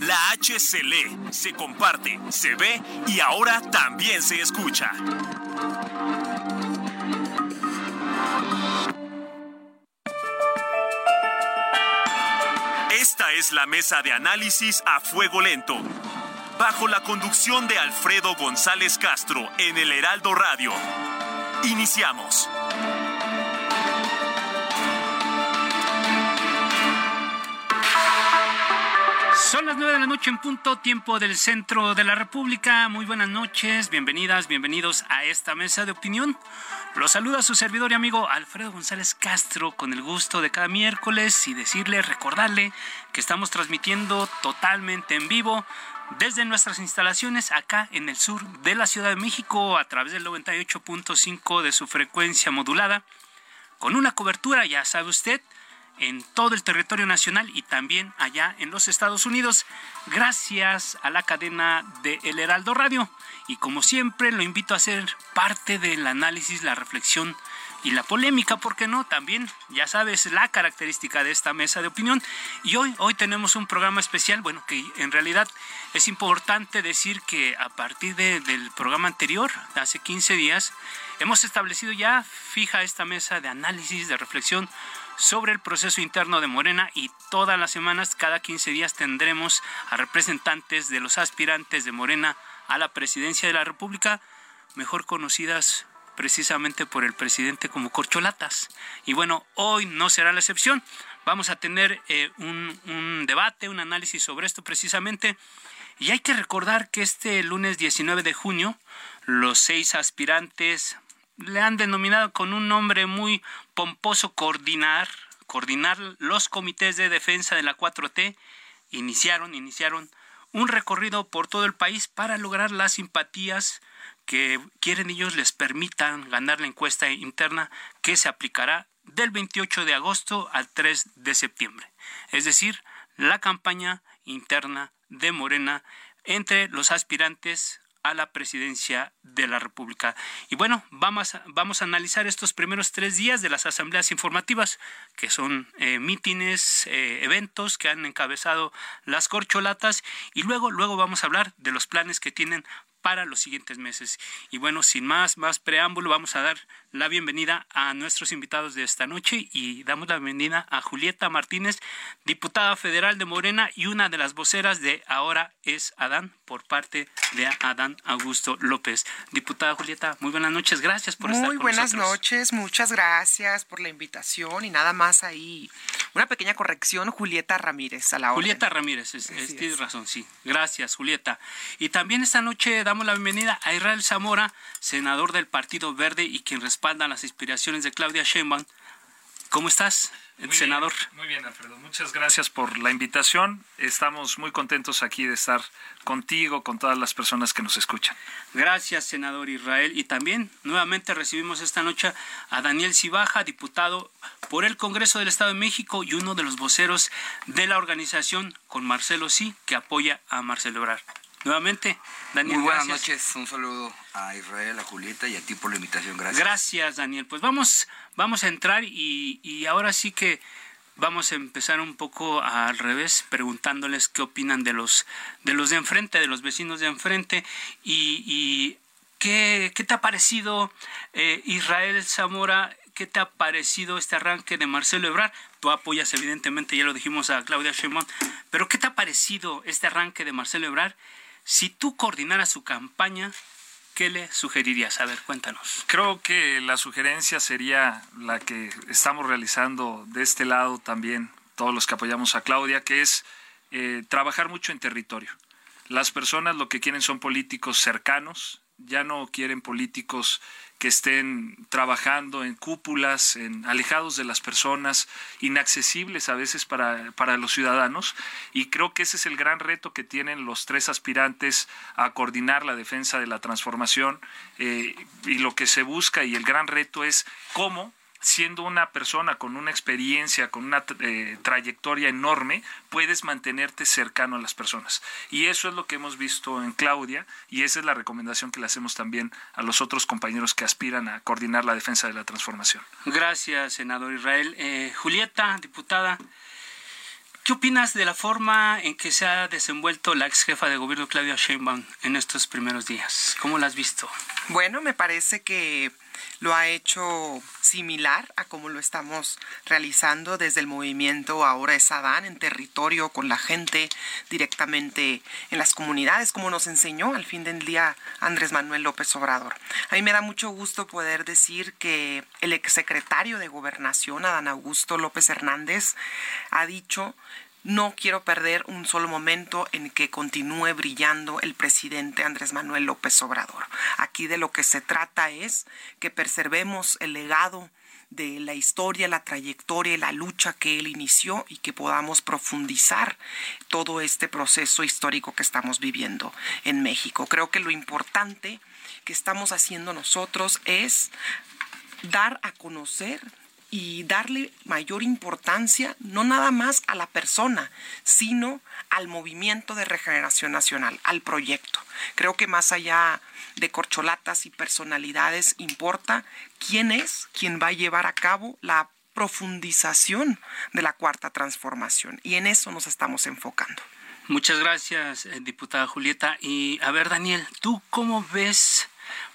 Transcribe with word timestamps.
La 0.00 0.30
H 0.30 0.58
se 0.58 0.82
lee, 0.82 1.16
se 1.30 1.52
comparte, 1.52 2.18
se 2.30 2.56
ve 2.56 2.82
y 3.06 3.20
ahora 3.20 3.60
también 3.70 4.20
se 4.20 4.40
escucha. 4.40 4.90
Esta 13.00 13.30
es 13.32 13.52
la 13.52 13.66
mesa 13.66 14.02
de 14.02 14.12
análisis 14.12 14.82
a 14.86 14.98
fuego 14.98 15.40
lento, 15.40 15.76
bajo 16.58 16.88
la 16.88 17.04
conducción 17.04 17.68
de 17.68 17.78
Alfredo 17.78 18.34
González 18.34 18.98
Castro 18.98 19.48
en 19.58 19.78
el 19.78 19.92
Heraldo 19.92 20.34
Radio. 20.34 20.72
Iniciamos. 21.62 22.48
Son 29.50 29.66
las 29.66 29.76
nueve 29.76 29.92
de 29.92 29.98
la 29.98 30.06
noche 30.06 30.30
en 30.30 30.38
punto, 30.38 30.78
tiempo 30.78 31.18
del 31.18 31.36
centro 31.36 31.94
de 31.94 32.02
la 32.02 32.14
República. 32.14 32.88
Muy 32.88 33.04
buenas 33.04 33.28
noches, 33.28 33.90
bienvenidas, 33.90 34.48
bienvenidos 34.48 35.04
a 35.10 35.24
esta 35.24 35.54
mesa 35.54 35.84
de 35.84 35.92
opinión. 35.92 36.38
Los 36.96 37.12
saluda 37.12 37.42
su 37.42 37.54
servidor 37.54 37.92
y 37.92 37.94
amigo 37.94 38.26
Alfredo 38.26 38.72
González 38.72 39.14
Castro 39.14 39.72
con 39.72 39.92
el 39.92 40.00
gusto 40.00 40.40
de 40.40 40.50
cada 40.50 40.66
miércoles 40.66 41.46
y 41.46 41.52
decirle, 41.52 42.00
recordarle 42.00 42.72
que 43.12 43.20
estamos 43.20 43.50
transmitiendo 43.50 44.26
totalmente 44.40 45.14
en 45.14 45.28
vivo 45.28 45.64
desde 46.18 46.46
nuestras 46.46 46.78
instalaciones 46.78 47.52
acá 47.52 47.88
en 47.92 48.08
el 48.08 48.16
sur 48.16 48.42
de 48.62 48.74
la 48.74 48.86
Ciudad 48.86 49.10
de 49.10 49.16
México 49.16 49.76
a 49.76 49.84
través 49.84 50.14
del 50.14 50.24
98.5 50.24 51.60
de 51.60 51.72
su 51.72 51.86
frecuencia 51.86 52.50
modulada, 52.50 53.02
con 53.78 53.94
una 53.94 54.12
cobertura, 54.12 54.64
ya 54.64 54.86
sabe 54.86 55.10
usted, 55.10 55.42
en 55.98 56.22
todo 56.34 56.54
el 56.54 56.62
territorio 56.62 57.06
nacional 57.06 57.50
y 57.54 57.62
también 57.62 58.12
allá 58.18 58.54
en 58.58 58.70
los 58.70 58.88
Estados 58.88 59.26
Unidos, 59.26 59.64
gracias 60.06 60.98
a 61.02 61.10
la 61.10 61.22
cadena 61.22 61.84
de 62.02 62.18
El 62.24 62.38
Heraldo 62.38 62.74
Radio. 62.74 63.08
Y 63.46 63.56
como 63.56 63.82
siempre, 63.82 64.32
lo 64.32 64.42
invito 64.42 64.74
a 64.74 64.78
ser 64.78 65.14
parte 65.34 65.78
del 65.78 66.06
análisis, 66.06 66.62
la 66.62 66.74
reflexión 66.74 67.36
y 67.84 67.90
la 67.90 68.02
polémica, 68.02 68.56
¿por 68.56 68.76
qué 68.76 68.88
no? 68.88 69.04
También, 69.04 69.48
ya 69.68 69.86
sabes, 69.86 70.24
la 70.32 70.48
característica 70.48 71.22
de 71.22 71.30
esta 71.30 71.52
mesa 71.52 71.82
de 71.82 71.88
opinión. 71.88 72.22
Y 72.62 72.76
hoy, 72.76 72.94
hoy 72.96 73.12
tenemos 73.12 73.56
un 73.56 73.66
programa 73.66 74.00
especial, 74.00 74.40
bueno, 74.40 74.64
que 74.66 74.82
en 74.96 75.12
realidad 75.12 75.48
es 75.92 76.08
importante 76.08 76.80
decir 76.80 77.20
que 77.22 77.54
a 77.58 77.68
partir 77.68 78.16
del 78.16 78.70
programa 78.74 79.08
anterior, 79.08 79.52
de 79.74 79.82
hace 79.82 79.98
15 79.98 80.34
días, 80.34 80.72
hemos 81.20 81.44
establecido 81.44 81.92
ya 81.92 82.24
fija 82.24 82.82
esta 82.82 83.04
mesa 83.04 83.40
de 83.40 83.48
análisis, 83.48 84.08
de 84.08 84.16
reflexión 84.16 84.68
sobre 85.16 85.52
el 85.52 85.60
proceso 85.60 86.00
interno 86.00 86.40
de 86.40 86.46
Morena 86.46 86.90
y 86.94 87.10
todas 87.30 87.58
las 87.58 87.70
semanas, 87.70 88.16
cada 88.16 88.40
15 88.40 88.70
días, 88.70 88.94
tendremos 88.94 89.62
a 89.90 89.96
representantes 89.96 90.88
de 90.88 91.00
los 91.00 91.18
aspirantes 91.18 91.84
de 91.84 91.92
Morena 91.92 92.36
a 92.68 92.78
la 92.78 92.92
presidencia 92.92 93.48
de 93.48 93.54
la 93.54 93.64
República, 93.64 94.20
mejor 94.74 95.06
conocidas 95.06 95.86
precisamente 96.16 96.86
por 96.86 97.04
el 97.04 97.12
presidente 97.12 97.68
como 97.68 97.90
corcholatas. 97.90 98.68
Y 99.04 99.12
bueno, 99.14 99.44
hoy 99.54 99.86
no 99.86 100.10
será 100.10 100.32
la 100.32 100.40
excepción. 100.40 100.82
Vamos 101.24 101.50
a 101.50 101.56
tener 101.56 102.00
eh, 102.08 102.30
un, 102.38 102.78
un 102.86 103.26
debate, 103.26 103.68
un 103.68 103.80
análisis 103.80 104.22
sobre 104.22 104.46
esto 104.46 104.62
precisamente. 104.62 105.36
Y 105.98 106.10
hay 106.10 106.20
que 106.20 106.34
recordar 106.34 106.90
que 106.90 107.02
este 107.02 107.42
lunes 107.42 107.78
19 107.78 108.22
de 108.22 108.32
junio, 108.32 108.76
los 109.26 109.58
seis 109.58 109.94
aspirantes 109.94 110.96
le 111.36 111.60
han 111.60 111.76
denominado 111.76 112.32
con 112.32 112.52
un 112.52 112.68
nombre 112.68 113.06
muy 113.06 113.42
pomposo 113.74 114.34
coordinar, 114.34 115.08
coordinar 115.46 115.98
los 116.18 116.48
comités 116.48 116.96
de 116.96 117.08
defensa 117.08 117.56
de 117.56 117.62
la 117.62 117.76
4T, 117.76 118.36
iniciaron, 118.90 119.54
iniciaron 119.54 120.10
un 120.52 120.68
recorrido 120.68 121.28
por 121.28 121.48
todo 121.48 121.64
el 121.64 121.74
país 121.74 122.06
para 122.06 122.38
lograr 122.38 122.70
las 122.70 122.92
simpatías 122.92 123.82
que 124.24 124.60
quieren 124.80 125.10
ellos 125.10 125.34
les 125.34 125.52
permitan 125.52 126.30
ganar 126.30 126.60
la 126.60 126.68
encuesta 126.68 127.10
interna 127.10 127.70
que 128.02 128.16
se 128.16 128.28
aplicará 128.28 128.86
del 129.02 129.30
28 129.30 129.84
de 129.84 129.94
agosto 129.94 130.48
al 130.52 130.68
3 130.68 131.10
de 131.16 131.34
septiembre. 131.34 131.92
Es 132.30 132.44
decir, 132.44 132.82
la 133.16 133.40
campaña 133.40 134.02
interna 134.24 134.92
de 135.08 135.32
Morena 135.32 135.84
entre 136.24 136.68
los 136.68 136.90
aspirantes 136.90 137.80
a 138.04 138.14
la 138.14 138.30
presidencia 138.30 139.12
de 139.22 139.48
la 139.48 139.58
República. 139.58 140.14
Y 140.50 140.56
bueno, 140.56 140.84
vamos 140.90 141.34
a, 141.34 141.42
vamos 141.46 141.80
a 141.80 141.86
analizar 141.86 142.26
estos 142.26 142.52
primeros 142.52 142.92
tres 142.92 143.16
días 143.16 143.42
de 143.42 143.48
las 143.48 143.66
asambleas 143.66 144.12
informativas, 144.12 144.78
que 145.16 145.30
son 145.30 145.68
eh, 145.78 145.98
mítines, 145.98 146.86
eh, 146.86 147.24
eventos 147.24 147.78
que 147.78 147.88
han 147.88 148.06
encabezado 148.06 148.72
las 149.04 149.28
corcholatas, 149.28 150.04
y 150.34 150.42
luego, 150.42 150.70
luego 150.70 150.96
vamos 150.96 151.24
a 151.24 151.26
hablar 151.26 151.54
de 151.56 151.72
los 151.72 151.86
planes 151.86 152.20
que 152.20 152.30
tienen 152.30 152.64
para 153.00 153.24
los 153.24 153.40
siguientes 153.40 153.78
meses. 153.78 154.18
Y 154.50 154.58
bueno, 154.58 154.82
sin 154.82 155.06
más, 155.06 155.36
más 155.36 155.58
preámbulo, 155.58 156.10
vamos 156.10 156.36
a 156.36 156.42
dar 156.42 156.58
la 156.94 157.08
bienvenida 157.08 157.66
a 157.70 157.92
nuestros 157.92 158.30
invitados 158.30 158.76
de 158.76 158.84
esta 158.84 159.08
noche 159.08 159.48
y 159.52 159.82
damos 159.82 160.06
la 160.06 160.14
bienvenida 160.14 160.64
a 160.70 160.80
Julieta 160.80 161.28
Martínez, 161.28 161.80
diputada 162.24 162.76
federal 162.76 163.18
de 163.18 163.24
Morena 163.24 163.68
y 163.74 163.86
una 163.86 164.08
de 164.08 164.16
las 164.16 164.34
voceras 164.34 164.80
de 164.80 165.02
Ahora 165.08 165.52
es 165.64 165.92
Adán 165.96 166.32
por 166.44 166.62
parte 166.62 167.08
de 167.32 167.48
Adán 167.60 167.96
Augusto 168.04 168.56
López. 168.60 169.06
Diputada 169.32 169.74
Julieta, 169.74 170.16
muy 170.20 170.30
buenas 170.30 170.52
noches, 170.52 170.80
gracias 170.80 171.16
por 171.16 171.32
estar 171.32 171.48
con 171.48 171.56
nosotros. 171.56 171.64
Muy 171.64 171.72
buenas 171.72 171.94
noches, 171.94 172.52
muchas 172.52 172.92
gracias 172.92 173.64
por 173.64 173.80
la 173.80 173.88
invitación 173.88 174.64
y 174.64 174.70
nada 174.70 174.92
más 174.92 175.24
ahí. 175.24 175.68
Una 176.14 176.26
pequeña 176.26 176.54
corrección, 176.54 177.10
Julieta 177.10 177.58
Ramírez 177.58 178.12
a 178.12 178.20
la 178.20 178.28
hora. 178.28 178.36
Julieta 178.36 178.68
Ramírez, 178.68 179.16
es, 179.16 179.26
tienes 179.56 179.80
razón, 179.80 180.06
sí. 180.06 180.24
Gracias, 180.44 180.94
Julieta. 180.94 181.40
Y 181.80 181.88
también 181.88 182.22
esta 182.22 182.40
noche 182.40 182.84
damos 182.84 183.04
la 183.04 183.14
bienvenida 183.14 183.58
a 183.64 183.74
Israel 183.74 184.00
Zamora, 184.04 184.54
senador 184.78 185.32
del 185.32 185.48
Partido 185.48 185.92
Verde 185.92 186.22
y 186.22 186.44
quien 186.44 186.60
respalda 186.84 187.08
las 187.08 187.24
inspiraciones 187.24 187.82
de 187.82 187.92
Claudia 187.92 188.24
Sheinbaum. 188.24 188.62
¿Cómo 189.48 189.68
estás, 189.68 190.12
senador? 190.50 190.92
muy 191.16 191.26
bien, 191.26 191.42
Alfredo. 191.46 191.78
Muchas 191.78 192.12
gracias 192.12 192.50
por 192.50 192.76
la 192.76 192.90
invitación. 192.90 193.64
Estamos 193.78 194.38
muy 194.38 194.52
contentos 194.52 195.02
aquí 195.02 195.24
de 195.24 195.32
estar 195.32 195.62
contigo, 196.04 196.62
con 196.62 196.78
todas 196.78 196.98
las 196.98 197.14
personas 197.14 197.54
que 197.54 197.62
nos 197.62 197.78
escuchan. 197.78 198.14
Gracias, 198.52 199.06
senador 199.06 199.48
Israel. 199.48 199.98
Y 199.98 200.04
también 200.04 200.50
nuevamente 200.62 201.14
recibimos 201.14 201.62
esta 201.62 201.82
noche 201.82 202.12
a 202.50 202.60
Daniel 202.60 202.94
Cibaja, 202.94 203.44
diputado 203.44 204.10
por 204.50 204.66
el 204.66 204.76
Congreso 204.76 205.18
del 205.18 205.28
Estado 205.28 205.54
de 205.54 205.58
México 205.58 206.04
y 206.04 206.12
uno 206.12 206.34
de 206.34 206.42
los 206.42 206.56
voceros 206.56 207.10
de 207.46 207.66
la 207.66 207.78
organización 207.78 208.54
con 208.68 208.84
Marcelo 208.84 209.30
Sí, 209.30 209.54
que 209.64 209.74
apoya 209.74 210.20
a 210.28 210.42
Marcelo 210.42 210.80
Ebrard. 210.80 211.00
Nuevamente, 211.44 211.98
Daniel. 212.32 212.56
Muy 212.56 212.64
buenas 212.64 212.86
noches, 212.86 213.36
un 213.36 213.46
saludo 213.46 213.92
a 214.14 214.34
Israel, 214.34 214.78
a 214.78 214.82
Julieta 214.82 215.28
y 215.28 215.36
a 215.36 215.40
ti 215.40 215.54
por 215.54 215.70
la 215.70 215.76
invitación. 215.76 216.16
Gracias. 216.16 216.40
Gracias, 216.40 216.96
Daniel. 216.96 217.26
Pues 217.26 217.42
vamos, 217.42 217.86
vamos 218.16 218.44
a 218.44 218.48
entrar 218.48 218.82
y, 218.84 219.40
y 219.42 219.66
ahora 219.66 219.92
sí 219.92 220.10
que 220.10 220.40
vamos 220.96 221.32
a 221.32 221.34
empezar 221.34 221.80
un 221.80 221.96
poco 221.96 222.40
al 222.40 222.78
revés, 222.78 223.26
preguntándoles 223.28 224.08
qué 224.08 224.22
opinan 224.22 224.64
de 224.64 224.72
los 224.72 225.06
de 225.42 225.52
los 225.52 225.68
de 225.68 225.76
enfrente, 225.76 226.18
de 226.18 226.28
los 226.28 226.40
vecinos 226.40 226.80
de 226.80 226.86
enfrente 226.86 227.44
y, 227.82 228.24
y 228.26 228.78
qué, 229.18 229.70
qué 229.74 229.84
te 229.84 229.92
ha 229.92 230.00
parecido 230.00 230.72
eh, 231.12 231.42
Israel 231.44 232.02
Zamora. 232.04 232.74
¿Qué 232.94 233.08
te 233.08 233.18
ha 233.18 233.28
parecido 233.28 233.98
este 233.98 234.14
arranque 234.14 234.56
de 234.56 234.68
Marcelo 234.68 235.08
Ebrard? 235.08 235.32
Tú 235.58 235.72
apoyas, 235.72 236.14
evidentemente, 236.14 236.76
ya 236.76 236.84
lo 236.84 236.94
dijimos 236.94 237.28
a 237.28 237.44
Claudia 237.44 237.72
Sheinbaum, 237.72 238.06
pero 238.50 238.68
¿qué 238.68 238.78
te 238.78 238.86
ha 238.86 238.94
parecido 238.94 239.64
este 239.66 239.88
arranque 239.88 240.24
de 240.24 240.30
Marcelo 240.30 240.68
Ebrard? 240.68 240.94
Si 241.44 241.68
tú 241.68 241.94
coordinaras 241.96 242.48
su 242.48 242.64
campaña, 242.64 243.30
¿qué 243.94 244.08
le 244.08 244.32
sugerirías? 244.32 245.00
A 245.00 245.04
ver, 245.04 245.18
cuéntanos. 245.26 245.84
Creo 245.86 246.20
que 246.20 246.60
la 246.62 246.78
sugerencia 246.78 247.38
sería 247.38 248.02
la 248.18 248.40
que 248.40 248.70
estamos 248.88 249.26
realizando 249.26 250.04
de 250.08 250.22
este 250.22 250.46
lado 250.46 250.78
también, 250.78 251.30
todos 251.54 251.74
los 251.74 251.86
que 251.86 251.94
apoyamos 251.94 252.34
a 252.34 252.40
Claudia, 252.40 252.82
que 252.82 253.02
es 253.02 253.24
eh, 253.70 254.02
trabajar 254.08 254.48
mucho 254.48 254.72
en 254.72 254.78
territorio. 254.78 255.30
Las 255.88 256.10
personas 256.10 256.56
lo 256.56 256.70
que 256.70 256.80
quieren 256.80 257.02
son 257.02 257.20
políticos 257.20 257.78
cercanos, 257.78 258.62
ya 258.78 259.04
no 259.04 259.28
quieren 259.30 259.60
políticos 259.60 260.40
que 260.78 260.88
estén 260.88 261.56
trabajando 261.68 262.44
en 262.44 262.54
cúpulas, 262.54 263.36
en, 263.36 263.64
alejados 263.64 264.16
de 264.16 264.24
las 264.24 264.40
personas, 264.40 265.08
inaccesibles 265.40 266.28
a 266.28 266.34
veces 266.34 266.64
para, 266.64 267.12
para 267.12 267.36
los 267.36 267.52
ciudadanos. 267.52 268.14
Y 268.52 268.70
creo 268.70 268.92
que 268.92 269.02
ese 269.02 269.16
es 269.16 269.26
el 269.26 269.36
gran 269.36 269.60
reto 269.60 269.92
que 269.92 270.04
tienen 270.04 270.44
los 270.44 270.66
tres 270.66 270.88
aspirantes 270.88 271.68
a 271.96 272.10
coordinar 272.10 272.64
la 272.64 272.76
defensa 272.76 273.18
de 273.18 273.26
la 273.26 273.40
transformación. 273.40 274.20
Eh, 274.58 274.94
y 275.24 275.38
lo 275.38 275.54
que 275.54 275.66
se 275.66 275.82
busca 275.82 276.24
y 276.24 276.34
el 276.34 276.44
gran 276.44 276.66
reto 276.66 277.04
es 277.04 277.26
cómo 277.52 277.92
siendo 278.24 278.62
una 278.62 278.90
persona 278.90 279.36
con 279.36 279.56
una 279.56 279.70
experiencia, 279.70 280.50
con 280.50 280.64
una 280.64 280.84
eh, 281.00 281.36
trayectoria 281.42 282.08
enorme, 282.08 282.62
puedes 282.88 283.22
mantenerte 283.22 283.84
cercano 283.84 284.36
a 284.36 284.40
las 284.40 284.54
personas. 284.54 285.02
Y 285.30 285.46
eso 285.46 285.68
es 285.68 285.74
lo 285.74 285.86
que 285.86 285.96
hemos 285.96 286.16
visto 286.16 286.62
en 286.62 286.72
Claudia 286.72 287.26
y 287.50 287.64
esa 287.64 287.80
es 287.80 287.84
la 287.84 287.92
recomendación 287.92 288.50
que 288.50 288.60
le 288.60 288.66
hacemos 288.66 288.94
también 288.94 289.30
a 289.52 289.62
los 289.62 289.82
otros 289.82 290.06
compañeros 290.06 290.54
que 290.54 290.64
aspiran 290.64 291.08
a 291.08 291.20
coordinar 291.20 291.66
la 291.66 291.74
defensa 291.74 292.06
de 292.06 292.14
la 292.14 292.24
transformación. 292.24 292.82
Gracias, 293.04 293.74
senador 293.74 294.14
Israel. 294.14 294.54
Eh, 294.56 294.92
Julieta, 294.96 295.58
diputada. 295.60 296.18
¿Qué 297.42 297.52
opinas 297.52 297.92
de 297.92 298.06
la 298.06 298.14
forma 298.14 298.80
en 298.80 298.96
que 298.96 299.12
se 299.12 299.26
ha 299.26 299.48
desenvuelto 299.48 300.14
la 300.14 300.26
ex 300.26 300.44
jefa 300.44 300.70
de 300.70 300.78
gobierno 300.78 301.08
Claudia 301.08 301.36
Sheinbaum 301.36 301.84
en 302.02 302.16
estos 302.16 302.46
primeros 302.46 302.86
días? 302.86 303.36
¿Cómo 303.38 303.58
la 303.58 303.66
has 303.66 303.74
visto? 303.74 304.08
Bueno, 304.48 304.80
me 304.80 304.94
parece 304.94 305.42
que 305.42 305.92
lo 306.44 306.54
ha 306.54 306.68
hecho 306.68 307.42
similar 307.62 308.30
a 308.36 308.44
como 308.44 308.68
lo 308.68 308.78
estamos 308.78 309.38
realizando 309.64 310.36
desde 310.36 310.60
el 310.60 310.66
movimiento 310.66 311.42
Ahora 311.42 311.74
es 311.74 311.90
Adán 311.90 312.26
en 312.26 312.38
territorio 312.38 313.08
con 313.08 313.30
la 313.30 313.38
gente 313.38 313.88
directamente 314.28 315.22
en 315.50 315.56
las 315.56 315.72
comunidades, 315.72 316.32
como 316.32 316.50
nos 316.50 316.66
enseñó 316.66 317.14
al 317.14 317.24
fin 317.24 317.44
del 317.44 317.60
día 317.60 317.96
Andrés 318.20 318.52
Manuel 318.52 318.82
López 318.82 319.16
Obrador. 319.16 319.54
A 319.88 319.94
mí 319.94 320.02
me 320.02 320.12
da 320.12 320.20
mucho 320.20 320.50
gusto 320.50 320.86
poder 320.86 321.24
decir 321.24 321.72
que 321.78 322.22
el 322.42 322.52
exsecretario 322.52 323.38
de 323.38 323.48
Gobernación, 323.48 324.26
Adán 324.26 324.46
Augusto 324.46 324.98
López 324.98 325.30
Hernández, 325.30 325.96
ha 326.50 326.66
dicho 326.66 327.14
no 327.64 327.94
quiero 327.96 328.24
perder 328.24 328.62
un 328.66 328.86
solo 328.86 329.08
momento 329.08 329.66
en 329.72 329.90
que 329.90 330.10
continúe 330.10 330.74
brillando 330.74 331.40
el 331.40 331.54
presidente 331.54 332.22
Andrés 332.22 332.52
Manuel 332.52 332.84
López 332.84 333.20
Obrador. 333.22 333.64
Aquí 333.96 334.26
de 334.26 334.38
lo 334.38 334.52
que 334.52 334.62
se 334.62 334.82
trata 334.82 335.30
es 335.30 335.66
que 335.98 336.10
preservemos 336.10 336.98
el 337.00 337.14
legado 337.14 337.70
de 338.10 338.38
la 338.38 338.54
historia, 338.54 339.08
la 339.08 339.24
trayectoria 339.24 339.94
y 339.94 339.96
la 339.96 340.12
lucha 340.12 340.52
que 340.52 340.78
él 340.78 340.86
inició 340.86 341.46
y 341.48 341.56
que 341.56 341.72
podamos 341.72 342.20
profundizar 342.20 343.16
todo 343.68 344.02
este 344.02 344.28
proceso 344.28 344.84
histórico 344.84 345.34
que 345.34 345.42
estamos 345.42 345.80
viviendo 345.80 346.32
en 346.64 346.82
México. 346.82 347.26
Creo 347.26 347.50
que 347.50 347.60
lo 347.60 347.70
importante 347.70 348.60
que 349.04 349.14
estamos 349.14 349.52
haciendo 349.52 349.94
nosotros 349.94 350.60
es 350.66 351.10
dar 352.02 352.38
a 352.42 352.52
conocer 352.52 353.20
y 353.76 354.04
darle 354.04 354.52
mayor 354.66 355.02
importancia 355.02 355.96
no 355.98 356.22
nada 356.22 356.52
más 356.52 356.84
a 356.86 356.94
la 356.94 357.08
persona, 357.08 357.72
sino 358.04 358.60
al 358.88 359.08
movimiento 359.08 359.74
de 359.74 359.84
regeneración 359.84 360.52
nacional, 360.52 361.00
al 361.02 361.22
proyecto. 361.22 361.80
Creo 362.14 362.34
que 362.34 362.46
más 362.46 362.70
allá 362.70 363.20
de 363.56 363.72
corcholatas 363.72 364.46
y 364.46 364.50
personalidades 364.50 365.56
importa 365.58 366.24
quién 366.64 366.92
es 366.92 367.26
quien 367.32 367.58
va 367.60 367.66
a 367.66 367.72
llevar 367.72 368.06
a 368.06 368.12
cabo 368.12 368.56
la 368.60 368.90
profundización 369.12 370.38
de 370.72 370.82
la 370.82 370.92
cuarta 370.92 371.30
transformación 371.30 372.20
y 372.22 372.36
en 372.36 372.46
eso 372.46 372.70
nos 372.70 372.86
estamos 372.86 373.26
enfocando. 373.26 373.82
Muchas 374.28 374.60
gracias, 374.60 375.26
eh, 375.26 375.40
diputada 375.42 375.88
Julieta. 375.88 376.38
Y 376.40 376.78
a 376.80 376.92
ver, 376.92 377.08
Daniel, 377.08 377.44
¿tú 377.60 377.82
cómo 377.90 378.24
ves 378.32 378.88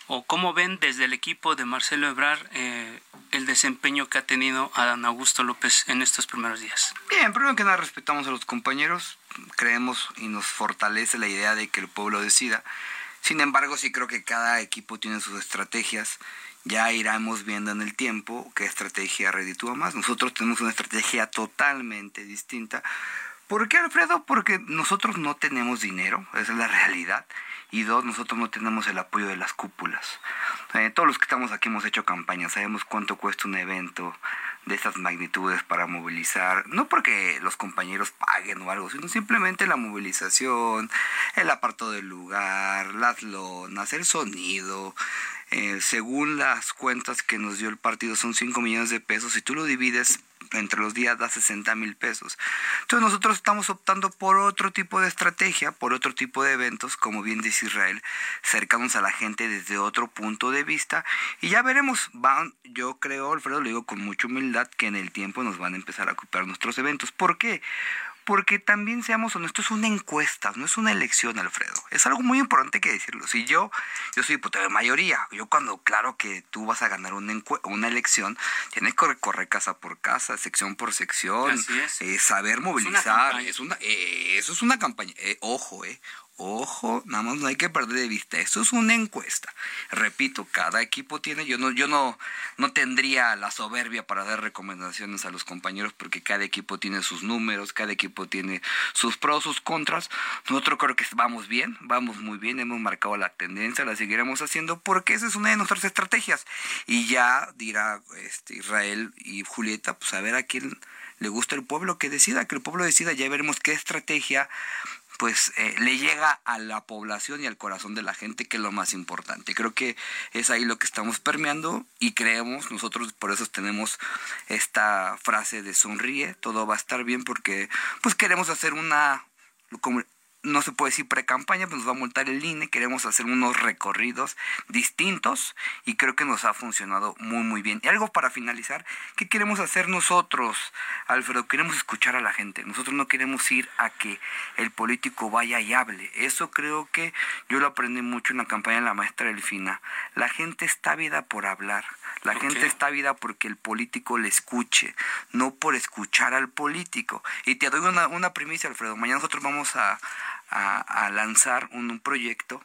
o 0.09 0.23
cómo 0.23 0.53
ven 0.53 0.79
desde 0.81 1.05
el 1.05 1.13
equipo 1.13 1.55
de 1.55 1.65
Marcelo 1.65 2.07
Ebrar 2.07 2.49
eh, 2.53 2.99
el 3.31 3.45
desempeño 3.45 4.09
que 4.09 4.17
ha 4.17 4.25
tenido 4.25 4.71
Adán 4.73 5.05
Augusto 5.05 5.43
López 5.43 5.85
en 5.87 6.01
estos 6.01 6.25
primeros 6.25 6.59
días? 6.61 6.95
Bien, 7.09 7.31
primero 7.31 7.55
que 7.55 7.63
nada 7.63 7.77
respetamos 7.77 8.27
a 8.27 8.31
los 8.31 8.43
compañeros, 8.43 9.19
creemos 9.55 10.09
y 10.17 10.27
nos 10.27 10.47
fortalece 10.47 11.19
la 11.19 11.27
idea 11.27 11.53
de 11.53 11.67
que 11.67 11.79
el 11.79 11.87
pueblo 11.87 12.21
decida. 12.21 12.63
Sin 13.21 13.39
embargo, 13.39 13.77
sí 13.77 13.91
creo 13.91 14.07
que 14.07 14.23
cada 14.23 14.59
equipo 14.61 14.99
tiene 14.99 15.21
sus 15.21 15.39
estrategias. 15.39 16.17
Ya 16.63 16.91
iremos 16.91 17.45
viendo 17.45 17.69
en 17.71 17.83
el 17.83 17.95
tiempo 17.95 18.51
qué 18.55 18.65
estrategia 18.65 19.31
reditúa 19.31 19.75
más. 19.75 19.93
Nosotros 19.93 20.33
tenemos 20.33 20.59
una 20.59 20.71
estrategia 20.71 21.27
totalmente 21.27 22.25
distinta. 22.25 22.81
¿Por 23.47 23.69
qué, 23.69 23.77
Alfredo? 23.77 24.25
Porque 24.25 24.57
nosotros 24.57 25.17
no 25.19 25.35
tenemos 25.35 25.81
dinero, 25.81 26.27
esa 26.33 26.51
es 26.51 26.57
la 26.57 26.67
realidad 26.67 27.25
y 27.71 27.83
dos, 27.83 28.03
nosotros 28.03 28.39
no 28.39 28.49
tenemos 28.49 28.87
el 28.87 28.97
apoyo 28.97 29.27
de 29.27 29.37
las 29.37 29.53
cúpulas. 29.53 30.19
Eh, 30.73 30.91
todos 30.93 31.07
los 31.07 31.17
que 31.17 31.25
estamos 31.25 31.51
aquí 31.51 31.69
hemos 31.69 31.85
hecho 31.85 32.05
campaña, 32.05 32.49
sabemos 32.49 32.83
cuánto 32.83 33.15
cuesta 33.15 33.47
un 33.47 33.55
evento 33.55 34.15
de 34.65 34.75
estas 34.75 34.97
magnitudes 34.97 35.63
para 35.63 35.87
movilizar, 35.87 36.67
no 36.67 36.87
porque 36.87 37.39
los 37.41 37.57
compañeros 37.57 38.11
paguen 38.11 38.61
o 38.61 38.71
algo, 38.71 38.89
sino 38.89 39.07
simplemente 39.07 39.67
la 39.67 39.75
movilización, 39.75 40.89
el 41.35 41.49
aparto 41.49 41.91
del 41.91 42.07
lugar, 42.07 42.95
las 42.95 43.21
lonas, 43.23 43.93
el 43.93 44.05
sonido. 44.05 44.95
Eh, 45.51 45.79
según 45.81 46.37
las 46.37 46.73
cuentas 46.73 47.23
que 47.23 47.39
nos 47.39 47.57
dio 47.57 47.69
el 47.69 47.77
partido 47.77 48.15
son 48.15 48.33
5 48.33 48.61
millones 48.61 48.91
de 48.91 48.99
pesos, 48.99 49.33
si 49.33 49.41
tú 49.41 49.55
lo 49.55 49.63
divides 49.63 50.19
entre 50.53 50.79
los 50.79 50.93
días 50.93 51.17
da 51.17 51.29
60 51.29 51.75
mil 51.75 51.95
pesos. 51.95 52.37
Entonces 52.81 53.05
nosotros 53.05 53.37
estamos 53.37 53.69
optando 53.69 54.09
por 54.09 54.37
otro 54.37 54.71
tipo 54.71 55.01
de 55.01 55.07
estrategia, 55.07 55.71
por 55.71 55.93
otro 55.93 56.13
tipo 56.13 56.43
de 56.43 56.53
eventos, 56.53 56.97
como 56.97 57.21
bien 57.21 57.41
dice 57.41 57.65
Israel, 57.65 58.01
cercanos 58.41 58.95
a 58.95 59.01
la 59.01 59.11
gente 59.11 59.47
desde 59.47 59.77
otro 59.77 60.07
punto 60.07 60.51
de 60.51 60.63
vista 60.63 61.05
y 61.41 61.49
ya 61.49 61.61
veremos, 61.61 62.09
van, 62.13 62.53
yo 62.63 62.99
creo, 62.99 63.33
Alfredo, 63.33 63.61
lo 63.61 63.67
digo 63.67 63.85
con 63.85 63.99
mucha 63.99 64.27
humildad, 64.27 64.67
que 64.67 64.87
en 64.87 64.95
el 64.95 65.11
tiempo 65.11 65.43
nos 65.43 65.57
van 65.57 65.73
a 65.73 65.77
empezar 65.77 66.09
a 66.09 66.13
ocupar 66.13 66.47
nuestros 66.47 66.77
eventos. 66.77 67.11
¿Por 67.11 67.37
qué? 67.37 67.61
Porque 68.29 68.59
también 68.59 69.01
seamos 69.01 69.35
honestos, 69.35 69.65
es 69.65 69.71
una 69.71 69.87
encuesta, 69.87 70.51
no 70.55 70.65
es 70.65 70.77
una 70.77 70.91
elección, 70.91 71.39
Alfredo. 71.39 71.73
Es 71.89 72.05
algo 72.05 72.21
muy 72.21 72.37
importante 72.37 72.79
que 72.79 72.91
decirlo. 72.91 73.25
Si 73.25 73.45
yo, 73.45 73.71
yo 74.15 74.21
soy 74.21 74.35
diputado 74.35 74.61
de 74.65 74.69
mayoría, 74.69 75.27
yo 75.31 75.47
cuando 75.47 75.79
claro 75.79 76.15
que 76.15 76.43
tú 76.51 76.67
vas 76.67 76.83
a 76.83 76.89
ganar 76.89 77.15
una, 77.15 77.41
una 77.63 77.87
elección, 77.87 78.37
tienes 78.71 78.93
que 78.93 79.07
recorrer 79.07 79.47
casa 79.47 79.79
por 79.79 79.97
casa, 79.97 80.37
sección 80.37 80.75
por 80.75 80.93
sección, 80.93 81.59
eh, 82.01 82.19
saber 82.19 82.61
movilizar. 82.61 83.39
Es 83.41 83.59
una, 83.59 83.79
eh, 83.81 84.37
eso 84.37 84.53
es 84.53 84.61
una 84.61 84.77
campaña. 84.77 85.15
Eh, 85.17 85.39
ojo, 85.41 85.83
eh, 85.83 85.99
Ojo, 86.41 87.03
nada 87.05 87.21
más 87.21 87.35
no 87.35 87.47
hay 87.47 87.57
que 87.57 87.69
perder 87.69 87.99
de 87.99 88.07
vista. 88.07 88.39
Esto 88.39 88.61
es 88.61 88.71
una 88.71 88.93
encuesta. 88.93 89.53
Repito, 89.91 90.47
cada 90.49 90.81
equipo 90.81 91.19
tiene, 91.19 91.45
yo 91.45 91.57
no, 91.57 91.69
yo 91.71 91.89
no, 91.89 92.17
no 92.55 92.71
tendría 92.71 93.35
la 93.35 93.51
soberbia 93.51 94.07
para 94.07 94.23
dar 94.23 94.41
recomendaciones 94.41 95.25
a 95.25 95.31
los 95.31 95.43
compañeros 95.43 95.91
porque 95.91 96.23
cada 96.23 96.45
equipo 96.45 96.79
tiene 96.79 97.03
sus 97.03 97.23
números, 97.23 97.73
cada 97.73 97.91
equipo 97.91 98.25
tiene 98.25 98.61
sus 98.93 99.17
pros, 99.17 99.43
sus 99.43 99.59
contras. 99.59 100.09
Nosotros 100.49 100.79
creo 100.79 100.95
que 100.95 101.05
vamos 101.11 101.49
bien, 101.49 101.77
vamos 101.81 102.15
muy 102.19 102.37
bien, 102.37 102.61
hemos 102.61 102.79
marcado 102.79 103.17
la 103.17 103.33
tendencia, 103.33 103.83
la 103.83 103.97
seguiremos 103.97 104.41
haciendo 104.41 104.79
porque 104.79 105.15
esa 105.15 105.27
es 105.27 105.35
una 105.35 105.49
de 105.49 105.57
nuestras 105.57 105.83
estrategias. 105.83 106.45
Y 106.87 107.05
ya 107.07 107.51
dirá 107.57 108.01
este, 108.23 108.55
Israel 108.55 109.13
y 109.17 109.43
Julieta, 109.43 109.99
pues 109.99 110.13
a 110.13 110.21
ver 110.21 110.35
a 110.35 110.43
quién 110.43 110.79
le 111.19 111.27
gusta 111.27 111.55
el 111.55 111.65
pueblo 111.65 111.97
que 111.97 112.09
decida, 112.09 112.45
que 112.45 112.55
el 112.55 112.61
pueblo 112.61 112.85
decida, 112.85 113.11
ya 113.11 113.27
veremos 113.27 113.59
qué 113.59 113.73
estrategia 113.73 114.49
pues 115.19 115.51
eh, 115.57 115.75
le 115.79 115.97
llega 115.97 116.39
a 116.45 116.57
la 116.59 116.85
población 116.85 117.43
y 117.43 117.45
al 117.45 117.57
corazón 117.57 117.93
de 117.93 118.01
la 118.01 118.13
gente, 118.13 118.45
que 118.45 118.55
es 118.55 118.63
lo 118.63 118.71
más 118.71 118.93
importante. 118.93 119.53
Creo 119.53 119.73
que 119.73 119.97
es 120.31 120.49
ahí 120.49 120.63
lo 120.63 120.79
que 120.79 120.85
estamos 120.85 121.19
permeando 121.19 121.85
y 121.99 122.13
creemos, 122.13 122.71
nosotros 122.71 123.11
por 123.11 123.33
eso 123.33 123.45
tenemos 123.45 123.99
esta 124.47 125.17
frase 125.21 125.61
de 125.61 125.73
sonríe, 125.73 126.35
todo 126.35 126.65
va 126.65 126.75
a 126.75 126.77
estar 126.77 127.03
bien 127.03 127.25
porque 127.25 127.67
pues 128.01 128.15
queremos 128.15 128.47
hacer 128.47 128.73
una 128.73 129.25
no 130.41 130.61
se 130.61 130.71
puede 130.71 130.91
decir 130.91 131.07
pre-campaña, 131.07 131.67
pues 131.67 131.79
nos 131.79 131.87
va 131.87 131.91
a 131.91 131.99
multar 131.99 132.29
el 132.29 132.43
INE, 132.43 132.69
queremos 132.69 133.05
hacer 133.05 133.25
unos 133.25 133.59
recorridos 133.61 134.37
distintos 134.69 135.55
y 135.85 135.95
creo 135.95 136.15
que 136.15 136.23
nos 136.23 136.45
ha 136.45 136.53
funcionado 136.53 137.15
muy 137.19 137.43
muy 137.43 137.61
bien. 137.61 137.81
Y 137.83 137.89
algo 137.89 138.07
para 138.07 138.29
finalizar, 138.29 138.85
¿qué 139.17 139.27
queremos 139.27 139.59
hacer 139.59 139.89
nosotros, 139.89 140.73
Alfredo? 141.07 141.47
Queremos 141.47 141.75
escuchar 141.75 142.15
a 142.15 142.21
la 142.21 142.31
gente, 142.31 142.63
nosotros 142.63 142.95
no 142.95 143.07
queremos 143.07 143.51
ir 143.51 143.69
a 143.77 143.89
que 143.89 144.19
el 144.55 144.71
político 144.71 145.29
vaya 145.29 145.59
y 145.59 145.73
hable. 145.73 146.09
Eso 146.15 146.51
creo 146.51 146.87
que 146.91 147.13
yo 147.49 147.59
lo 147.59 147.67
aprendí 147.67 148.01
mucho 148.01 148.33
en 148.33 148.37
la 148.37 148.45
campaña 148.45 148.77
de 148.77 148.85
la 148.85 148.93
maestra 148.93 149.27
Delfina. 149.27 149.81
La 150.15 150.29
gente 150.29 150.65
está 150.65 150.95
vida 150.95 151.23
por 151.23 151.45
hablar. 151.45 151.85
La 152.23 152.35
gente 152.35 152.65
está 152.65 152.89
vida 152.89 153.13
porque 153.13 153.47
el 153.47 153.55
político 153.55 154.17
le 154.17 154.27
escuche, 154.27 154.93
no 155.31 155.55
por 155.55 155.75
escuchar 155.75 156.33
al 156.33 156.49
político. 156.49 157.23
Y 157.45 157.55
te 157.55 157.69
doy 157.69 157.79
una, 157.79 158.07
una 158.07 158.33
primicia, 158.33 158.69
Alfredo. 158.69 158.97
Mañana 158.97 159.17
nosotros 159.17 159.41
vamos 159.41 159.75
a, 159.77 159.99
a, 160.49 161.09
lanzar 161.11 161.69
un, 161.71 161.99
proyecto 161.99 162.63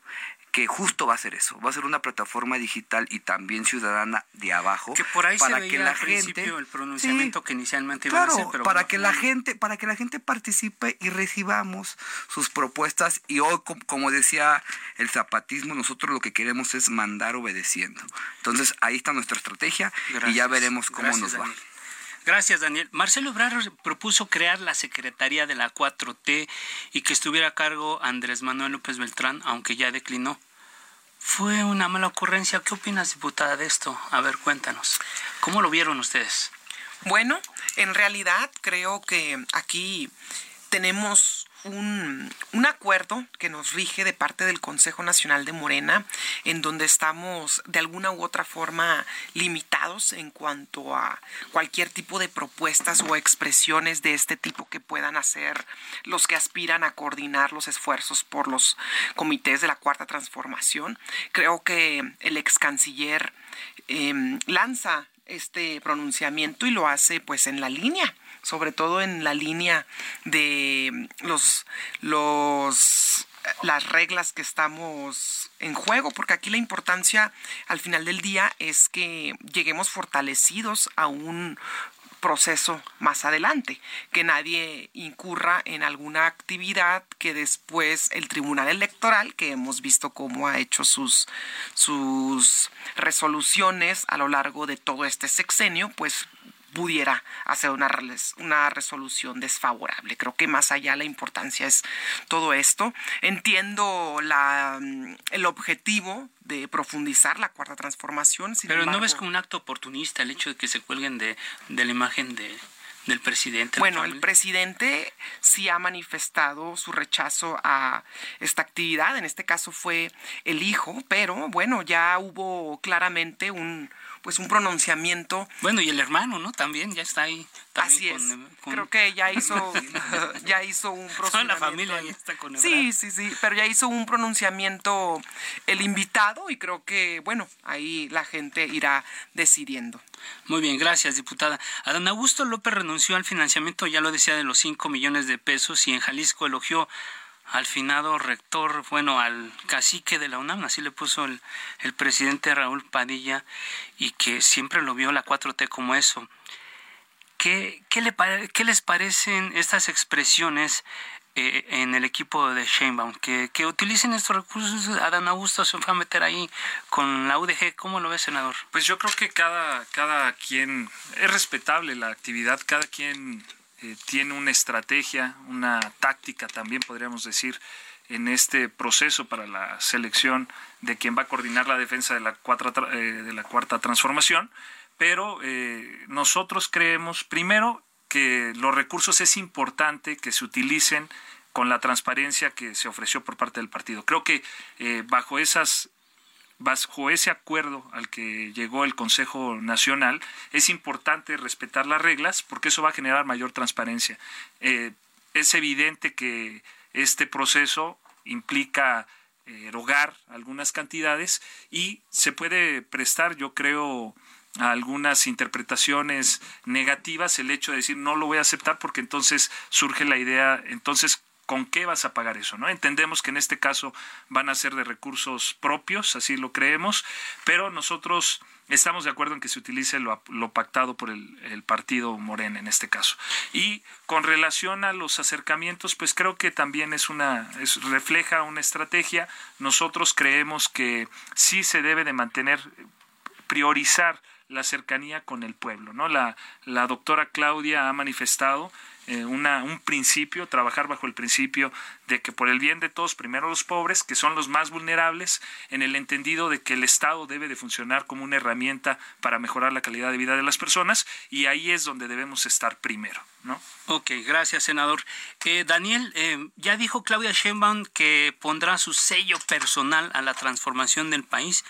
que 0.52 0.68
justo 0.68 1.06
va 1.06 1.14
a 1.14 1.18
ser 1.18 1.34
eso, 1.34 1.60
va 1.60 1.70
a 1.70 1.72
ser 1.72 1.84
una 1.84 2.00
plataforma 2.00 2.58
digital 2.58 3.08
y 3.10 3.18
también 3.18 3.64
ciudadana 3.64 4.24
de 4.34 4.52
abajo 4.52 4.94
que 4.94 5.02
por 5.02 5.26
ahí 5.26 5.36
para 5.36 5.56
se 5.56 5.60
veía 5.62 5.72
que 5.72 5.78
la 5.80 5.90
al 5.90 5.96
gente 5.96 6.44
el 6.44 6.66
pronunciamiento 6.66 7.42
que 7.42 7.54
inicialmente 7.54 8.06
iba 8.06 8.18
claro, 8.18 8.30
a 8.30 8.34
hacer, 8.34 8.46
pero 8.52 8.62
para 8.62 8.82
bueno, 8.82 8.88
que 8.88 8.98
la 8.98 9.10
mm, 9.10 9.16
gente 9.16 9.54
para 9.56 9.76
que 9.76 9.88
la 9.88 9.96
gente 9.96 10.20
participe 10.20 10.96
y 11.00 11.10
recibamos 11.10 11.98
sus 12.28 12.50
propuestas 12.50 13.20
y 13.26 13.40
hoy 13.40 13.58
com- 13.64 13.80
como 13.80 14.12
decía 14.12 14.62
el 14.96 15.10
zapatismo 15.10 15.74
nosotros 15.74 16.12
lo 16.12 16.20
que 16.20 16.32
queremos 16.32 16.76
es 16.76 16.88
mandar 16.88 17.34
obedeciendo. 17.34 18.00
Entonces 18.36 18.74
ahí 18.80 18.94
está 18.96 19.12
nuestra 19.12 19.36
estrategia 19.36 19.92
y 20.28 20.34
ya 20.34 20.46
veremos 20.46 20.88
cómo 20.90 21.08
Gracias, 21.08 21.32
nos 21.32 21.34
va. 21.34 21.38
Daniel. 21.48 21.73
Gracias, 22.24 22.60
Daniel. 22.60 22.88
Marcelo 22.90 23.30
Ebrard 23.30 23.70
propuso 23.82 24.26
crear 24.26 24.58
la 24.60 24.74
Secretaría 24.74 25.46
de 25.46 25.54
la 25.54 25.72
4T 25.72 26.48
y 26.92 27.02
que 27.02 27.12
estuviera 27.12 27.48
a 27.48 27.54
cargo 27.54 28.02
Andrés 28.02 28.42
Manuel 28.42 28.72
López 28.72 28.96
Beltrán, 28.96 29.42
aunque 29.44 29.76
ya 29.76 29.90
declinó. 29.90 30.40
Fue 31.18 31.64
una 31.64 31.88
mala 31.88 32.06
ocurrencia. 32.06 32.60
¿Qué 32.60 32.74
opinas, 32.74 33.14
diputada, 33.14 33.56
de 33.56 33.66
esto? 33.66 33.98
A 34.10 34.20
ver, 34.22 34.38
cuéntanos. 34.38 35.00
¿Cómo 35.40 35.60
lo 35.60 35.68
vieron 35.68 36.00
ustedes? 36.00 36.50
Bueno, 37.02 37.38
en 37.76 37.94
realidad 37.94 38.50
creo 38.62 39.02
que 39.02 39.44
aquí 39.52 40.10
tenemos 40.70 41.46
un, 41.64 42.30
acuerdo 42.66 43.24
que 43.38 43.48
nos 43.48 43.72
rige 43.72 44.04
de 44.04 44.12
parte 44.12 44.44
del 44.44 44.60
Consejo 44.60 45.02
Nacional 45.02 45.44
de 45.44 45.52
Morena, 45.52 46.04
en 46.44 46.62
donde 46.62 46.84
estamos 46.84 47.62
de 47.66 47.78
alguna 47.78 48.10
u 48.10 48.22
otra 48.22 48.44
forma 48.44 49.06
limitados 49.32 50.12
en 50.12 50.30
cuanto 50.30 50.94
a 50.94 51.20
cualquier 51.52 51.88
tipo 51.88 52.18
de 52.18 52.28
propuestas 52.28 53.02
o 53.02 53.16
expresiones 53.16 54.02
de 54.02 54.14
este 54.14 54.36
tipo 54.36 54.68
que 54.68 54.80
puedan 54.80 55.16
hacer 55.16 55.64
los 56.04 56.26
que 56.26 56.36
aspiran 56.36 56.84
a 56.84 56.92
coordinar 56.92 57.52
los 57.52 57.68
esfuerzos 57.68 58.24
por 58.24 58.48
los 58.48 58.76
comités 59.14 59.60
de 59.60 59.68
la 59.68 59.76
Cuarta 59.76 60.06
Transformación. 60.06 60.98
Creo 61.32 61.62
que 61.62 62.14
el 62.20 62.36
ex 62.36 62.58
canciller 62.58 63.32
em, 63.88 64.38
lanza 64.46 65.06
este 65.26 65.80
pronunciamiento 65.80 66.66
y 66.66 66.70
lo 66.70 66.86
hace 66.86 67.20
pues 67.20 67.46
en 67.46 67.60
la 67.60 67.68
línea, 67.68 68.14
sobre 68.44 68.70
todo 68.70 69.02
en 69.02 69.24
la 69.24 69.34
línea 69.34 69.86
de 70.24 71.08
los 71.20 71.66
los 72.00 73.26
las 73.62 73.84
reglas 73.84 74.32
que 74.32 74.42
estamos 74.42 75.50
en 75.58 75.74
juego, 75.74 76.10
porque 76.10 76.32
aquí 76.32 76.50
la 76.50 76.56
importancia 76.56 77.32
al 77.66 77.78
final 77.78 78.04
del 78.04 78.20
día 78.20 78.52
es 78.58 78.88
que 78.88 79.34
lleguemos 79.52 79.90
fortalecidos 79.90 80.88
a 80.96 81.08
un 81.08 81.58
proceso 82.24 82.80
más 83.00 83.26
adelante, 83.26 83.78
que 84.10 84.24
nadie 84.24 84.88
incurra 84.94 85.60
en 85.66 85.82
alguna 85.82 86.24
actividad 86.24 87.04
que 87.18 87.34
después 87.34 88.08
el 88.12 88.28
Tribunal 88.28 88.68
Electoral, 88.68 89.34
que 89.34 89.50
hemos 89.50 89.82
visto 89.82 90.08
cómo 90.08 90.48
ha 90.48 90.58
hecho 90.58 90.84
sus, 90.84 91.28
sus 91.74 92.70
resoluciones 92.96 94.06
a 94.08 94.16
lo 94.16 94.28
largo 94.28 94.64
de 94.64 94.78
todo 94.78 95.04
este 95.04 95.28
sexenio, 95.28 95.90
pues 95.96 96.26
pudiera 96.74 97.22
hacer 97.44 97.70
una, 97.70 97.88
res- 97.88 98.34
una 98.38 98.68
resolución 98.70 99.40
desfavorable. 99.40 100.16
Creo 100.16 100.34
que 100.34 100.46
más 100.48 100.72
allá 100.72 100.96
la 100.96 101.04
importancia 101.04 101.66
es 101.66 101.82
todo 102.28 102.52
esto. 102.52 102.92
Entiendo 103.22 104.18
la, 104.22 104.78
mm, 104.80 105.16
el 105.30 105.46
objetivo 105.46 106.28
de 106.40 106.68
profundizar 106.68 107.38
la 107.40 107.48
cuarta 107.48 107.76
transformación. 107.76 108.56
sin 108.56 108.68
Pero 108.68 108.80
no 108.80 108.84
embargo- 108.84 109.02
ves 109.02 109.14
como 109.14 109.28
un 109.30 109.36
acto 109.36 109.56
oportunista 109.58 110.22
el 110.22 110.30
hecho 110.30 110.50
de 110.50 110.56
que 110.56 110.68
se 110.68 110.80
cuelguen 110.80 111.18
de, 111.18 111.36
de 111.68 111.84
la 111.84 111.90
imagen 111.90 112.34
de, 112.34 112.54
del 113.06 113.20
presidente. 113.20 113.80
Bueno, 113.80 114.04
el 114.04 114.18
presidente 114.20 115.12
sí 115.40 115.68
ha 115.68 115.78
manifestado 115.78 116.76
su 116.76 116.90
rechazo 116.92 117.58
a 117.64 118.02
esta 118.40 118.62
actividad, 118.62 119.16
en 119.18 119.24
este 119.24 119.44
caso 119.44 119.72
fue 119.72 120.10
el 120.44 120.62
hijo, 120.62 121.02
pero 121.08 121.48
bueno, 121.48 121.82
ya 121.82 122.16
hubo 122.18 122.80
claramente 122.80 123.50
un 123.50 123.90
pues 124.24 124.38
un 124.40 124.48
pronunciamiento 124.48 125.46
Bueno, 125.60 125.80
y 125.82 125.90
el 125.90 126.00
hermano, 126.00 126.38
¿no? 126.40 126.50
También 126.50 126.92
ya 126.94 127.02
está 127.02 127.22
ahí. 127.22 127.46
Así 127.74 128.08
es. 128.08 128.22
con- 128.62 128.72
Creo 128.72 128.88
que 128.88 129.12
ya 129.12 129.30
hizo, 129.32 129.54
ya 130.46 130.62
hizo 130.64 130.90
un 130.92 131.06
Toda 131.16 131.16
pronunciamiento. 131.30 131.54
la 131.54 131.60
familia 131.60 132.02
ya 132.02 132.10
está 132.10 132.36
con 132.38 132.58
Sí, 132.58 132.92
sí, 132.92 133.10
sí, 133.10 133.30
pero 133.42 133.54
ya 133.54 133.66
hizo 133.66 133.86
un 133.86 134.06
pronunciamiento 134.06 135.20
el 135.66 135.82
invitado 135.82 136.48
y 136.50 136.56
creo 136.56 136.82
que, 136.84 137.20
bueno, 137.20 137.46
ahí 137.64 138.08
la 138.08 138.24
gente 138.24 138.66
irá 138.66 139.04
decidiendo. 139.34 140.00
Muy 140.46 140.60
bien, 140.62 140.78
gracias, 140.78 141.16
diputada. 141.16 141.60
Adán 141.84 142.08
Augusto 142.08 142.44
López 142.46 142.72
renunció 142.72 143.16
al 143.16 143.24
financiamiento, 143.24 143.86
ya 143.86 144.00
lo 144.00 144.10
decía, 144.10 144.34
de 144.36 144.44
los 144.44 144.58
5 144.58 144.88
millones 144.88 145.26
de 145.26 145.36
pesos 145.36 145.86
y 145.86 145.92
en 145.92 146.00
Jalisco 146.00 146.46
elogió 146.46 146.88
al 147.52 147.66
finado 147.66 148.18
rector, 148.18 148.84
bueno, 148.90 149.20
al 149.20 149.52
cacique 149.66 150.18
de 150.18 150.28
la 150.28 150.38
UNAM, 150.38 150.64
así 150.64 150.80
le 150.80 150.90
puso 150.90 151.24
el, 151.24 151.40
presidente 151.96 152.54
Raúl 152.54 152.84
Padilla, 152.84 153.44
y 153.98 154.10
que 154.12 154.40
siempre 154.42 154.82
lo 154.82 154.94
vio 154.94 155.12
la 155.12 155.24
4T 155.24 155.68
como 155.68 155.94
eso. 155.94 156.28
¿Qué, 157.36 157.82
qué, 157.90 158.00
le 158.00 158.14
les 158.64 158.80
parecen 158.80 159.52
estas 159.54 159.88
expresiones 159.88 160.84
eh, 161.34 161.66
en 161.68 161.94
el 161.94 162.04
equipo 162.04 162.54
de 162.54 162.64
Sheinbaum? 162.64 163.12
Que, 163.14 163.50
que 163.52 163.66
utilicen 163.66 164.14
estos 164.14 164.36
recursos, 164.36 164.88
Adán 165.00 165.28
Augusto 165.28 165.64
se 165.64 165.78
fue 165.78 165.92
a 165.92 165.94
meter 165.94 166.22
ahí 166.22 166.48
con 166.88 167.28
la 167.28 167.38
UDG, 167.38 167.76
¿cómo 167.76 168.00
lo 168.00 168.08
ve, 168.08 168.18
senador? 168.18 168.56
Pues 168.70 168.86
yo 168.86 168.98
creo 168.98 169.12
que 169.14 169.28
cada, 169.28 169.84
cada 169.92 170.32
quien, 170.32 170.90
es 171.16 171.30
respetable 171.30 171.94
la 171.94 172.08
actividad, 172.08 172.60
cada 172.64 172.86
quien 172.86 173.44
eh, 173.84 173.96
tiene 174.06 174.32
una 174.32 174.50
estrategia, 174.50 175.36
una 175.48 175.78
táctica 176.00 176.46
también 176.46 176.80
podríamos 176.86 177.22
decir 177.24 177.60
en 178.08 178.28
este 178.28 178.70
proceso 178.70 179.26
para 179.26 179.46
la 179.46 179.78
selección 179.80 180.48
de 180.80 180.96
quien 180.96 181.16
va 181.16 181.22
a 181.22 181.28
coordinar 181.28 181.68
la 181.68 181.76
defensa 181.76 182.14
de 182.14 182.20
la, 182.20 182.32
cuarta 182.34 182.72
eh, 182.92 182.96
de 182.96 183.32
la 183.34 183.42
cuarta 183.42 183.78
transformación, 183.80 184.50
pero 184.96 185.38
eh, 185.42 186.04
nosotros 186.08 186.68
creemos 186.68 187.24
primero 187.24 187.82
que 188.08 188.52
los 188.56 188.74
recursos 188.74 189.20
es 189.20 189.36
importante 189.36 190.16
que 190.16 190.32
se 190.32 190.44
utilicen 190.44 191.08
con 191.52 191.68
la 191.68 191.78
transparencia 191.78 192.50
que 192.50 192.74
se 192.74 192.88
ofreció 192.88 193.22
por 193.22 193.36
parte 193.36 193.60
del 193.60 193.68
partido. 193.68 194.04
Creo 194.04 194.24
que 194.24 194.42
eh, 194.78 195.04
bajo 195.06 195.38
esas 195.38 195.90
bajo 196.58 197.10
ese 197.10 197.30
acuerdo 197.30 197.88
al 197.92 198.08
que 198.08 198.52
llegó 198.52 198.84
el 198.84 198.94
Consejo 198.94 199.56
Nacional, 199.56 200.20
es 200.52 200.68
importante 200.68 201.36
respetar 201.36 201.86
las 201.86 202.00
reglas 202.00 202.42
porque 202.42 202.68
eso 202.68 202.82
va 202.82 202.90
a 202.90 202.92
generar 202.92 203.24
mayor 203.24 203.52
transparencia. 203.52 204.18
Eh, 204.60 204.92
es 205.34 205.54
evidente 205.54 206.14
que 206.14 206.62
este 206.92 207.26
proceso 207.26 207.98
implica 208.24 209.06
eh, 209.46 209.66
erogar 209.66 210.16
algunas 210.28 210.72
cantidades 210.72 211.42
y 211.70 212.00
se 212.10 212.32
puede 212.32 212.82
prestar, 212.82 213.36
yo 213.36 213.52
creo, 213.52 214.14
a 214.58 214.70
algunas 214.70 215.26
interpretaciones 215.26 216.40
negativas 216.64 217.38
el 217.38 217.50
hecho 217.50 217.72
de 217.72 217.78
decir 217.78 217.96
no 217.96 218.14
lo 218.14 218.26
voy 218.26 218.38
a 218.38 218.42
aceptar 218.42 218.78
porque 218.78 219.00
entonces 219.00 219.50
surge 219.68 220.04
la 220.04 220.16
idea, 220.16 220.62
entonces 220.66 221.22
¿con 221.46 221.66
qué 221.66 221.86
vas 221.86 222.04
a 222.04 222.14
pagar 222.14 222.36
eso? 222.36 222.58
¿no? 222.58 222.68
Entendemos 222.68 223.22
que 223.22 223.30
en 223.30 223.36
este 223.36 223.58
caso 223.58 223.94
van 224.28 224.48
a 224.48 224.54
ser 224.54 224.74
de 224.74 224.84
recursos 224.84 225.54
propios, 225.60 226.16
así 226.16 226.36
lo 226.36 226.52
creemos, 226.52 227.04
pero 227.44 227.70
nosotros 227.70 228.40
estamos 228.68 229.04
de 229.04 229.10
acuerdo 229.10 229.34
en 229.34 229.40
que 229.40 229.48
se 229.48 229.58
utilice 229.58 230.00
lo, 230.00 230.22
pactado 230.52 230.96
por 230.96 231.10
el, 231.10 231.38
el, 231.44 231.62
partido 231.62 232.16
Morena 232.16 232.58
en 232.58 232.66
este 232.66 232.88
caso. 232.88 233.16
Y 233.52 233.82
con 234.06 234.22
relación 234.22 234.84
a 234.84 234.92
los 234.92 235.18
acercamientos, 235.18 235.94
pues 235.94 236.14
creo 236.14 236.36
que 236.36 236.50
también 236.50 236.92
es 236.92 237.10
una, 237.10 237.50
es, 237.60 237.82
refleja 237.84 238.42
una 238.42 238.60
estrategia. 238.60 239.28
Nosotros 239.58 240.14
creemos 240.14 240.68
que 240.68 241.08
sí 241.34 241.62
se 241.62 241.82
debe 241.82 242.04
de 242.04 242.12
mantener, 242.12 242.60
priorizar 243.46 244.22
la 244.48 244.62
cercanía 244.62 245.22
con 245.22 245.42
el 245.42 245.54
pueblo. 245.54 245.92
¿no? 245.92 246.08
La, 246.08 246.36
la 246.64 246.86
doctora 246.86 247.26
Claudia 247.26 247.88
ha 247.88 247.92
manifestado 247.92 248.72
eh, 249.06 249.24
una, 249.24 249.62
un 249.62 249.78
principio, 249.80 250.46
trabajar 250.46 250.88
bajo 250.88 251.06
el 251.06 251.14
principio 251.14 251.72
de 252.06 252.22
que 252.22 252.32
por 252.32 252.48
el 252.48 252.58
bien 252.58 252.80
de 252.80 252.88
todos, 252.88 253.14
primero 253.14 253.48
los 253.48 253.64
pobres, 253.64 254.02
que 254.02 254.14
son 254.14 254.34
los 254.34 254.48
más 254.48 254.70
vulnerables, 254.70 255.42
en 255.70 255.82
el 255.82 255.96
entendido 255.96 256.48
de 256.48 256.62
que 256.62 256.74
el 256.74 256.84
Estado 256.84 257.26
debe 257.26 257.48
de 257.48 257.56
funcionar 257.56 258.06
como 258.06 258.24
una 258.24 258.36
herramienta 258.36 258.98
para 259.20 259.38
mejorar 259.38 259.72
la 259.72 259.82
calidad 259.82 260.10
de 260.10 260.18
vida 260.18 260.36
de 260.36 260.42
las 260.42 260.58
personas, 260.58 261.06
y 261.30 261.46
ahí 261.46 261.70
es 261.70 261.84
donde 261.84 262.08
debemos 262.08 262.46
estar 262.46 262.78
primero. 262.78 263.20
¿no? 263.42 263.60
Ok, 263.86 264.10
gracias, 264.26 264.64
senador. 264.64 265.04
Eh, 265.44 265.64
Daniel, 265.64 266.12
eh, 266.16 266.48
ya 266.56 266.76
dijo 266.76 267.02
Claudia 267.04 267.32
Sheinbaum 267.32 267.84
que 267.84 268.34
pondrá 268.40 268.78
su 268.78 268.92
sello 268.94 269.38
personal 269.46 270.10
a 270.14 270.22
la 270.22 270.34
transformación 270.34 271.10
del 271.10 271.24
país 271.24 271.64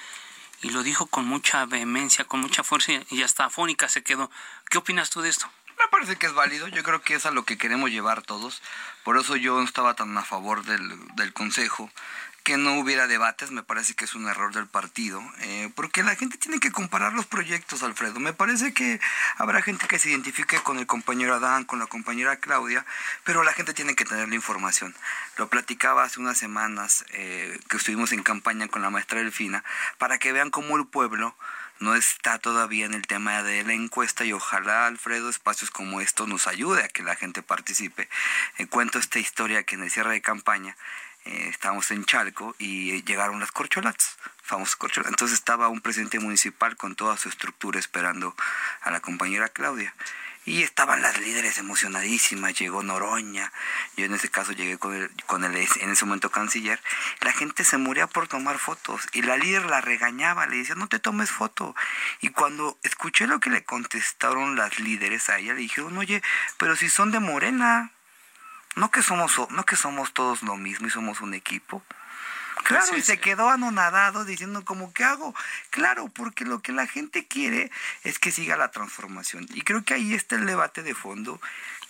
y 0.62 0.70
lo 0.70 0.82
dijo 0.82 1.06
con 1.06 1.26
mucha 1.26 1.66
vehemencia, 1.66 2.24
con 2.24 2.40
mucha 2.40 2.62
fuerza 2.62 2.92
y 3.10 3.22
hasta 3.22 3.44
afónica 3.46 3.88
se 3.88 4.02
quedó. 4.02 4.30
¿Qué 4.70 4.78
opinas 4.78 5.10
tú 5.10 5.20
de 5.20 5.28
esto? 5.28 5.50
Me 5.78 5.88
parece 5.90 6.16
que 6.16 6.26
es 6.26 6.34
válido, 6.34 6.68
yo 6.68 6.82
creo 6.82 7.02
que 7.02 7.14
es 7.14 7.26
a 7.26 7.30
lo 7.30 7.44
que 7.44 7.58
queremos 7.58 7.90
llevar 7.90 8.22
todos, 8.22 8.62
por 9.04 9.16
eso 9.16 9.36
yo 9.36 9.56
no 9.56 9.64
estaba 9.64 9.94
tan 9.94 10.16
a 10.16 10.22
favor 10.22 10.64
del, 10.64 10.98
del 11.16 11.32
consejo 11.32 11.90
que 12.44 12.58
no 12.58 12.78
hubiera 12.78 13.06
debates, 13.06 13.50
me 13.50 13.62
parece 13.62 13.94
que 13.94 14.04
es 14.04 14.14
un 14.14 14.28
error 14.28 14.52
del 14.52 14.66
partido, 14.66 15.22
eh, 15.40 15.70
porque 15.74 16.02
la 16.02 16.14
gente 16.14 16.36
tiene 16.36 16.60
que 16.60 16.70
comparar 16.70 17.14
los 17.14 17.24
proyectos, 17.24 17.82
Alfredo. 17.82 18.20
Me 18.20 18.34
parece 18.34 18.74
que 18.74 19.00
habrá 19.38 19.62
gente 19.62 19.86
que 19.88 19.98
se 19.98 20.10
identifique 20.10 20.58
con 20.58 20.78
el 20.78 20.86
compañero 20.86 21.34
Adán, 21.34 21.64
con 21.64 21.78
la 21.78 21.86
compañera 21.86 22.36
Claudia, 22.36 22.84
pero 23.24 23.44
la 23.44 23.54
gente 23.54 23.72
tiene 23.72 23.96
que 23.96 24.04
tener 24.04 24.28
la 24.28 24.34
información. 24.34 24.94
Lo 25.38 25.48
platicaba 25.48 26.04
hace 26.04 26.20
unas 26.20 26.36
semanas 26.36 27.06
eh, 27.12 27.58
que 27.70 27.78
estuvimos 27.78 28.12
en 28.12 28.22
campaña 28.22 28.68
con 28.68 28.82
la 28.82 28.90
maestra 28.90 29.20
Delfina, 29.20 29.64
para 29.96 30.18
que 30.18 30.32
vean 30.32 30.50
cómo 30.50 30.76
el 30.76 30.86
pueblo 30.86 31.34
no 31.84 31.94
está 31.94 32.38
todavía 32.38 32.86
en 32.86 32.94
el 32.94 33.06
tema 33.06 33.42
de 33.42 33.62
la 33.62 33.74
encuesta 33.74 34.24
y 34.24 34.32
ojalá 34.32 34.86
Alfredo 34.86 35.28
espacios 35.28 35.70
como 35.70 36.00
estos 36.00 36.26
nos 36.26 36.46
ayude 36.46 36.82
a 36.82 36.88
que 36.88 37.02
la 37.02 37.14
gente 37.14 37.42
participe. 37.42 38.08
Eh, 38.56 38.66
cuento 38.66 38.98
esta 38.98 39.18
historia 39.18 39.64
que 39.64 39.74
en 39.74 39.82
el 39.82 39.90
cierre 39.90 40.12
de 40.12 40.22
campaña 40.22 40.76
eh, 41.26 41.48
estábamos 41.50 41.90
en 41.90 42.06
Chalco 42.06 42.56
y 42.58 43.02
llegaron 43.04 43.38
las 43.38 43.52
corcholatas, 43.52 44.16
famosas 44.42 44.76
corcholatas. 44.76 45.12
Entonces 45.12 45.36
estaba 45.36 45.68
un 45.68 45.82
presidente 45.82 46.18
municipal 46.20 46.74
con 46.78 46.96
toda 46.96 47.18
su 47.18 47.28
estructura 47.28 47.78
esperando 47.78 48.34
a 48.80 48.90
la 48.90 49.00
compañera 49.00 49.50
Claudia. 49.50 49.94
Y 50.46 50.62
estaban 50.62 51.00
las 51.00 51.18
líderes 51.18 51.58
emocionadísimas, 51.58 52.54
llegó 52.54 52.82
Noroña, 52.82 53.50
yo 53.96 54.04
en 54.04 54.14
ese 54.14 54.28
caso 54.28 54.52
llegué 54.52 54.76
con 54.76 54.94
el, 54.94 55.10
con 55.26 55.44
el 55.44 55.56
en 55.56 55.90
ese 55.90 56.04
momento 56.04 56.30
canciller, 56.30 56.80
la 57.20 57.32
gente 57.32 57.64
se 57.64 57.78
moría 57.78 58.06
por 58.06 58.28
tomar 58.28 58.58
fotos 58.58 59.06
y 59.12 59.22
la 59.22 59.36
líder 59.38 59.64
la 59.64 59.80
regañaba, 59.80 60.46
le 60.46 60.58
decía, 60.58 60.74
no 60.74 60.88
te 60.88 60.98
tomes 60.98 61.30
foto. 61.30 61.74
Y 62.20 62.28
cuando 62.28 62.78
escuché 62.82 63.26
lo 63.26 63.40
que 63.40 63.50
le 63.50 63.64
contestaron 63.64 64.56
las 64.56 64.78
líderes 64.78 65.30
a 65.30 65.38
ella, 65.38 65.54
le 65.54 65.60
dijeron, 65.60 65.96
oye, 65.96 66.22
pero 66.58 66.76
si 66.76 66.88
son 66.88 67.10
de 67.10 67.20
Morena, 67.20 67.90
no 68.76 68.90
que 68.90 69.02
somos, 69.02 69.38
no 69.50 69.64
que 69.64 69.76
somos 69.76 70.12
todos 70.12 70.42
lo 70.42 70.56
mismo 70.56 70.86
y 70.86 70.90
somos 70.90 71.20
un 71.20 71.34
equipo. 71.34 71.82
Claro, 72.64 72.96
y 72.96 73.02
se 73.02 73.18
quedó 73.18 73.50
anonadado 73.50 74.24
diciendo 74.24 74.64
como, 74.64 74.92
¿qué 74.92 75.04
hago? 75.04 75.34
Claro, 75.70 76.08
porque 76.08 76.44
lo 76.44 76.60
que 76.60 76.72
la 76.72 76.86
gente 76.86 77.26
quiere 77.26 77.70
es 78.04 78.18
que 78.18 78.32
siga 78.32 78.56
la 78.56 78.70
transformación. 78.70 79.46
Y 79.52 79.60
creo 79.60 79.84
que 79.84 79.94
ahí 79.94 80.14
está 80.14 80.36
el 80.36 80.46
debate 80.46 80.82
de 80.82 80.94
fondo 80.94 81.40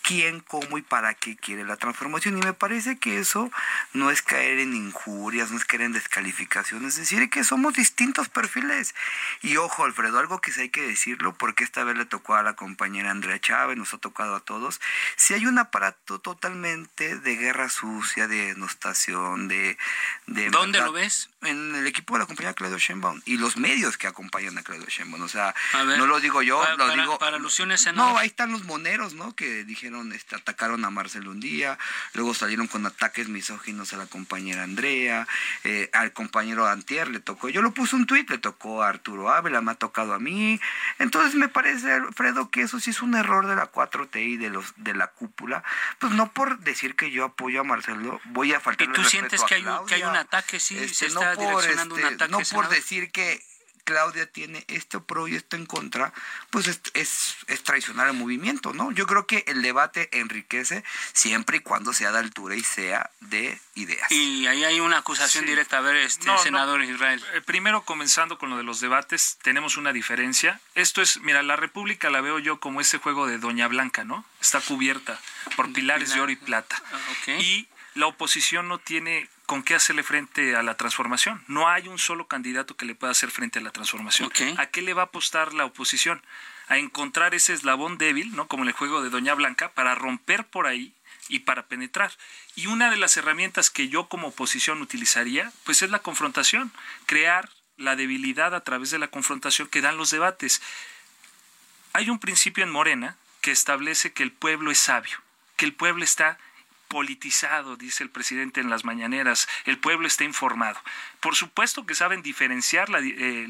quién, 0.05 0.41
cómo 0.41 0.77
y 0.79 0.83
para 0.83 1.15
qué 1.15 1.35
quiere 1.37 1.65
la 1.65 1.77
transformación. 1.77 2.39
Y 2.39 2.43
me 2.43 2.53
parece 2.53 2.99
que 2.99 3.19
eso 3.19 3.51
no 3.95 4.11
es 4.11 4.23
caer 4.23 4.61
en 4.61 4.75
injurias, 4.75 5.51
no 5.51 5.57
es 5.57 5.65
caer 5.65 5.83
en 5.83 5.93
descalificaciones, 5.93 6.95
es 6.95 7.11
decir, 7.11 7.29
que 7.31 7.43
somos 7.43 7.75
distintos 7.75 8.29
perfiles. 8.29 8.95
Y 9.43 9.57
ojo, 9.57 9.85
Alfredo, 9.85 10.19
algo 10.19 10.41
que 10.41 10.53
sí 10.53 10.61
hay 10.61 10.69
que 10.69 10.83
decirlo, 10.83 11.35
porque 11.35 11.65
esta 11.65 11.83
vez 11.85 11.97
le 11.97 12.05
tocó 12.05 12.35
a 12.35 12.43
la 12.43 12.55
compañera 12.55 13.11
Andrea 13.11 13.41
Chávez, 13.41 13.79
nos 13.79 13.95
ha 13.95 13.99
tocado 13.99 14.37
a 14.37 14.41
todos, 14.41 14.81
si 15.17 15.33
hay 15.33 15.47
un 15.47 15.59
aparato 15.59 16.21
totalmente 16.21 17.19
de 17.19 17.37
guerra 17.37 17.71
sucia, 17.71 18.29
de 18.29 18.47
denostación, 18.49 19.49
de... 19.49 19.79
de 20.27 20.51
¿Dónde 20.51 20.81
lo 20.81 20.93
ves? 20.93 21.31
En 21.45 21.75
el 21.75 21.87
equipo 21.87 22.15
de 22.15 22.21
la 22.21 22.27
compañía 22.27 22.55
Claudio 22.55 22.79
Sheinbaum 22.79 23.21
y 23.25 23.37
los 23.37 23.57
medios 23.57 23.97
que 23.97 24.07
acompañan 24.07 24.57
a 24.59 24.63
Claudio 24.63 24.87
Sheinbaum. 24.89 25.23
O 25.23 25.29
sea, 25.29 25.55
no 25.99 26.07
lo 26.07 26.21
digo 26.21 26.43
yo, 26.43 26.63
lo 26.77 26.91
digo... 26.91 27.19
Para 27.19 27.37
alusiones 27.37 27.87
en 27.87 27.97
No, 27.97 28.19
ahí 28.19 28.29
están 28.29 28.53
los 28.53 28.65
moneros, 28.65 29.15
¿no? 29.15 29.35
Que 29.35 29.65
dijeron 29.65 30.13
este, 30.13 30.37
atacaron 30.37 30.85
a 30.85 30.91
Marcelo 30.91 31.31
un 31.31 31.41
día, 31.41 31.79
luego 32.13 32.35
salieron 32.35 32.67
con 32.67 32.87
ataques 32.87 33.29
misóginos 33.29 33.93
a 33.93 33.97
la 33.97 34.07
compañera 34.07 34.63
Andrea, 34.63 35.27
eh, 35.65 35.91
al 35.93 36.13
compañero 36.13 36.67
Antier 36.67 37.09
le 37.09 37.21
tocó, 37.21 37.49
yo 37.49 37.63
lo 37.63 37.73
puse 37.73 37.97
un 37.97 38.07
tuit, 38.07 38.29
le 38.31 38.39
tocó 38.39 38.83
a 38.83 38.89
Arturo 38.89 39.31
Ávila, 39.31 39.61
me 39.61 39.73
ha 39.73 39.75
tocado 39.75 40.15
a 40.15 40.19
mí. 40.19 40.61
Entonces 40.99 41.35
me 41.35 41.49
parece, 41.49 41.93
Alfredo, 41.93 42.51
que 42.51 42.63
eso 42.63 42.81
sí 42.81 42.91
es 42.91 43.03
un 43.03 43.15
error 43.15 43.47
de 43.47 43.57
la 43.57 43.71
4T 43.71 44.17
y 44.21 44.37
de 44.37 44.51
los 44.51 44.73
de 44.77 44.95
la 44.95 45.09
cúpula. 45.09 45.63
Pues 45.99 46.13
no 46.13 46.33
por 46.33 46.59
decir 46.61 46.97
que 46.97 47.11
yo 47.11 47.25
apoyo 47.25 47.61
a 47.61 47.65
Marcelo, 47.65 48.21
voy 48.27 48.53
a 48.53 48.61
faltar 48.61 48.89
¿Y 48.89 48.93
tú 48.93 49.05
sientes 49.05 49.43
que 49.45 49.55
hay, 49.55 49.67
que 49.87 49.95
hay, 49.95 50.03
un 50.03 50.17
ataque, 50.17 50.61
sí, 50.61 50.77
se 50.77 50.85
este, 50.85 51.07
está 51.07 51.34
direccionando 51.37 51.95
un 51.95 52.01
este, 52.01 52.15
ataque? 52.15 52.31
No 52.31 52.39
por 52.53 52.69
decir 52.69 53.11
que 53.11 53.43
Claudia 53.85 54.27
tiene 54.27 54.65
este 54.69 54.99
pro 54.99 55.29
y 55.29 55.37
esto 55.37 55.57
en 55.57 55.67
contra, 55.67 56.13
pues 56.51 56.67
es, 56.67 56.81
es, 56.95 57.63
traicionar 57.63 58.09
el 58.09 58.15
movimiento, 58.15 58.73
¿no? 58.73 58.91
Yo 58.91 59.07
creo 59.07 59.27
que 59.27 59.45
el 59.47 59.63
debate 59.63 60.09
enriquece 60.13 60.83
siempre 61.13 61.59
y 61.59 61.61
cuando 61.61 61.93
sea 61.93 62.11
de 62.11 62.19
altura 62.19 62.57
y 62.57 62.65
sea 62.65 63.11
de 63.21 63.59
ideas. 63.75 64.11
Y 64.11 64.47
ahí 64.47 64.65
hay 64.65 64.81
una 64.81 64.99
acusación 64.99 65.47
directa, 65.47 65.79
a 65.79 65.81
ver, 65.83 65.97
este 65.97 66.27
senador 66.39 66.83
Israel. 66.83 67.23
Eh, 67.35 67.41
primero, 67.43 67.85
comenzando 67.85 68.39
con 68.39 68.51
lo 68.51 68.57
de 68.57 68.65
los 68.65 68.81
debates, 68.81 69.39
tenemos 69.43 69.77
una 69.77 69.93
diferencia. 69.93 70.61
Esto 70.75 71.03
es, 71.03 71.21
mira, 71.21 71.43
la 71.43 71.57
República 71.57 72.11
la 72.11 72.21
veo 72.21 72.39
yo 72.39 72.61
como 72.61 72.81
ese 72.81 72.99
juego 72.99 73.27
de 73.27 73.39
Doña 73.39 73.69
Blanca, 73.69 74.05
¿no? 74.05 74.25
Está 74.41 74.61
cubierta 74.61 75.21
por 75.57 75.73
pilares 75.73 76.15
de 76.15 76.21
oro 76.21 76.33
y 76.33 76.37
plata. 76.37 76.83
Ah, 76.93 77.31
y 77.39 77.69
la 77.95 78.07
oposición 78.07 78.69
no 78.69 78.79
tiene 78.79 79.29
con 79.47 79.63
qué 79.63 79.75
hacerle 79.75 80.03
frente 80.03 80.57
a 80.57 80.63
la 80.63 80.77
transformación. 80.77 81.45
No 81.47 81.69
hay 81.69 81.89
un 81.89 81.99
solo 81.99 82.27
candidato 82.27 82.77
que 82.77 82.87
le 82.87 82.95
pueda 82.95 83.13
hacer 83.13 83.31
frente 83.31 83.59
a 83.59 83.63
la 83.63 83.71
transformación. 83.71 84.31
¿A 84.59 84.67
qué 84.67 84.83
le 84.83 84.95
va 84.95 85.03
a 85.03 85.07
apostar 85.07 85.55
la 85.55 85.65
oposición? 85.65 86.23
A 86.69 86.79
encontrar 86.79 87.35
ese 87.35 87.53
eslabón 87.53 87.99
débil, 87.99 88.35
¿no? 88.35 88.49
Como 88.49 88.65
en 88.65 88.69
el 88.69 88.75
juego 88.75 89.03
de 89.03 89.11
Doña 89.11 89.35
Blanca, 89.35 89.71
para 89.73 89.95
romper 89.95 90.47
por 90.47 90.67
ahí 90.67 90.93
y 91.29 91.41
para 91.41 91.67
penetrar. 91.67 92.13
Y 92.57 92.67
una 92.67 92.91
de 92.91 92.97
las 92.97 93.17
herramientas 93.17 93.71
que 93.71 93.89
yo 93.89 94.09
como 94.09 94.29
oposición 94.29 94.83
utilizaría, 94.83 95.53
pues 95.65 95.83
es 95.83 95.91
la 95.91 96.01
confrontación, 96.01 96.73
crear 97.07 97.51
la 97.77 97.97
debilidad 97.97 98.55
a 98.55 98.65
través 98.65 98.91
de 98.91 98.99
la 98.99 99.09
confrontación 99.09 99.69
que 99.69 99.81
dan 99.81 99.97
los 99.97 100.11
debates. 100.11 100.63
Hay 101.93 102.11
un 102.11 102.19
principio 102.19 102.65
en 102.65 102.71
Morena 102.71 103.17
que 103.41 103.51
establece 103.51 104.13
que 104.13 104.23
el 104.23 104.33
pueblo 104.33 104.71
es 104.71 104.79
sabio, 104.79 105.19
que 105.57 105.65
el 105.65 105.75
pueblo 105.75 106.03
está 106.03 106.39
politizado, 106.89 107.77
dice 107.77 108.03
el 108.03 108.11
presidente 108.11 108.61
en 108.61 108.71
las 108.71 108.85
mañaneras, 108.85 109.49
el 109.65 109.79
pueblo 109.79 110.07
está 110.07 110.25
informado. 110.25 110.81
Por 111.21 111.35
supuesto 111.35 111.87
que 111.87 111.95
saben 111.95 112.23
diferenciar 112.23 112.89
eh, 113.03 113.47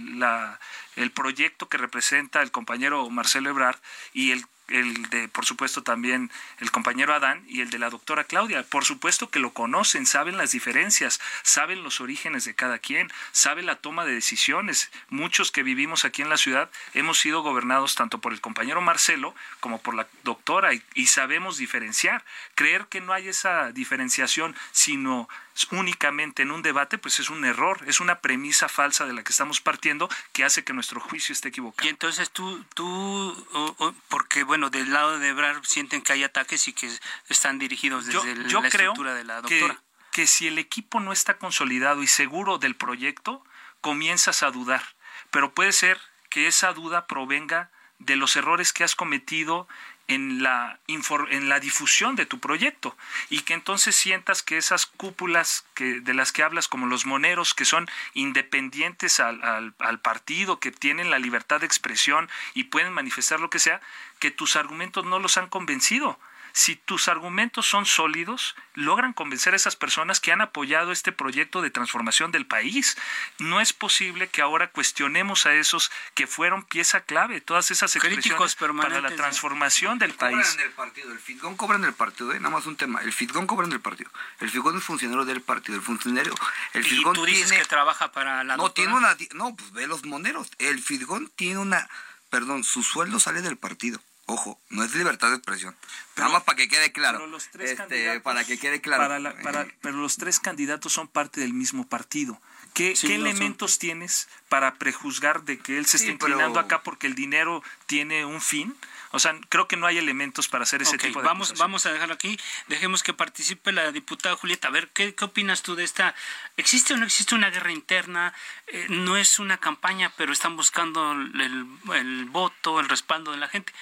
el 0.96 1.10
proyecto 1.10 1.68
que 1.68 1.78
representa 1.78 2.42
el 2.42 2.50
compañero 2.50 3.08
Marcelo 3.10 3.50
Ebrard 3.50 3.78
y 4.12 4.32
el 4.32 4.46
el 4.68 5.09
de, 5.11 5.29
por 5.29 5.44
supuesto, 5.44 5.83
también 5.83 6.31
el 6.59 6.70
compañero 6.70 7.14
Adán 7.14 7.44
y 7.46 7.61
el 7.61 7.70
de 7.70 7.79
la 7.79 7.90
doctora 7.90 8.24
Claudia. 8.24 8.62
Por 8.62 8.85
supuesto 8.85 9.31
que 9.31 9.38
lo 9.38 9.53
conocen, 9.53 10.07
saben 10.07 10.37
las 10.37 10.53
diferencias, 10.53 11.20
saben 11.42 11.83
los 11.83 12.00
orígenes 12.00 12.44
de 12.44 12.55
cada 12.55 12.79
quien, 12.79 13.11
saben 13.33 13.66
la 13.66 13.77
toma 13.77 14.05
de 14.05 14.14
decisiones. 14.14 14.90
Muchos 15.11 15.53
que 15.53 15.62
vivimos 15.62 16.05
aquí 16.05 16.22
en 16.22 16.31
la 16.31 16.37
ciudad 16.37 16.70
hemos 16.94 17.18
sido 17.18 17.42
gobernados 17.42 17.94
tanto 17.94 18.18
por 18.18 18.33
el 18.33 18.40
compañero 18.40 18.81
Marcelo 18.81 19.35
como 19.61 19.81
por 19.81 19.94
la 19.94 20.09
doctora 20.22 20.74
y, 20.74 20.83
y 20.94 21.07
sabemos 21.07 21.59
diferenciar. 21.59 22.24
Creer 22.55 22.87
que 22.87 23.00
no 23.00 23.12
hay 23.12 23.29
esa 23.29 23.72
diferenciación, 23.72 24.57
sino 24.72 25.29
únicamente 25.70 26.42
en 26.42 26.50
un 26.50 26.62
debate, 26.62 26.98
pues 26.98 27.20
es 27.20 27.30
un 27.30 27.44
error, 27.44 27.82
es 27.86 28.00
una 28.00 28.20
premisa 28.20 28.68
falsa 28.68 29.06
de 29.06 29.12
la 29.12 29.22
que 29.22 29.30
estamos 29.30 29.60
partiendo 29.60 30.08
que 30.32 30.44
hace 30.44 30.64
que 30.64 30.72
nuestro 30.72 31.00
juicio 31.00 31.32
esté 31.32 31.48
equivocado. 31.48 31.86
Y 31.86 31.90
entonces 31.90 32.30
tú, 32.30 32.64
tú 32.74 33.94
porque 34.08 34.42
bueno, 34.42 34.70
del 34.70 34.92
lado 34.92 35.18
de 35.18 35.28
Ebrar 35.28 35.64
sienten 35.64 36.02
que 36.02 36.12
hay 36.12 36.24
ataques 36.24 36.66
y 36.68 36.72
que 36.72 36.90
están 37.28 37.58
dirigidos 37.58 38.06
desde 38.06 38.34
la 38.34 38.66
estructura 38.66 39.14
de 39.14 39.24
la 39.24 39.40
doctora. 39.40 39.74
Que, 40.10 40.22
que 40.22 40.26
si 40.26 40.48
el 40.48 40.58
equipo 40.58 41.00
no 41.00 41.12
está 41.12 41.38
consolidado 41.38 42.02
y 42.02 42.06
seguro 42.06 42.58
del 42.58 42.74
proyecto, 42.74 43.44
comienzas 43.80 44.42
a 44.42 44.50
dudar. 44.50 44.82
Pero 45.30 45.54
puede 45.54 45.72
ser 45.72 46.00
que 46.30 46.46
esa 46.46 46.72
duda 46.72 47.06
provenga 47.06 47.70
de 47.98 48.16
los 48.16 48.36
errores 48.36 48.72
que 48.72 48.84
has 48.84 48.96
cometido 48.96 49.68
en 50.08 50.42
la, 50.42 50.78
en 50.86 51.48
la 51.48 51.60
difusión 51.60 52.16
de 52.16 52.26
tu 52.26 52.38
proyecto. 52.38 52.96
Y 53.30 53.40
que 53.40 53.54
entonces 53.54 53.96
sientas 53.96 54.42
que 54.42 54.56
esas 54.56 54.86
cúpulas 54.86 55.64
que, 55.74 56.00
de 56.00 56.14
las 56.14 56.32
que 56.32 56.42
hablas, 56.42 56.68
como 56.68 56.86
los 56.86 57.06
moneros, 57.06 57.54
que 57.54 57.64
son 57.64 57.88
independientes 58.14 59.20
al, 59.20 59.42
al, 59.42 59.74
al 59.78 60.00
partido, 60.00 60.60
que 60.60 60.72
tienen 60.72 61.10
la 61.10 61.18
libertad 61.18 61.60
de 61.60 61.66
expresión 61.66 62.28
y 62.54 62.64
pueden 62.64 62.92
manifestar 62.92 63.40
lo 63.40 63.50
que 63.50 63.58
sea, 63.58 63.80
que 64.18 64.30
tus 64.30 64.56
argumentos 64.56 65.04
no 65.04 65.18
los 65.18 65.36
han 65.36 65.48
convencido 65.48 66.18
si 66.54 66.76
tus 66.76 67.08
argumentos 67.08 67.66
son 67.66 67.84
sólidos, 67.84 68.54
logran 68.74 69.12
convencer 69.12 69.54
a 69.54 69.56
esas 69.56 69.74
personas 69.74 70.20
que 70.20 70.30
han 70.30 70.40
apoyado 70.40 70.92
este 70.92 71.10
proyecto 71.10 71.62
de 71.62 71.70
transformación 71.70 72.30
del 72.30 72.46
país. 72.46 72.96
No 73.40 73.60
es 73.60 73.72
posible 73.72 74.28
que 74.28 74.40
ahora 74.40 74.70
cuestionemos 74.70 75.46
a 75.46 75.54
esos 75.54 75.90
que 76.14 76.28
fueron 76.28 76.62
pieza 76.62 77.00
clave, 77.00 77.40
todas 77.40 77.72
esas 77.72 77.96
expresiones 77.96 78.54
para 78.80 79.00
la 79.00 79.10
transformación 79.16 79.98
del 79.98 80.14
país. 80.14 80.46
Cobran 80.46 80.60
el 80.60 80.70
partido, 80.70 81.12
el 81.12 81.18
FITGON 81.18 81.56
cobran 81.56 81.84
el 81.84 81.92
partido, 81.92 82.32
¿eh? 82.32 82.38
nada 82.38 82.50
más 82.50 82.66
un 82.66 82.76
tema. 82.76 83.02
El 83.02 83.12
FITGON 83.12 83.48
cobra 83.48 83.66
en 83.66 83.72
el 83.72 83.80
partido. 83.80 84.12
El 84.38 84.48
FITGON 84.48 84.78
es 84.78 84.84
funcionario 84.84 85.24
del 85.24 85.40
partido. 85.40 85.76
El 85.76 85.82
funcionario, 85.82 86.32
el 86.72 86.86
¿Y 86.86 87.02
tú 87.02 87.24
dices 87.26 87.50
que 87.50 87.64
trabaja 87.64 88.12
para 88.12 88.44
la 88.44 88.56
No, 88.56 88.70
tiene 88.70 88.94
una, 88.94 89.16
no, 89.32 89.56
pues 89.56 89.72
ve 89.72 89.88
los 89.88 90.04
moneros. 90.04 90.52
El 90.58 90.80
FITGON 90.80 91.32
tiene 91.34 91.58
una, 91.58 91.90
perdón, 92.30 92.62
su 92.62 92.84
sueldo 92.84 93.18
sale 93.18 93.42
del 93.42 93.56
partido. 93.56 94.00
Ojo, 94.26 94.58
no 94.70 94.84
es 94.84 94.94
libertad 94.94 95.28
de 95.28 95.37
expresión. 95.37 95.76
Nada 96.16 96.30
más 96.30 96.44
para 96.44 96.56
que 96.56 96.68
quede 96.68 96.92
claro. 96.92 97.26
los 97.26 97.48
tres 97.50 97.78
este, 97.78 98.20
para 98.20 98.44
que 98.44 98.58
quede 98.58 98.80
claro. 98.80 99.16
Eh. 99.16 99.76
pero 99.82 99.98
los 99.98 100.16
tres 100.16 100.40
candidatos 100.40 100.92
son 100.92 101.08
parte 101.08 101.40
del 101.40 101.52
mismo 101.52 101.87
partido 101.87 102.40
¿Qué, 102.74 102.94
elementos 103.04 103.78
tienes 103.78 104.28
para 104.48 104.74
prejuzgar 104.74 105.44
de 105.44 105.58
que 105.58 105.78
él 105.78 105.87
se 105.87 105.96
está 105.96 106.10
inclinando 106.10 106.58
acá 106.58 106.82
porque 106.82 107.06
el 107.06 107.14
dinero 107.14 107.62
tiene 107.87 108.24
un 108.24 108.40
fin? 108.40 108.76
O 109.12 109.20
sea, 109.20 109.38
creo 109.48 109.68
que 109.68 109.76
no 109.76 109.87
hay 109.87 109.98
elementos 109.98 110.48
para 110.48 110.64
hacer 110.64 110.82
ese 110.82 110.98
tipo 110.98 111.20
de 111.20 111.26
vamos, 111.26 111.56
Vamos 111.56 111.87
a 111.87 111.92
dejarlo 111.92 112.14
aquí. 112.14 112.37
Dejemos 112.66 113.04
que 113.04 113.14
participe 113.14 113.70
la 113.70 113.92
diputada 113.92 114.34
Julieta. 114.34 114.66
A 114.66 114.70
ver, 114.72 114.88
¿qué, 114.88 115.14
qué 115.14 115.24
opinas 115.24 115.62
tú 115.62 115.76
de 115.76 115.84
esta? 115.84 116.16
¿Existe 116.56 116.94
o 116.94 116.96
no 116.96 117.04
existe 117.04 117.37
una 117.37 117.50
guerra 117.50 117.70
interna? 117.70 118.34
Eh, 118.66 118.87
no 118.88 119.16
es 119.16 119.38
una 119.38 119.58
campaña, 119.58 120.12
pero 120.16 120.32
están 120.32 120.56
buscando 120.56 121.12
el, 121.12 121.64
el 121.94 122.24
voto, 122.24 122.80
el 122.80 122.88
respaldo 122.88 123.30
de 123.30 123.37
la 123.37 123.46
gente 123.46 123.72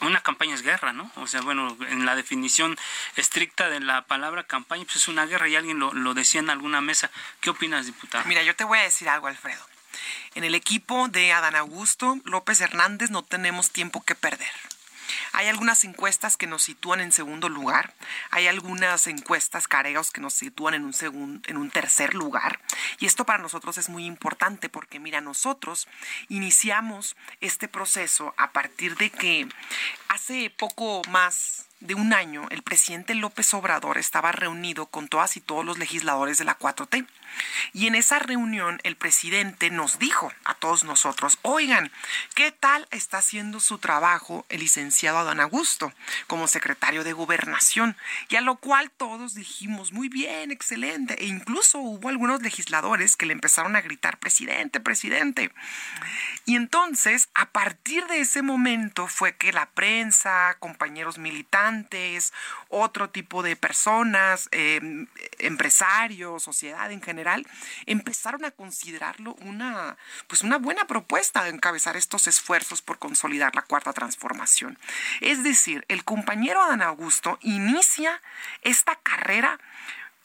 una 0.00 0.20
campaña 0.20 0.54
es 0.54 0.62
guerra, 0.62 0.92
¿no? 0.92 1.10
O 1.16 1.26
sea, 1.26 1.40
bueno, 1.40 1.76
en 1.88 2.06
la 2.06 2.16
definición 2.16 2.76
estricta 3.16 3.68
de 3.68 3.80
la 3.80 4.06
palabra 4.06 4.44
campaña, 4.44 4.84
pues 4.84 4.96
es 4.96 5.08
una 5.08 5.26
guerra 5.26 5.48
y 5.48 5.56
alguien 5.56 5.78
lo, 5.78 5.92
lo 5.92 6.14
decía 6.14 6.40
en 6.40 6.50
alguna 6.50 6.80
mesa. 6.80 7.10
¿Qué 7.40 7.50
opinas, 7.50 7.86
diputada? 7.86 8.24
Mira, 8.24 8.42
yo 8.42 8.54
te 8.54 8.64
voy 8.64 8.78
a 8.78 8.82
decir 8.82 9.08
algo, 9.08 9.26
Alfredo. 9.26 9.64
En 10.34 10.44
el 10.44 10.54
equipo 10.54 11.08
de 11.08 11.32
Adán 11.32 11.56
Augusto 11.56 12.18
López 12.24 12.60
Hernández 12.60 13.10
no 13.10 13.22
tenemos 13.24 13.70
tiempo 13.70 14.04
que 14.04 14.14
perder. 14.14 14.52
Hay 15.32 15.48
algunas 15.48 15.84
encuestas 15.84 16.36
que 16.36 16.46
nos 16.46 16.62
sitúan 16.62 17.00
en 17.00 17.12
segundo 17.12 17.48
lugar, 17.48 17.94
hay 18.30 18.46
algunas 18.46 19.06
encuestas 19.06 19.68
careos 19.68 20.10
que 20.10 20.20
nos 20.20 20.34
sitúan 20.34 20.74
en 20.74 20.84
un, 20.84 21.42
en 21.46 21.56
un 21.56 21.70
tercer 21.70 22.14
lugar. 22.14 22.60
Y 22.98 23.06
esto 23.06 23.24
para 23.24 23.42
nosotros 23.42 23.78
es 23.78 23.88
muy 23.88 24.04
importante 24.04 24.68
porque, 24.68 24.98
mira, 25.00 25.20
nosotros 25.20 25.88
iniciamos 26.28 27.16
este 27.40 27.68
proceso 27.68 28.34
a 28.36 28.52
partir 28.52 28.96
de 28.96 29.10
que 29.10 29.48
hace 30.08 30.50
poco 30.50 31.02
más 31.08 31.67
de 31.80 31.94
un 31.94 32.12
año 32.12 32.46
el 32.50 32.62
presidente 32.62 33.14
López 33.14 33.54
Obrador 33.54 33.98
estaba 33.98 34.32
reunido 34.32 34.86
con 34.86 35.08
todas 35.08 35.36
y 35.36 35.40
todos 35.40 35.64
los 35.64 35.78
legisladores 35.78 36.38
de 36.38 36.44
la 36.44 36.58
4T. 36.58 37.06
Y 37.72 37.86
en 37.86 37.94
esa 37.94 38.18
reunión 38.18 38.80
el 38.82 38.96
presidente 38.96 39.70
nos 39.70 39.98
dijo 39.98 40.32
a 40.44 40.54
todos 40.54 40.84
nosotros, 40.84 41.38
oigan, 41.42 41.92
¿qué 42.34 42.52
tal 42.52 42.88
está 42.90 43.18
haciendo 43.18 43.60
su 43.60 43.78
trabajo 43.78 44.44
el 44.48 44.60
licenciado 44.60 45.18
Adán 45.18 45.40
Augusto 45.40 45.92
como 46.26 46.48
secretario 46.48 47.04
de 47.04 47.12
gobernación? 47.12 47.96
Y 48.28 48.36
a 48.36 48.40
lo 48.40 48.56
cual 48.56 48.90
todos 48.90 49.34
dijimos, 49.34 49.92
muy 49.92 50.08
bien, 50.08 50.50
excelente. 50.50 51.22
E 51.22 51.26
incluso 51.26 51.78
hubo 51.78 52.08
algunos 52.08 52.42
legisladores 52.42 53.16
que 53.16 53.26
le 53.26 53.34
empezaron 53.34 53.76
a 53.76 53.82
gritar, 53.82 54.18
presidente, 54.18 54.80
presidente. 54.80 55.52
Y 56.44 56.56
entonces, 56.56 57.28
a 57.34 57.50
partir 57.50 58.06
de 58.06 58.20
ese 58.20 58.42
momento 58.42 59.06
fue 59.06 59.36
que 59.36 59.52
la 59.52 59.66
prensa, 59.70 60.56
compañeros 60.58 61.18
otro 62.68 63.10
tipo 63.10 63.42
de 63.42 63.56
personas, 63.56 64.48
em, 64.52 65.06
empresarios, 65.38 66.42
sociedad 66.42 66.90
en 66.92 67.02
general, 67.02 67.46
empezaron 67.86 68.44
a 68.44 68.50
considerarlo 68.50 69.34
una, 69.40 69.96
pues 70.26 70.42
una 70.42 70.58
buena 70.58 70.86
propuesta 70.86 71.44
de 71.44 71.50
encabezar 71.50 71.96
estos 71.96 72.26
esfuerzos 72.26 72.82
por 72.82 72.98
consolidar 72.98 73.54
la 73.54 73.62
cuarta 73.62 73.92
transformación. 73.92 74.78
Es 75.20 75.42
decir, 75.42 75.84
el 75.88 76.04
compañero 76.04 76.62
Adán 76.62 76.82
Augusto 76.82 77.38
inicia 77.42 78.20
esta 78.62 78.96
carrera 78.96 79.58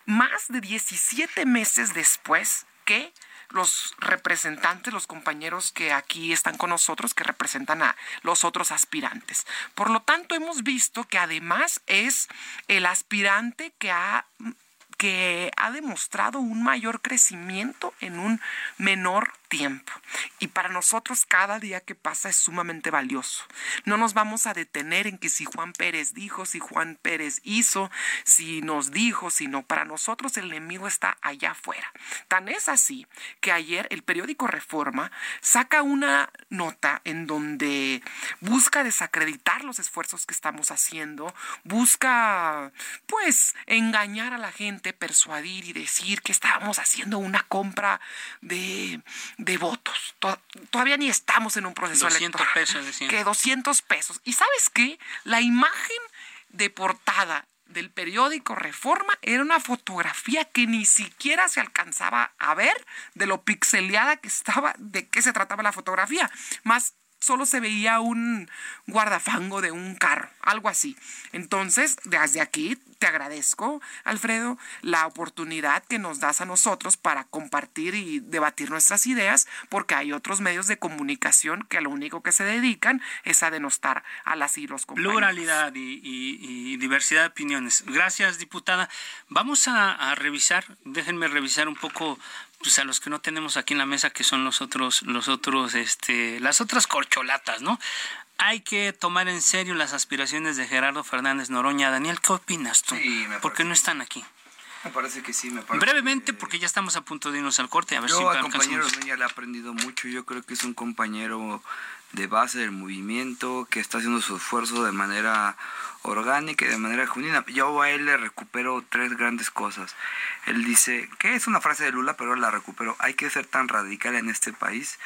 más 0.06 0.48
de 0.50 0.62
17 0.62 1.46
meses 1.46 1.94
después 1.94 2.66
que 2.86 3.14
los 3.54 3.96
representantes, 4.00 4.94
los 4.94 5.08
compañeros 5.08 5.72
que 5.72 5.94
aquí 5.94 6.34
están 6.34 6.58
con 6.58 6.72
nosotros, 6.72 7.14
que 7.14 7.24
representan 7.24 7.84
a 7.84 7.96
los 8.24 8.44
otros 8.44 8.72
aspirantes. 8.72 9.46
Por 9.76 9.90
lo 9.90 10.02
tanto, 10.02 10.36
hemos 10.36 10.64
visto 10.64 11.04
que 11.04 11.20
además 11.20 11.80
es 11.86 12.28
el 12.68 12.86
aspirante 12.86 13.72
que 13.78 13.92
ha 13.92 14.26
que 15.04 15.52
ha 15.58 15.70
demostrado 15.70 16.40
un 16.40 16.64
mayor 16.64 17.02
crecimiento 17.02 17.94
en 18.00 18.20
un 18.20 18.40
menor 18.78 19.34
tiempo. 19.50 19.92
Y 20.40 20.48
para 20.48 20.70
nosotros 20.70 21.26
cada 21.28 21.60
día 21.60 21.82
que 21.82 21.94
pasa 21.94 22.30
es 22.30 22.38
sumamente 22.38 22.90
valioso. 22.90 23.44
No 23.86 23.98
nos 23.98 24.14
vamos 24.14 24.48
a 24.48 24.54
detener 24.54 25.06
en 25.06 25.18
que 25.18 25.28
si 25.30 25.44
Juan 25.46 25.74
Pérez 25.74 26.14
dijo, 26.14 26.46
si 26.46 26.60
Juan 26.60 26.98
Pérez 27.02 27.42
hizo, 27.44 27.92
si 28.24 28.62
nos 28.62 28.92
dijo, 28.92 29.30
si 29.30 29.48
no. 29.48 29.64
Para 29.64 29.86
nosotros 29.86 30.38
el 30.38 30.46
enemigo 30.46 30.88
está 30.88 31.18
allá 31.22 31.52
afuera. 31.52 31.92
Tan 32.30 32.48
es 32.48 32.70
así 32.70 33.06
que 33.42 33.52
ayer 33.52 33.86
el 33.92 34.04
periódico 34.04 34.48
Reforma 34.48 35.12
saca 35.42 35.84
una 35.84 36.32
nota 36.50 37.02
en 37.04 37.28
donde 37.28 38.02
busca 38.40 38.84
desacreditar 38.84 39.64
los 39.66 39.80
esfuerzos 39.80 40.26
que 40.26 40.34
estamos 40.34 40.72
haciendo, 40.72 41.34
busca 41.64 42.72
pues 43.06 43.54
engañar 43.68 44.34
a 44.34 44.38
la 44.38 44.52
gente, 44.52 44.93
persuadir 44.94 45.66
y 45.66 45.74
decir 45.74 46.22
que 46.22 46.32
estábamos 46.32 46.80
haciendo 46.80 47.18
una 47.18 47.44
compra 47.44 48.00
de 48.42 49.02
de 49.38 49.58
votos. 49.58 50.16
todavía 50.70 50.98
ni 50.98 51.10
estamos 51.10 51.58
en 51.58 51.66
un 51.66 51.74
proceso 51.74 52.06
200 52.06 52.42
pesos, 52.54 52.98
Que 53.10 53.24
200 53.24 53.82
pesos. 53.82 54.22
¿Y 54.24 54.34
sabes 54.34 54.70
qué? 54.70 55.00
La 55.24 55.42
imagen 55.42 55.98
de 56.50 56.70
portada 56.70 57.48
del 57.66 57.90
periódico 57.90 58.56
Reforma 58.56 59.18
era 59.22 59.42
una 59.42 59.60
fotografía 59.60 60.46
que 60.46 60.68
ni 60.68 60.86
siquiera 60.86 61.48
se 61.50 61.60
alcanzaba 61.60 62.34
a 62.38 62.54
ver 62.54 62.86
de 63.16 63.26
lo 63.26 63.44
pixeleada 63.44 64.18
que 64.18 64.28
estaba, 64.28 64.76
de 64.78 65.08
qué 65.08 65.22
se 65.22 65.34
trataba 65.34 65.64
la 65.64 65.72
fotografía. 65.72 66.30
Más 66.64 66.94
solo 67.24 67.46
se 67.46 67.62
veía 67.62 68.02
un 68.02 68.50
guardafango 68.86 69.62
de 69.62 69.72
un 69.72 69.96
carro, 69.96 70.30
algo 70.42 70.68
así. 70.68 70.98
Entonces, 71.32 71.96
desde 72.04 72.42
aquí 72.42 72.78
te 73.00 73.08
agradezco, 73.08 73.82
Alfredo, 74.04 74.58
la 74.82 75.08
oportunidad 75.08 75.84
que 75.84 76.00
nos 76.00 76.20
das 76.20 76.42
a 76.42 76.46
nosotros 76.46 76.98
para 76.98 77.24
compartir 77.26 77.96
y 77.96 78.20
debatir 78.20 78.70
nuestras 78.70 79.08
ideas, 79.08 79.48
porque 79.70 79.96
hay 79.96 80.12
otros 80.12 80.42
medios 80.42 80.68
de 80.68 80.80
comunicación 80.80 81.66
que 81.70 81.82
lo 81.82 81.90
único 81.90 82.24
que 82.24 82.32
se 82.32 82.44
dedican 82.44 83.02
es 83.24 83.42
a 83.44 83.52
denostar 83.52 84.04
a 84.26 84.36
las 84.36 84.58
y 84.58 84.68
los 84.68 84.86
compañeros. 84.86 85.14
Pluralidad 85.14 85.72
y, 85.76 86.78
diversidad 86.78 87.22
de 87.22 87.28
opiniones. 87.28 87.84
Gracias, 87.88 88.38
diputada. 88.38 88.90
Vamos 89.30 89.68
a, 89.68 89.94
a 89.94 90.16
revisar, 90.16 90.66
déjenme 90.84 91.28
revisar 91.28 91.68
un 91.68 91.76
poco 91.76 92.20
pues 92.64 92.80
a 92.80 92.86
los 92.86 93.00
que 93.00 93.10
no 93.10 93.22
tenemos 93.22 93.58
aquí 93.58 93.74
en 93.74 93.78
la 93.78 93.86
mesa 93.86 94.10
que 94.10 94.24
son 94.24 94.44
los 94.44 94.62
otros 94.62 95.04
los 95.04 95.28
otros 95.28 95.76
este 95.76 96.40
las 96.40 96.62
otras 96.62 96.88
corcholatas, 96.88 97.62
¿no? 97.62 97.80
Hay 98.38 98.62
que 98.62 98.94
tomar 98.94 99.28
en 99.28 99.42
serio 99.42 99.76
las 99.76 99.94
aspiraciones 99.94 100.58
de 100.58 100.68
Gerardo 100.68 101.04
Fernández 101.04 101.50
Noroña. 101.50 101.92
Daniel, 101.92 102.20
¿qué 102.20 102.34
opinas 102.34 102.82
tú? 102.82 102.96
¿Por 103.42 103.54
qué 103.54 103.64
no 103.64 103.74
están 103.74 104.02
aquí? 104.02 104.26
Me 104.84 104.92
parece 104.92 105.22
que 105.22 105.32
sí, 105.34 105.50
me 105.50 105.62
parece. 105.62 105.86
Brevemente, 105.86 106.34
porque 106.34 106.60
ya 106.60 106.66
estamos 106.66 106.96
a 106.96 107.02
punto 107.02 107.32
de 107.32 107.38
irnos 107.38 107.60
al 107.60 107.70
corte. 107.70 107.96
A 107.96 108.02
ver 108.02 108.10
yo 108.10 108.18
si 108.18 108.26
al 108.26 108.42
compañero 108.42 108.84
Noroña 108.84 109.16
le 109.16 109.24
he 109.24 109.26
aprendido 109.26 109.74
mucho. 109.74 110.08
Yo 110.08 110.26
creo 110.26 110.42
que 110.42 110.56
es 110.56 110.64
un 110.64 110.74
compañero 110.74 111.64
de 112.14 112.28
base 112.28 112.60
del 112.60 112.72
movimiento 112.72 113.68
que 113.70 113.80
está 113.80 113.98
haciendo 113.98 114.22
su 114.22 114.38
esfuerzo 114.38 114.84
de 114.84 114.92
manera 114.92 115.58
orgánica 116.04 116.66
y 116.66 116.70
de 116.70 116.78
manera 116.78 117.08
genuina. 117.08 117.44
Yo 117.48 117.82
a 117.82 117.90
él 117.90 118.06
le 118.06 118.18
recupero 118.18 118.84
tres 118.90 119.18
grandes 119.18 119.50
cosas. 119.50 119.96
Él 120.46 120.64
dice, 120.64 121.10
que 121.18 121.36
es 121.36 121.48
una 121.48 121.62
frase 121.62 121.84
de 121.86 121.92
Lula, 121.92 122.16
pero 122.16 122.36
la 122.36 122.52
recupero, 122.52 122.96
hay 123.00 123.16
que 123.16 123.30
ser 123.30 123.46
tan 123.46 123.68
radical 123.68 124.16
en 124.16 124.30
este 124.30 124.54
país 124.54 125.00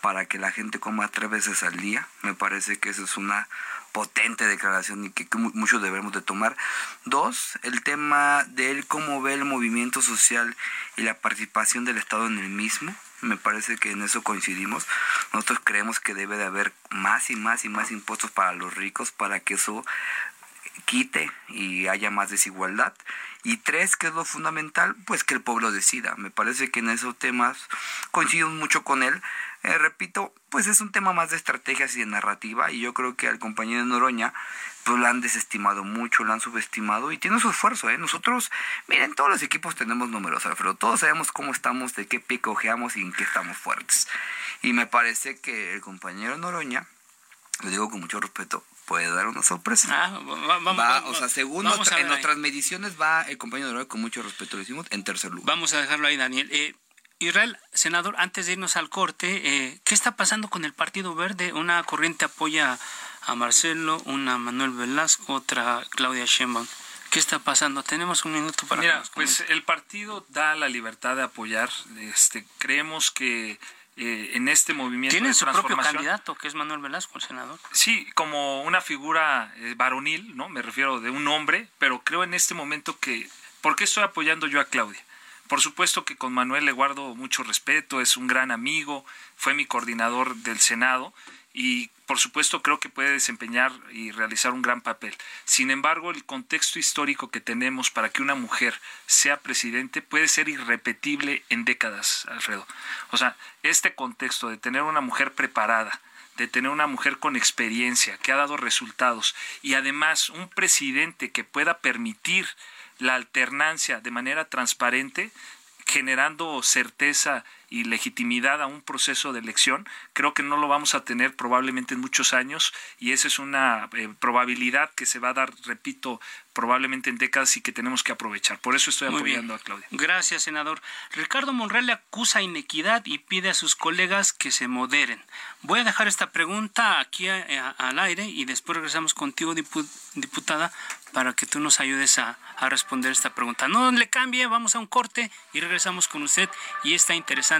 para 0.00 0.24
que 0.26 0.38
la 0.38 0.50
gente 0.50 0.80
coma 0.80 1.08
tres 1.08 1.30
veces 1.30 1.62
al 1.62 1.76
día. 1.76 2.08
Me 2.22 2.34
parece 2.34 2.78
que 2.78 2.90
eso 2.90 3.04
es 3.04 3.16
una 3.16 3.48
potente 3.92 4.46
declaración 4.46 5.04
y 5.04 5.10
que, 5.10 5.26
muchos 5.36 5.82
debemos 5.82 6.12
de 6.12 6.22
tomar. 6.22 6.56
Dos, 7.04 7.58
el 7.62 7.82
tema 7.82 8.44
de 8.48 8.70
él, 8.70 8.86
cómo 8.86 9.20
ve 9.20 9.34
el 9.34 9.44
movimiento 9.44 10.00
social 10.00 10.56
y 10.96 11.02
la 11.02 11.14
participación 11.14 11.84
del 11.84 11.98
Estado 11.98 12.26
en 12.26 12.38
el 12.38 12.48
mismo. 12.48 12.94
Me 13.22 13.36
parece 13.36 13.76
que 13.76 13.90
en 13.90 14.02
eso 14.02 14.22
coincidimos. 14.22 14.86
Nosotros 15.32 15.60
creemos 15.62 16.00
que 16.00 16.14
debe 16.14 16.36
de 16.36 16.44
haber 16.44 16.72
más 16.90 17.30
y 17.30 17.36
más 17.36 17.64
y 17.64 17.68
más 17.68 17.90
impuestos 17.90 18.30
para 18.30 18.52
los 18.52 18.74
ricos 18.74 19.10
para 19.10 19.40
que 19.40 19.54
eso 19.54 19.84
quite 20.84 21.30
y 21.48 21.88
haya 21.88 22.10
más 22.10 22.30
desigualdad. 22.30 22.94
Y 23.42 23.56
tres, 23.58 23.96
que 23.96 24.08
es 24.08 24.14
lo 24.14 24.24
fundamental, 24.24 24.94
pues 25.06 25.24
que 25.24 25.34
el 25.34 25.40
pueblo 25.40 25.72
decida. 25.72 26.14
Me 26.16 26.30
parece 26.30 26.70
que 26.70 26.80
en 26.80 26.90
esos 26.90 27.16
temas 27.18 27.58
coincidimos 28.10 28.52
mucho 28.52 28.84
con 28.84 29.02
él. 29.02 29.22
Eh, 29.62 29.78
repito, 29.78 30.34
pues 30.50 30.66
es 30.66 30.80
un 30.80 30.92
tema 30.92 31.12
más 31.12 31.30
de 31.30 31.36
estrategias 31.36 31.94
y 31.96 32.00
de 32.00 32.06
narrativa 32.06 32.70
y 32.70 32.80
yo 32.80 32.92
creo 32.94 33.14
que 33.16 33.28
al 33.28 33.38
compañero 33.38 33.80
de 33.80 33.86
Noroña 33.86 34.32
pues 34.84 34.98
lo 34.98 35.06
han 35.06 35.20
desestimado 35.20 35.84
mucho, 35.84 36.24
lo 36.24 36.32
han 36.32 36.40
subestimado 36.40 37.12
y 37.12 37.18
tiene 37.18 37.40
su 37.40 37.50
esfuerzo. 37.50 37.90
¿eh? 37.90 37.98
Nosotros, 37.98 38.50
miren, 38.88 39.14
todos 39.14 39.30
los 39.30 39.42
equipos 39.42 39.74
tenemos 39.74 40.08
números, 40.08 40.46
Alfredo, 40.46 40.74
todos 40.74 41.00
sabemos 41.00 41.32
cómo 41.32 41.52
estamos, 41.52 41.94
de 41.94 42.06
qué 42.06 42.20
pie 42.20 42.40
cojeamos 42.40 42.96
y 42.96 43.02
en 43.02 43.12
qué 43.12 43.24
estamos 43.24 43.56
fuertes. 43.56 44.08
Y 44.62 44.72
me 44.72 44.86
parece 44.86 45.38
que 45.38 45.74
el 45.74 45.80
compañero 45.80 46.36
Noroña, 46.36 46.86
lo 47.62 47.70
digo 47.70 47.90
con 47.90 48.00
mucho 48.00 48.20
respeto, 48.20 48.64
puede 48.86 49.10
dar 49.12 49.28
una 49.28 49.42
sorpresa. 49.42 49.88
Ah, 49.92 50.18
va, 50.18 51.04
o 51.06 51.14
sea, 51.14 51.28
según 51.28 51.66
en 51.66 52.08
nuestras 52.08 52.36
mediciones 52.36 53.00
va 53.00 53.22
el 53.22 53.38
compañero 53.38 53.78
de 53.78 53.86
con 53.86 54.00
mucho 54.00 54.22
respeto 54.22 54.56
lo 54.56 54.60
decimos, 54.60 54.86
en 54.90 55.04
tercer 55.04 55.30
lugar. 55.30 55.46
Vamos 55.46 55.72
a 55.74 55.80
dejarlo 55.80 56.08
ahí, 56.08 56.16
Daniel. 56.16 56.48
Eh, 56.50 56.74
Israel, 57.20 57.58
senador, 57.72 58.14
antes 58.18 58.46
de 58.46 58.52
irnos 58.52 58.76
al 58.76 58.88
corte, 58.88 59.42
eh, 59.44 59.80
¿qué 59.84 59.94
está 59.94 60.16
pasando 60.16 60.48
con 60.48 60.64
el 60.64 60.72
Partido 60.72 61.14
Verde? 61.14 61.52
Una 61.52 61.82
corriente 61.84 62.24
apoya 62.24 62.78
a 63.22 63.34
Marcelo, 63.34 64.00
una 64.06 64.38
Manuel 64.38 64.70
Velasco, 64.70 65.34
otra 65.34 65.84
Claudia 65.90 66.24
Sheinbaum. 66.24 66.66
¿Qué 67.10 67.18
está 67.18 67.40
pasando? 67.40 67.82
Tenemos 67.82 68.24
un 68.24 68.32
minuto 68.32 68.66
para... 68.66 68.82
Mira, 68.82 69.02
pues 69.14 69.44
el 69.48 69.64
partido 69.64 70.24
da 70.28 70.54
la 70.54 70.68
libertad 70.68 71.16
de 71.16 71.22
apoyar. 71.22 71.68
Este, 71.98 72.46
creemos 72.58 73.10
que 73.10 73.58
eh, 73.96 74.30
en 74.34 74.48
este 74.48 74.74
movimiento 74.74 75.16
Tiene 75.16 75.34
su 75.34 75.44
propio 75.44 75.76
candidato, 75.76 76.36
que 76.36 76.46
es 76.46 76.54
Manuel 76.54 76.80
Velasco, 76.80 77.18
el 77.18 77.22
senador. 77.22 77.58
Sí, 77.72 78.08
como 78.14 78.62
una 78.62 78.80
figura 78.80 79.52
eh, 79.56 79.74
varonil, 79.76 80.36
¿no? 80.36 80.48
Me 80.48 80.62
refiero 80.62 81.00
de 81.00 81.10
un 81.10 81.26
hombre, 81.26 81.68
pero 81.78 82.00
creo 82.02 82.22
en 82.22 82.32
este 82.32 82.54
momento 82.54 82.98
que... 83.00 83.28
¿Por 83.60 83.74
qué 83.74 83.84
estoy 83.84 84.04
apoyando 84.04 84.46
yo 84.46 84.60
a 84.60 84.66
Claudia? 84.66 85.04
Por 85.48 85.60
supuesto 85.60 86.04
que 86.04 86.16
con 86.16 86.32
Manuel 86.32 86.64
le 86.64 86.70
guardo 86.70 87.16
mucho 87.16 87.42
respeto, 87.42 88.00
es 88.00 88.16
un 88.16 88.28
gran 88.28 88.52
amigo, 88.52 89.04
fue 89.36 89.52
mi 89.52 89.66
coordinador 89.66 90.36
del 90.36 90.60
Senado 90.60 91.12
y 91.52 91.88
por 92.06 92.18
supuesto 92.18 92.62
creo 92.62 92.80
que 92.80 92.88
puede 92.88 93.12
desempeñar 93.12 93.72
y 93.92 94.10
realizar 94.10 94.52
un 94.52 94.62
gran 94.62 94.80
papel. 94.80 95.16
Sin 95.44 95.70
embargo, 95.70 96.10
el 96.10 96.24
contexto 96.24 96.78
histórico 96.78 97.30
que 97.30 97.40
tenemos 97.40 97.90
para 97.90 98.08
que 98.08 98.22
una 98.22 98.34
mujer 98.34 98.74
sea 99.06 99.38
presidente 99.38 100.02
puede 100.02 100.28
ser 100.28 100.48
irrepetible 100.48 101.44
en 101.48 101.64
décadas, 101.64 102.26
Alfredo. 102.28 102.66
O 103.10 103.16
sea, 103.16 103.36
este 103.62 103.94
contexto 103.94 104.48
de 104.48 104.56
tener 104.56 104.82
una 104.82 105.00
mujer 105.00 105.32
preparada, 105.32 106.00
de 106.36 106.48
tener 106.48 106.70
una 106.70 106.86
mujer 106.86 107.18
con 107.18 107.36
experiencia, 107.36 108.16
que 108.18 108.32
ha 108.32 108.36
dado 108.36 108.56
resultados, 108.56 109.34
y 109.62 109.74
además 109.74 110.30
un 110.30 110.48
presidente 110.48 111.30
que 111.30 111.44
pueda 111.44 111.78
permitir 111.78 112.48
la 112.98 113.14
alternancia 113.14 114.00
de 114.00 114.10
manera 114.10 114.46
transparente, 114.46 115.30
generando 115.86 116.62
certeza 116.62 117.44
y 117.70 117.84
legitimidad 117.84 118.60
a 118.60 118.66
un 118.66 118.82
proceso 118.82 119.32
de 119.32 119.38
elección, 119.38 119.88
creo 120.12 120.34
que 120.34 120.42
no 120.42 120.56
lo 120.56 120.66
vamos 120.66 120.94
a 120.94 121.04
tener 121.04 121.36
probablemente 121.36 121.94
en 121.94 122.00
muchos 122.00 122.34
años 122.34 122.74
y 122.98 123.12
esa 123.12 123.28
es 123.28 123.38
una 123.38 123.88
eh, 123.96 124.08
probabilidad 124.18 124.90
que 124.90 125.06
se 125.06 125.20
va 125.20 125.30
a 125.30 125.34
dar, 125.34 125.52
repito, 125.64 126.20
probablemente 126.52 127.10
en 127.10 127.16
décadas 127.16 127.56
y 127.56 127.60
que 127.60 127.70
tenemos 127.70 128.02
que 128.02 128.12
aprovechar. 128.12 128.58
Por 128.58 128.74
eso 128.74 128.90
estoy 128.90 129.08
apoyando 129.08 129.54
a 129.54 129.58
Claudia. 129.60 129.86
Gracias, 129.92 130.42
senador. 130.42 130.82
Ricardo 131.12 131.52
Monreal 131.52 131.86
le 131.86 131.92
acusa 131.92 132.42
inequidad 132.42 133.02
y 133.06 133.18
pide 133.18 133.50
a 133.50 133.54
sus 133.54 133.76
colegas 133.76 134.32
que 134.32 134.50
se 134.50 134.66
moderen. 134.66 135.22
Voy 135.62 135.80
a 135.80 135.84
dejar 135.84 136.08
esta 136.08 136.32
pregunta 136.32 136.98
aquí 136.98 137.28
al 137.28 137.98
aire 138.00 138.24
y 138.24 138.46
después 138.46 138.76
regresamos 138.76 139.14
contigo, 139.14 139.54
diputada, 139.54 140.72
para 141.12 141.34
que 141.34 141.46
tú 141.46 141.60
nos 141.60 141.80
ayudes 141.80 142.18
a, 142.18 142.38
a 142.56 142.68
responder 142.68 143.12
esta 143.12 143.34
pregunta. 143.34 143.68
No 143.68 143.90
le 143.90 144.08
cambie, 144.08 144.46
vamos 144.46 144.74
a 144.74 144.78
un 144.78 144.86
corte 144.86 145.30
y 145.52 145.60
regresamos 145.60 146.08
con 146.08 146.22
usted 146.22 146.48
y 146.84 146.94
esta 146.94 147.14
interesante 147.14 147.59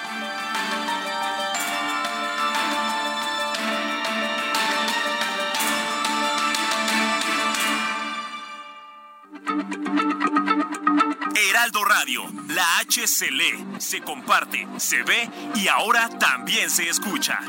Heraldo 11.35 11.83
Radio, 11.83 12.21
la 12.47 12.79
H 12.79 13.07
se 13.07 13.31
lee, 13.31 13.65
se 13.79 14.01
comparte, 14.01 14.67
se 14.77 15.03
ve 15.03 15.29
y 15.55 15.67
ahora 15.67 16.09
también 16.19 16.69
se 16.69 16.87
escucha. 16.89 17.39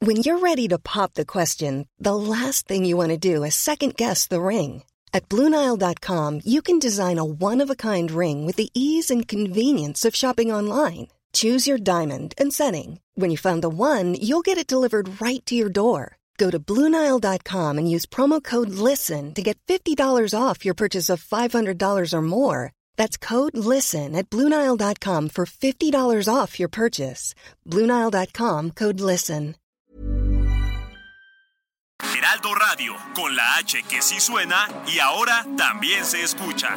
When 0.00 0.16
you're 0.16 0.38
ready 0.38 0.68
to 0.68 0.78
pop 0.78 1.14
the 1.14 1.24
question, 1.24 1.88
the 1.98 2.14
last 2.14 2.68
thing 2.68 2.84
you 2.84 2.96
want 2.96 3.10
to 3.10 3.18
do 3.18 3.42
is 3.42 3.54
second 3.54 3.96
guess 3.96 4.26
the 4.26 4.40
ring. 4.40 4.82
At 5.12 5.28
Bluenile.com, 5.28 6.40
you 6.44 6.60
can 6.62 6.78
design 6.78 7.18
a 7.18 7.24
one 7.24 7.60
of 7.60 7.70
a 7.70 7.74
kind 7.74 8.10
ring 8.10 8.44
with 8.44 8.56
the 8.56 8.70
ease 8.74 9.10
and 9.10 9.26
convenience 9.26 10.04
of 10.04 10.14
shopping 10.14 10.52
online. 10.52 11.08
Choose 11.32 11.66
your 11.66 11.78
diamond 11.78 12.34
and 12.36 12.52
setting. 12.52 13.00
When 13.14 13.30
you 13.30 13.38
find 13.38 13.62
the 13.62 13.70
one, 13.70 14.14
you'll 14.20 14.44
get 14.44 14.58
it 14.58 14.66
delivered 14.66 15.22
right 15.22 15.44
to 15.46 15.54
your 15.54 15.70
door. 15.70 16.18
Go 16.36 16.50
to 16.50 16.60
Bluenile.com 16.60 17.78
and 17.78 17.90
use 17.90 18.04
promo 18.04 18.42
code 18.44 18.68
LISTEN 18.68 19.32
to 19.34 19.42
get 19.42 19.56
$50 19.66 19.96
off 20.38 20.66
your 20.66 20.74
purchase 20.74 21.08
of 21.08 21.24
$500 21.24 22.12
or 22.12 22.22
more. 22.22 22.72
That's 22.96 23.16
code 23.16 23.56
LISTEN 23.56 24.14
at 24.14 24.28
Bluenile.com 24.28 25.30
for 25.30 25.46
$50 25.46 26.28
off 26.28 26.60
your 26.60 26.68
purchase. 26.68 27.34
Bluenile.com 27.66 28.72
code 28.72 29.00
LISTEN. 29.00 29.54
Heraldo 32.02 32.54
Radio, 32.54 32.94
con 33.14 33.34
la 33.34 33.56
H 33.56 33.82
que 33.88 34.02
sí 34.02 34.20
suena 34.20 34.68
y 34.86 34.98
ahora 34.98 35.46
también 35.56 36.04
se 36.04 36.22
escucha. 36.22 36.76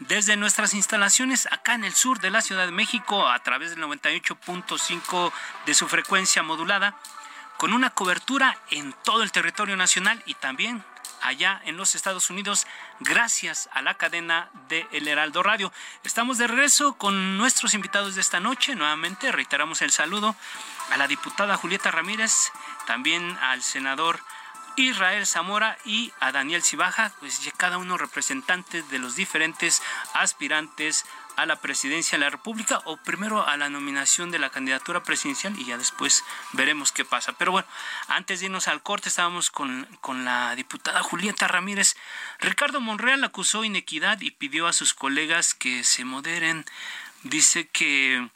desde 0.00 0.36
nuestras 0.36 0.74
instalaciones 0.74 1.46
acá 1.50 1.74
en 1.74 1.84
el 1.84 1.94
sur 1.94 2.20
de 2.20 2.30
la 2.30 2.40
Ciudad 2.40 2.66
de 2.66 2.72
México 2.72 3.28
a 3.28 3.38
través 3.40 3.70
del 3.70 3.84
98.5 3.84 5.32
de 5.66 5.74
su 5.74 5.88
frecuencia 5.88 6.42
modulada, 6.42 6.96
con 7.56 7.72
una 7.72 7.90
cobertura 7.90 8.56
en 8.70 8.94
todo 9.04 9.22
el 9.22 9.32
territorio 9.32 9.76
nacional 9.76 10.22
y 10.26 10.34
también 10.34 10.84
allá 11.22 11.60
en 11.64 11.76
los 11.76 11.94
Estados 11.94 12.30
Unidos 12.30 12.66
gracias 13.00 13.68
a 13.72 13.82
la 13.82 13.94
cadena 13.94 14.50
de 14.68 14.86
El 14.92 15.08
Heraldo 15.08 15.42
Radio. 15.42 15.72
Estamos 16.04 16.38
de 16.38 16.46
regreso 16.46 16.94
con 16.94 17.36
nuestros 17.36 17.74
invitados 17.74 18.14
de 18.14 18.20
esta 18.20 18.38
noche. 18.38 18.76
Nuevamente 18.76 19.32
reiteramos 19.32 19.82
el 19.82 19.90
saludo 19.90 20.36
a 20.90 20.96
la 20.96 21.08
diputada 21.08 21.56
Julieta 21.56 21.90
Ramírez, 21.90 22.52
también 22.86 23.36
al 23.42 23.62
senador 23.62 24.20
Israel 24.82 25.26
Zamora 25.26 25.78
y 25.84 26.12
a 26.20 26.32
Daniel 26.32 26.62
Cibaja, 26.62 27.12
pues 27.20 27.40
cada 27.56 27.78
uno 27.78 27.98
representantes 27.98 28.88
de 28.90 28.98
los 28.98 29.16
diferentes 29.16 29.82
aspirantes 30.14 31.04
a 31.36 31.46
la 31.46 31.60
presidencia 31.60 32.18
de 32.18 32.24
la 32.24 32.30
República 32.30 32.80
o 32.84 32.96
primero 32.96 33.46
a 33.46 33.56
la 33.56 33.70
nominación 33.70 34.30
de 34.30 34.38
la 34.38 34.50
candidatura 34.50 35.02
presidencial 35.02 35.58
y 35.58 35.66
ya 35.66 35.78
después 35.78 36.24
veremos 36.52 36.90
qué 36.90 37.04
pasa. 37.04 37.32
Pero 37.38 37.52
bueno, 37.52 37.68
antes 38.08 38.40
de 38.40 38.46
irnos 38.46 38.66
al 38.66 38.82
corte 38.82 39.08
estábamos 39.08 39.50
con, 39.50 39.86
con 40.00 40.24
la 40.24 40.54
diputada 40.56 41.02
Julieta 41.02 41.46
Ramírez. 41.46 41.96
Ricardo 42.40 42.80
Monreal 42.80 43.22
acusó 43.22 43.64
inequidad 43.64 44.20
y 44.20 44.32
pidió 44.32 44.66
a 44.66 44.72
sus 44.72 44.94
colegas 44.94 45.54
que 45.54 45.84
se 45.84 46.04
moderen. 46.04 46.64
Dice 47.22 47.68
que 47.68 48.28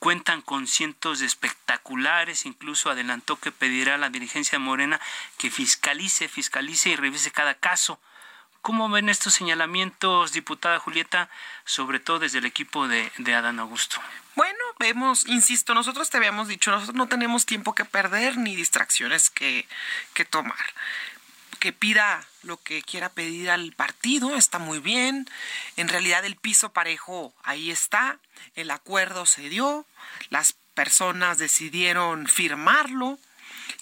cuentan 0.00 0.40
con 0.40 0.66
cientos 0.66 1.20
de 1.20 1.26
espectaculares, 1.26 2.46
incluso 2.46 2.90
adelantó 2.90 3.36
que 3.36 3.52
pedirá 3.52 3.94
a 3.94 3.98
la 3.98 4.08
dirigencia 4.08 4.58
de 4.58 4.64
Morena 4.64 4.98
que 5.38 5.50
fiscalice, 5.50 6.26
fiscalice 6.26 6.88
y 6.88 6.96
revise 6.96 7.30
cada 7.30 7.54
caso. 7.54 8.00
¿Cómo 8.62 8.88
ven 8.88 9.08
estos 9.08 9.34
señalamientos, 9.34 10.32
diputada 10.32 10.78
Julieta, 10.78 11.30
sobre 11.64 12.00
todo 12.00 12.18
desde 12.18 12.38
el 12.38 12.46
equipo 12.46 12.88
de, 12.88 13.12
de 13.18 13.34
Adán 13.34 13.60
Augusto? 13.60 14.00
Bueno, 14.34 14.58
vemos, 14.78 15.26
insisto, 15.26 15.74
nosotros 15.74 16.08
te 16.08 16.16
habíamos 16.16 16.48
dicho, 16.48 16.70
nosotros 16.70 16.96
no 16.96 17.08
tenemos 17.08 17.46
tiempo 17.46 17.74
que 17.74 17.84
perder 17.84 18.38
ni 18.38 18.56
distracciones 18.56 19.28
que, 19.28 19.66
que 20.14 20.24
tomar 20.24 20.66
que 21.60 21.72
pida 21.72 22.26
lo 22.42 22.56
que 22.56 22.82
quiera 22.82 23.10
pedir 23.10 23.50
al 23.50 23.72
partido, 23.72 24.34
está 24.34 24.58
muy 24.58 24.80
bien. 24.80 25.28
En 25.76 25.88
realidad 25.88 26.24
el 26.24 26.34
piso 26.34 26.72
parejo 26.72 27.32
ahí 27.44 27.70
está, 27.70 28.18
el 28.56 28.70
acuerdo 28.70 29.26
se 29.26 29.48
dio, 29.48 29.86
las 30.30 30.54
personas 30.74 31.38
decidieron 31.38 32.26
firmarlo 32.26 33.18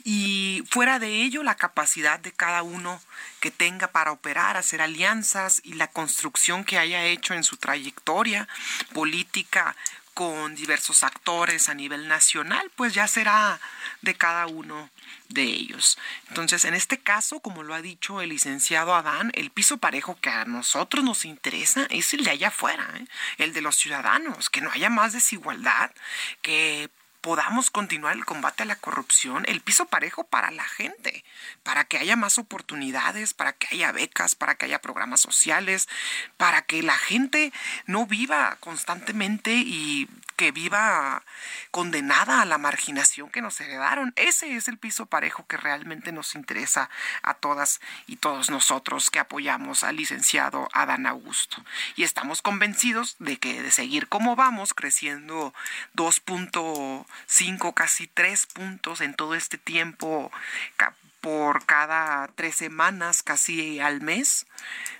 y 0.04 0.64
fuera 0.70 0.98
de 0.98 1.22
ello 1.22 1.42
la 1.42 1.56
capacidad 1.56 2.18
de 2.18 2.32
cada 2.32 2.62
uno 2.62 3.00
que 3.40 3.50
tenga 3.50 3.88
para 3.88 4.12
operar, 4.12 4.56
hacer 4.56 4.82
alianzas 4.82 5.60
y 5.64 5.74
la 5.74 5.88
construcción 5.88 6.64
que 6.64 6.78
haya 6.78 7.04
hecho 7.04 7.34
en 7.34 7.44
su 7.44 7.56
trayectoria 7.56 8.48
política 8.92 9.76
con 10.18 10.56
diversos 10.56 11.04
actores 11.04 11.68
a 11.68 11.74
nivel 11.74 12.08
nacional, 12.08 12.72
pues 12.74 12.92
ya 12.92 13.06
será 13.06 13.60
de 14.02 14.16
cada 14.16 14.48
uno 14.48 14.90
de 15.28 15.44
ellos. 15.44 15.96
Entonces, 16.26 16.64
en 16.64 16.74
este 16.74 16.98
caso, 16.98 17.38
como 17.38 17.62
lo 17.62 17.72
ha 17.72 17.82
dicho 17.82 18.20
el 18.20 18.30
licenciado 18.30 18.96
Adán, 18.96 19.30
el 19.34 19.52
piso 19.52 19.78
parejo 19.78 20.18
que 20.20 20.28
a 20.28 20.44
nosotros 20.44 21.04
nos 21.04 21.24
interesa 21.24 21.86
es 21.90 22.14
el 22.14 22.24
de 22.24 22.32
allá 22.32 22.48
afuera, 22.48 22.84
¿eh? 22.96 23.06
el 23.36 23.52
de 23.52 23.60
los 23.60 23.76
ciudadanos, 23.76 24.50
que 24.50 24.60
no 24.60 24.72
haya 24.72 24.90
más 24.90 25.12
desigualdad, 25.12 25.92
que 26.42 26.90
podamos 27.28 27.68
continuar 27.68 28.16
el 28.16 28.24
combate 28.24 28.62
a 28.62 28.66
la 28.66 28.76
corrupción, 28.76 29.44
el 29.48 29.60
piso 29.60 29.84
parejo 29.84 30.24
para 30.24 30.50
la 30.50 30.64
gente, 30.64 31.26
para 31.62 31.84
que 31.84 31.98
haya 31.98 32.16
más 32.16 32.38
oportunidades, 32.38 33.34
para 33.34 33.52
que 33.52 33.66
haya 33.70 33.92
becas, 33.92 34.34
para 34.34 34.54
que 34.54 34.64
haya 34.64 34.80
programas 34.80 35.20
sociales, 35.20 35.90
para 36.38 36.62
que 36.62 36.82
la 36.82 36.96
gente 36.96 37.52
no 37.84 38.06
viva 38.06 38.56
constantemente 38.60 39.52
y 39.56 40.08
que 40.38 40.52
viva 40.52 41.24
condenada 41.72 42.40
a 42.40 42.44
la 42.44 42.58
marginación 42.58 43.28
que 43.28 43.42
nos 43.42 43.60
heredaron. 43.60 44.12
Ese 44.14 44.54
es 44.54 44.68
el 44.68 44.78
piso 44.78 45.06
parejo 45.06 45.44
que 45.48 45.56
realmente 45.56 46.12
nos 46.12 46.36
interesa 46.36 46.88
a 47.22 47.34
todas 47.34 47.80
y 48.06 48.16
todos 48.16 48.48
nosotros 48.48 49.10
que 49.10 49.18
apoyamos 49.18 49.82
al 49.82 49.96
licenciado 49.96 50.68
Adán 50.72 51.06
Augusto. 51.06 51.64
Y 51.96 52.04
estamos 52.04 52.40
convencidos 52.40 53.16
de 53.18 53.38
que 53.38 53.60
de 53.62 53.72
seguir 53.72 54.06
como 54.06 54.36
vamos, 54.36 54.74
creciendo 54.74 55.52
2.5, 55.96 57.74
casi 57.74 58.06
3 58.06 58.46
puntos 58.46 59.00
en 59.00 59.14
todo 59.14 59.34
este 59.34 59.58
tiempo 59.58 60.30
por 61.20 61.64
cada 61.66 62.28
tres 62.28 62.54
semanas, 62.56 63.22
casi 63.22 63.80
al 63.80 64.00
mes, 64.00 64.46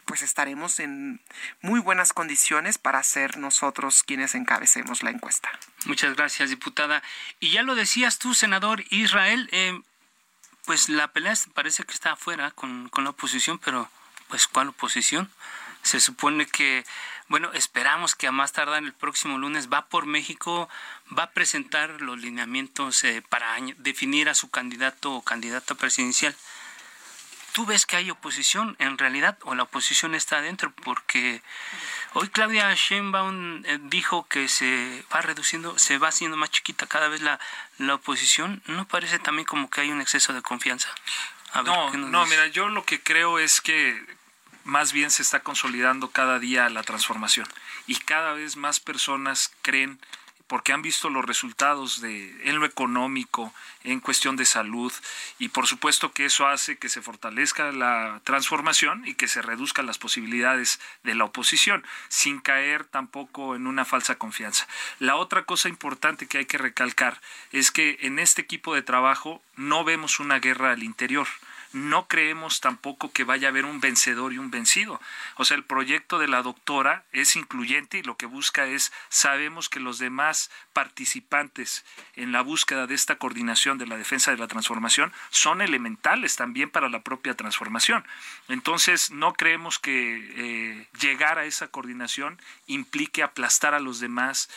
pues 0.04 0.22
estaremos 0.22 0.80
en 0.80 1.20
muy 1.60 1.80
buenas 1.80 2.12
condiciones 2.12 2.78
para 2.78 3.02
ser 3.02 3.38
nosotros 3.38 4.02
quienes 4.02 4.34
encabecemos 4.34 5.02
la 5.02 5.10
encuesta. 5.10 5.48
Muchas 5.84 6.16
gracias, 6.16 6.50
diputada. 6.50 7.02
Y 7.40 7.50
ya 7.50 7.62
lo 7.62 7.74
decías 7.74 8.18
tú, 8.18 8.34
senador 8.34 8.84
Israel, 8.90 9.48
eh, 9.52 9.80
pues 10.64 10.88
la 10.88 11.08
pelea 11.08 11.34
parece 11.54 11.84
que 11.84 11.92
está 11.92 12.12
afuera 12.12 12.50
con, 12.50 12.88
con 12.88 13.04
la 13.04 13.10
oposición, 13.10 13.58
pero 13.58 13.90
pues 14.28 14.46
¿cuál 14.46 14.68
oposición? 14.68 15.30
Se 15.82 16.00
supone 16.00 16.46
que 16.46 16.84
bueno, 17.28 17.50
esperamos 17.52 18.14
que 18.14 18.26
a 18.26 18.32
más 18.32 18.52
tardar 18.52 18.82
el 18.82 18.94
próximo 18.94 19.38
lunes 19.38 19.68
va 19.70 19.86
por 19.86 20.06
México, 20.06 20.68
va 21.16 21.24
a 21.24 21.30
presentar 21.30 22.00
los 22.00 22.18
lineamientos 22.18 23.04
eh, 23.04 23.22
para 23.28 23.56
definir 23.76 24.28
a 24.28 24.34
su 24.34 24.50
candidato 24.50 25.12
o 25.12 25.22
candidata 25.22 25.74
presidencial. 25.74 26.34
¿Tú 27.52 27.66
ves 27.66 27.86
que 27.86 27.96
hay 27.96 28.10
oposición 28.10 28.76
en 28.78 28.98
realidad 28.98 29.36
o 29.42 29.54
la 29.54 29.64
oposición 29.64 30.14
está 30.14 30.38
adentro? 30.38 30.72
Porque 30.84 31.42
hoy 32.14 32.28
Claudia 32.28 32.72
Sheinbaum 32.74 33.64
eh, 33.64 33.78
dijo 33.82 34.26
que 34.28 34.48
se 34.48 35.04
va 35.12 35.20
reduciendo, 35.20 35.78
se 35.78 35.98
va 35.98 36.08
haciendo 36.08 36.36
más 36.36 36.50
chiquita 36.50 36.86
cada 36.86 37.08
vez 37.08 37.20
la, 37.20 37.40
la 37.78 37.94
oposición. 37.94 38.62
¿No 38.66 38.86
parece 38.86 39.18
también 39.18 39.44
como 39.44 39.68
que 39.68 39.80
hay 39.80 39.90
un 39.90 40.00
exceso 40.00 40.32
de 40.32 40.42
confianza? 40.42 40.88
no, 41.64 41.90
no, 41.92 42.26
mira, 42.26 42.46
yo 42.48 42.68
lo 42.68 42.84
que 42.84 43.02
creo 43.02 43.38
es 43.38 43.60
que 43.60 44.17
más 44.68 44.92
bien 44.92 45.10
se 45.10 45.22
está 45.22 45.40
consolidando 45.40 46.10
cada 46.10 46.38
día 46.38 46.68
la 46.68 46.82
transformación 46.82 47.46
y 47.86 47.96
cada 47.96 48.34
vez 48.34 48.56
más 48.56 48.80
personas 48.80 49.50
creen 49.62 49.98
porque 50.46 50.74
han 50.74 50.82
visto 50.82 51.08
los 51.08 51.24
resultados 51.24 52.02
de 52.02 52.48
en 52.48 52.58
lo 52.58 52.66
económico, 52.66 53.52
en 53.82 54.00
cuestión 54.00 54.36
de 54.36 54.44
salud 54.44 54.92
y 55.38 55.48
por 55.48 55.66
supuesto 55.66 56.12
que 56.12 56.26
eso 56.26 56.46
hace 56.46 56.76
que 56.76 56.90
se 56.90 57.00
fortalezca 57.00 57.72
la 57.72 58.20
transformación 58.24 59.06
y 59.06 59.14
que 59.14 59.26
se 59.26 59.40
reduzcan 59.40 59.86
las 59.86 59.96
posibilidades 59.96 60.80
de 61.02 61.14
la 61.14 61.24
oposición 61.24 61.82
sin 62.08 62.38
caer 62.38 62.84
tampoco 62.84 63.56
en 63.56 63.66
una 63.66 63.86
falsa 63.86 64.16
confianza. 64.16 64.68
La 64.98 65.16
otra 65.16 65.44
cosa 65.44 65.70
importante 65.70 66.26
que 66.26 66.38
hay 66.38 66.46
que 66.46 66.58
recalcar 66.58 67.22
es 67.52 67.70
que 67.70 67.96
en 68.02 68.18
este 68.18 68.42
equipo 68.42 68.74
de 68.74 68.82
trabajo 68.82 69.42
no 69.56 69.82
vemos 69.82 70.20
una 70.20 70.40
guerra 70.40 70.72
al 70.72 70.82
interior 70.82 71.26
no 71.72 72.06
creemos 72.08 72.60
tampoco 72.60 73.12
que 73.12 73.24
vaya 73.24 73.48
a 73.48 73.50
haber 73.50 73.64
un 73.64 73.80
vencedor 73.80 74.32
y 74.32 74.38
un 74.38 74.50
vencido. 74.50 75.00
O 75.36 75.44
sea, 75.44 75.56
el 75.56 75.64
proyecto 75.64 76.18
de 76.18 76.28
la 76.28 76.42
doctora 76.42 77.04
es 77.12 77.36
incluyente 77.36 77.98
y 77.98 78.02
lo 78.02 78.16
que 78.16 78.26
busca 78.26 78.66
es, 78.66 78.92
sabemos 79.08 79.68
que 79.68 79.80
los 79.80 79.98
demás 79.98 80.50
participantes 80.72 81.84
en 82.16 82.32
la 82.32 82.42
búsqueda 82.42 82.86
de 82.86 82.94
esta 82.94 83.16
coordinación 83.16 83.78
de 83.78 83.86
la 83.86 83.96
defensa 83.96 84.30
de 84.30 84.38
la 84.38 84.48
transformación 84.48 85.12
son 85.30 85.60
elementales 85.60 86.36
también 86.36 86.70
para 86.70 86.88
la 86.88 87.02
propia 87.02 87.34
transformación. 87.34 88.04
Entonces, 88.48 89.10
no 89.10 89.34
creemos 89.34 89.78
que 89.78 90.32
eh, 90.36 90.86
llegar 91.00 91.38
a 91.38 91.44
esa 91.44 91.68
coordinación 91.68 92.40
implique 92.66 93.22
aplastar 93.22 93.74
a 93.74 93.80
los 93.80 94.00
demás 94.00 94.48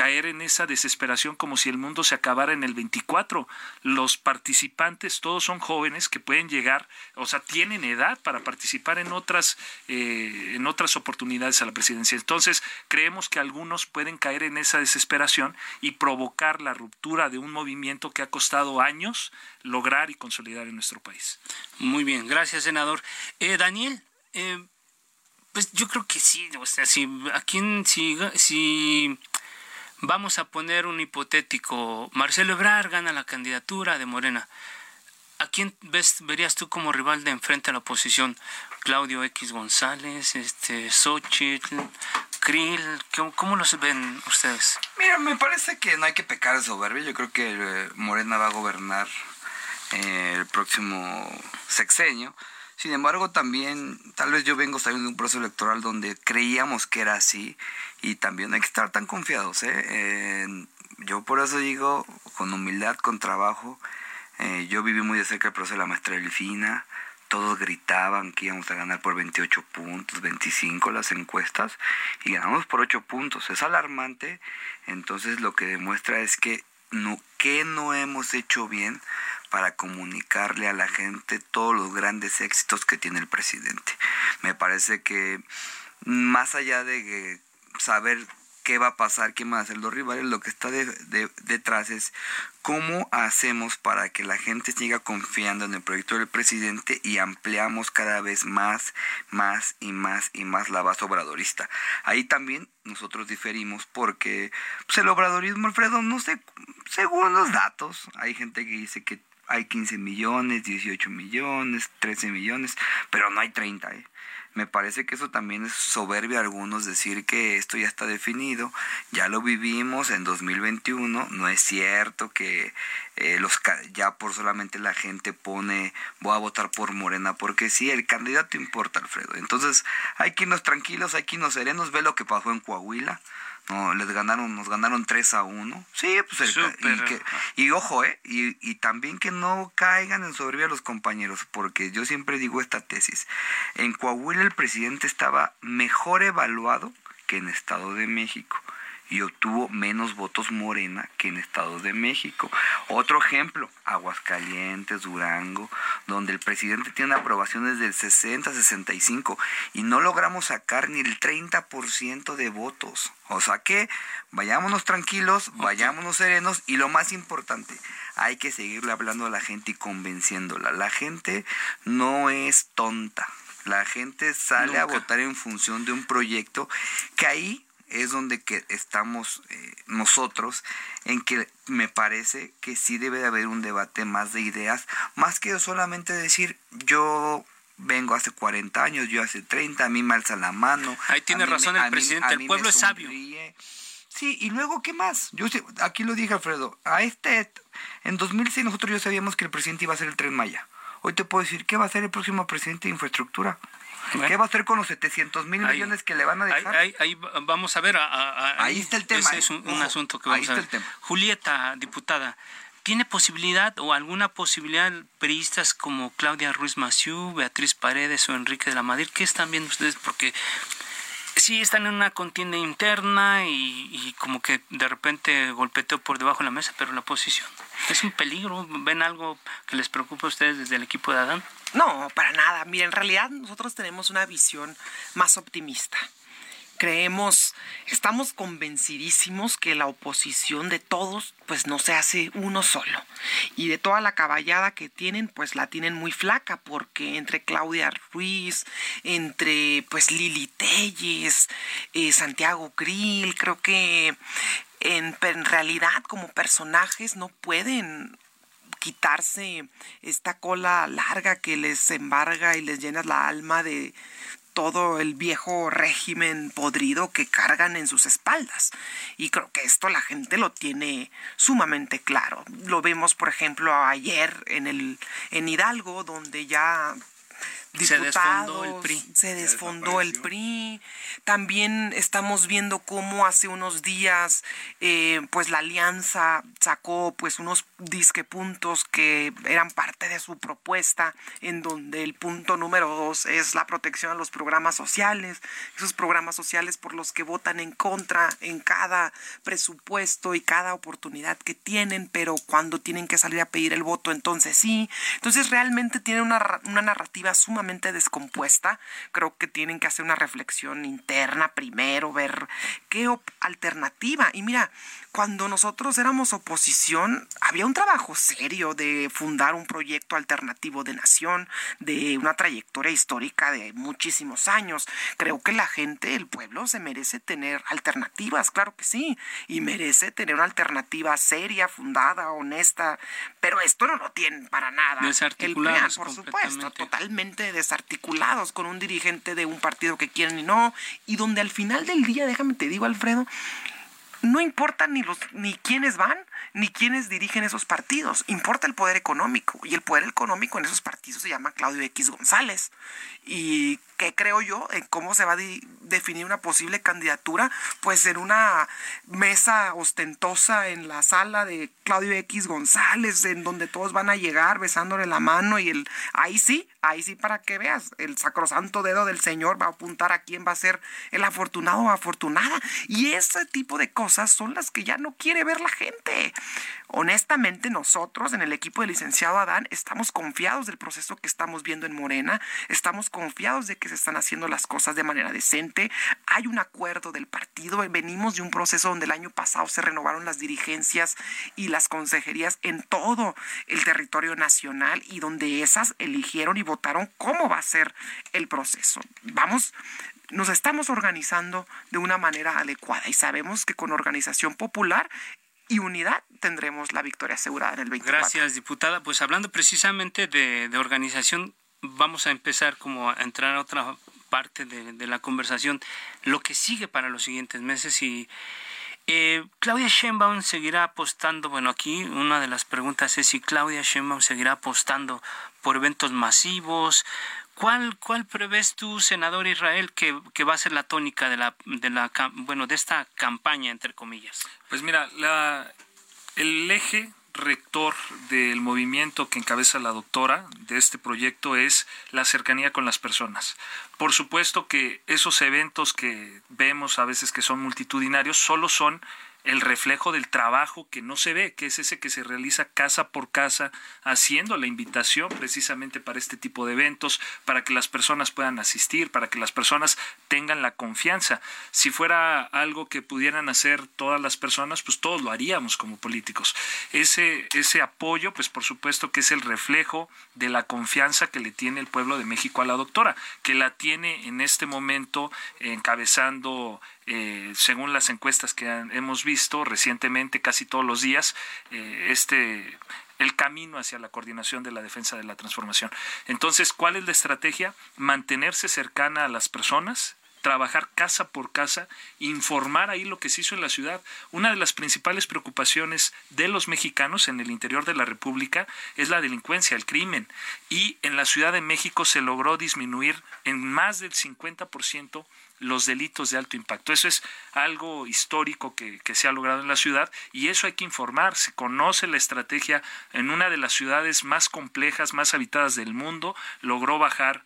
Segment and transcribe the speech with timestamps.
[0.00, 3.46] caer en esa desesperación como si el mundo se acabara en el 24.
[3.82, 9.12] Los participantes todos son jóvenes que pueden llegar, o sea, tienen edad para participar en
[9.12, 9.58] otras,
[9.88, 12.16] eh, en otras oportunidades a la presidencia.
[12.16, 17.52] Entonces, creemos que algunos pueden caer en esa desesperación y provocar la ruptura de un
[17.52, 19.32] movimiento que ha costado años
[19.64, 21.40] lograr y consolidar en nuestro país.
[21.78, 23.02] Muy bien, gracias, senador.
[23.38, 24.64] Eh, Daniel, eh,
[25.52, 29.18] pues yo creo que sí, o sea, si a quién si, si
[30.02, 32.10] Vamos a poner un hipotético.
[32.14, 34.48] Marcelo Ebrard gana la candidatura de Morena.
[35.38, 38.36] ¿A quién ves, verías tú como rival de enfrente a la oposición?
[38.80, 41.80] Claudio X González, este, Xochitl,
[42.40, 42.80] Krill,
[43.36, 44.78] ¿cómo, los ven ustedes?
[44.98, 47.02] Mira, me parece que no hay que pecar de soberbia.
[47.02, 49.06] Yo creo que eh, Morena va a gobernar
[49.92, 51.30] eh, el próximo
[51.68, 52.34] sexenio.
[52.80, 57.02] Sin embargo, también, tal vez yo vengo saliendo de un proceso electoral donde creíamos que
[57.02, 57.58] era así
[58.00, 59.64] y también hay que estar tan confiados.
[59.64, 60.46] ¿eh?
[60.96, 62.06] yo por eso digo,
[62.38, 63.78] con humildad, con trabajo,
[64.38, 66.86] eh, yo viví muy de cerca el proceso de la maestra Delfina,
[67.28, 71.78] todos gritaban que íbamos a ganar por 28 puntos, 25 las encuestas,
[72.24, 73.50] y ganamos por 8 puntos.
[73.50, 74.40] Es alarmante,
[74.86, 79.02] entonces lo que demuestra es que no, que no hemos hecho bien
[79.50, 83.92] para comunicarle a la gente todos los grandes éxitos que tiene el presidente.
[84.42, 85.40] Me parece que
[86.04, 87.40] más allá de
[87.78, 88.26] saber
[88.62, 92.12] qué va a pasar, qué van a hacer los rivales, lo que está detrás es
[92.62, 97.90] cómo hacemos para que la gente siga confiando en el proyecto del presidente y ampliamos
[97.90, 98.94] cada vez más,
[99.30, 101.68] más y más y más la base obradorista.
[102.04, 104.52] Ahí también nosotros diferimos porque
[104.86, 106.38] pues, el obradorismo, Alfredo, no sé,
[106.88, 112.76] según los datos, hay gente que dice que hay 15 millones, 18 millones, 13 millones,
[113.10, 113.92] pero no hay 30.
[113.92, 114.04] ¿eh?
[114.54, 118.72] Me parece que eso también es soberbia a algunos decir que esto ya está definido,
[119.12, 122.72] ya lo vivimos en 2021, no es cierto que
[123.16, 123.60] eh, los
[123.92, 128.56] ya por solamente la gente pone voy a votar por Morena, porque sí, el candidato
[128.56, 129.34] importa, Alfredo.
[129.36, 129.84] Entonces
[130.16, 133.20] hay que irnos tranquilos, hay que irnos serenos, ve lo que pasó en Coahuila
[133.68, 135.84] no, les ganaron, nos ganaron 3 a 1.
[135.92, 136.58] Sí, pues
[137.56, 138.18] y, ojo, ¿eh?
[138.24, 142.80] Y, y, también que no caigan en soberbia los compañeros, porque yo siempre digo esta
[142.80, 143.26] tesis.
[143.76, 146.92] En Coahuila el presidente estaba mejor evaluado
[147.26, 148.60] que en Estado de México.
[149.10, 152.50] Y obtuvo menos votos Morena que en Estados de México.
[152.88, 155.68] Otro ejemplo, Aguascalientes, Durango,
[156.06, 159.36] donde el presidente tiene aprobaciones del 60-65
[159.74, 163.12] y no logramos sacar ni el 30% de votos.
[163.28, 163.88] O sea que
[164.30, 167.74] vayámonos tranquilos, vayámonos serenos y lo más importante,
[168.16, 170.72] hay que seguirle hablando a la gente y convenciéndola.
[170.72, 171.44] La gente
[171.84, 173.28] no es tonta.
[173.64, 176.68] La gente sale a votar en función de un proyecto
[177.16, 180.64] que ahí es donde que estamos eh, nosotros,
[181.04, 185.40] en que me parece que sí debe de haber un debate más de ideas, más
[185.40, 187.44] que solamente decir yo
[187.76, 190.96] vengo hace 40 años, yo hace 30, a mí me alza la mano.
[191.08, 193.08] Ahí tiene razón el presidente, el pueblo es sabio.
[194.08, 195.30] Sí, y luego, ¿qué más?
[195.32, 195.46] Yo
[195.80, 197.50] aquí lo dije, Alfredo, a este,
[198.04, 200.66] en 2006 nosotros ya sabíamos que el presidente iba a ser el Tren Maya.
[201.02, 203.58] Hoy te puedo decir, ¿qué va a ser el próximo presidente de infraestructura?
[204.26, 206.74] ¿Qué va a hacer con los 700 mil millones que le van a dejar?
[206.74, 207.96] Ahí, vamos a ver.
[207.98, 209.20] ahí está el tema.
[209.20, 210.66] Ese es un, asunto que vamos a ver.
[211.00, 212.36] Julieta, diputada,
[212.82, 218.76] ¿tiene posibilidad o alguna posibilidad periodistas como Claudia Ruiz Maciú, Beatriz Paredes o Enrique de
[218.76, 219.08] la Madrid?
[219.12, 219.96] ¿Qué están viendo ustedes?
[219.96, 220.34] Porque
[221.36, 226.44] sí están en una contienda interna y, como que de repente golpeteo por debajo de
[226.44, 227.48] la mesa, pero la oposición
[227.88, 228.66] es un peligro.
[228.68, 231.42] ¿Ven algo que les preocupa a ustedes desde el equipo de Adán?
[231.72, 232.64] No, para nada.
[232.64, 234.76] Mira, en realidad nosotros tenemos una visión
[235.14, 235.98] más optimista
[236.80, 237.54] creemos,
[237.88, 243.04] estamos convencidísimos que la oposición de todos, pues no se hace uno solo.
[243.54, 247.92] Y de toda la caballada que tienen, pues la tienen muy flaca, porque entre Claudia
[248.12, 248.64] Ruiz,
[249.04, 251.50] entre pues Lili Telles,
[251.92, 254.16] eh, Santiago Grill, creo que
[254.80, 258.16] en, en realidad como personajes no pueden
[258.78, 259.68] quitarse
[260.00, 263.92] esta cola larga que les embarga y les llena la alma de,
[264.52, 268.70] todo el viejo régimen podrido que cargan en sus espaldas.
[269.16, 272.44] Y creo que esto la gente lo tiene sumamente claro.
[272.66, 274.98] Lo vemos, por ejemplo, ayer en el
[275.30, 276.94] en Hidalgo, donde ya
[277.78, 279.12] se desfondó el PRI.
[279.14, 280.80] Se desfondó el PRI.
[281.24, 284.42] También estamos viendo cómo hace unos días
[284.80, 291.14] eh, pues la alianza sacó pues unos disque puntos que eran parte de su propuesta
[291.40, 295.40] en donde el punto número dos es la protección a los programas sociales.
[295.76, 299.12] Esos programas sociales por los que votan en contra en cada
[299.44, 304.10] presupuesto y cada oportunidad que tienen, pero cuando tienen que salir a pedir el voto
[304.10, 304.90] entonces sí.
[305.14, 307.59] Entonces realmente tiene una, una narrativa sumamente
[307.92, 308.80] descompuesta.
[309.12, 312.48] Creo que tienen que hacer una reflexión interna primero, ver
[312.88, 313.08] qué
[313.40, 314.30] alternativa.
[314.32, 314.70] Y mira,
[315.12, 321.48] cuando nosotros éramos oposición, había un trabajo serio de fundar un proyecto alternativo de nación,
[321.78, 324.86] de una trayectoria histórica de muchísimos años.
[325.16, 330.12] Creo que la gente, el pueblo, se merece tener alternativas, claro que sí, y merece
[330.12, 332.98] tener una alternativa seria, fundada, honesta,
[333.40, 335.00] pero esto no lo tienen para nada.
[335.38, 340.42] El plan, por supuesto, totalmente desarticulados con un dirigente de un partido que quieren y
[340.42, 340.74] no,
[341.06, 343.26] y donde al final del día, déjame te digo, Alfredo,
[344.22, 346.18] no importa ni los ni quiénes van
[346.52, 350.80] ni quiénes dirigen esos partidos, importa el poder económico y el poder económico en esos
[350.80, 352.72] partidos se llama Claudio X González.
[353.24, 355.38] Y qué creo yo en cómo se va a
[355.82, 358.68] definir una posible candidatura, pues en una
[359.06, 364.58] mesa ostentosa en la sala de Claudio X González, en donde todos van a llegar
[364.58, 369.04] besándole la mano y el ahí sí, ahí sí para que veas, el sacrosanto dedo
[369.04, 372.60] del Señor va a apuntar a quién va a ser el afortunado o afortunada.
[372.88, 376.32] Y ese tipo de cosas son las que ya no quiere ver la gente.
[376.92, 381.86] Honestamente, nosotros en el equipo del licenciado Adán estamos confiados del proceso que estamos viendo
[381.86, 385.90] en Morena, estamos confiados de que se están haciendo las cosas de manera decente,
[386.26, 390.24] hay un acuerdo del partido, venimos de un proceso donde el año pasado se renovaron
[390.24, 391.16] las dirigencias
[391.54, 393.36] y las consejerías en todo
[393.68, 397.94] el territorio nacional y donde esas eligieron y votaron cómo va a ser
[398.32, 399.00] el proceso.
[399.22, 399.72] Vamos
[400.30, 405.10] nos estamos organizando de una manera adecuada y sabemos que con organización popular
[405.70, 408.18] y unidad tendremos la victoria asegurada en el 24.
[408.18, 409.02] Gracias, diputada.
[409.02, 413.96] Pues hablando precisamente de, organización, vamos a empezar como a entrar a otra
[414.28, 415.80] parte de, la conversación,
[416.24, 418.28] lo que sigue para los siguientes meses y
[419.06, 424.20] eh, Claudia Sheinbaum seguirá apostando, bueno, aquí una de las preguntas es si Claudia Sheinbaum
[424.20, 425.22] seguirá apostando
[425.62, 427.04] por eventos masivos,
[427.60, 431.54] ¿Cuál, ¿Cuál prevés tú, senador Israel, que, que, va a ser la tónica de la,
[431.66, 434.46] de la bueno de esta campaña entre comillas?
[434.70, 435.70] Pues mira, la,
[436.36, 437.94] el eje rector
[438.30, 443.58] del movimiento que encabeza la doctora de este proyecto es la cercanía con las personas.
[443.98, 449.02] Por supuesto que esos eventos que vemos a veces que son multitudinarios solo son
[449.44, 453.08] el reflejo del trabajo que no se ve, que es ese que se realiza casa
[453.08, 453.72] por casa,
[454.02, 459.10] haciendo la invitación precisamente para este tipo de eventos, para que las personas puedan asistir,
[459.10, 461.40] para que las personas tengan la confianza.
[461.70, 466.54] Si fuera algo que pudieran hacer todas las personas, pues todos lo haríamos como políticos.
[466.92, 471.50] Ese, ese apoyo, pues por supuesto que es el reflejo de la confianza que le
[471.50, 476.80] tiene el pueblo de México a la doctora, que la tiene en este momento encabezando
[477.06, 481.34] eh, según las encuestas que hemos visto recientemente, casi todos los días,
[481.70, 482.78] eh, este
[483.18, 485.90] el camino hacia la coordinación de la defensa de la transformación.
[486.26, 487.74] Entonces, ¿cuál es la estrategia?
[487.96, 491.88] Mantenerse cercana a las personas, trabajar casa por casa,
[492.18, 494.00] informar ahí lo que se hizo en la ciudad.
[494.30, 499.10] Una de las principales preocupaciones de los mexicanos en el interior de la República es
[499.10, 500.26] la delincuencia, el crimen.
[500.68, 505.26] Y en la Ciudad de México se logró disminuir en más del 50%
[505.60, 506.92] los delitos de alto impacto.
[506.92, 510.72] Eso es algo histórico que, que, se ha logrado en la ciudad y eso hay
[510.72, 511.36] que informar.
[511.36, 512.82] Se conoce la estrategia
[513.12, 517.44] en una de las ciudades más complejas, más habitadas del mundo, logró bajar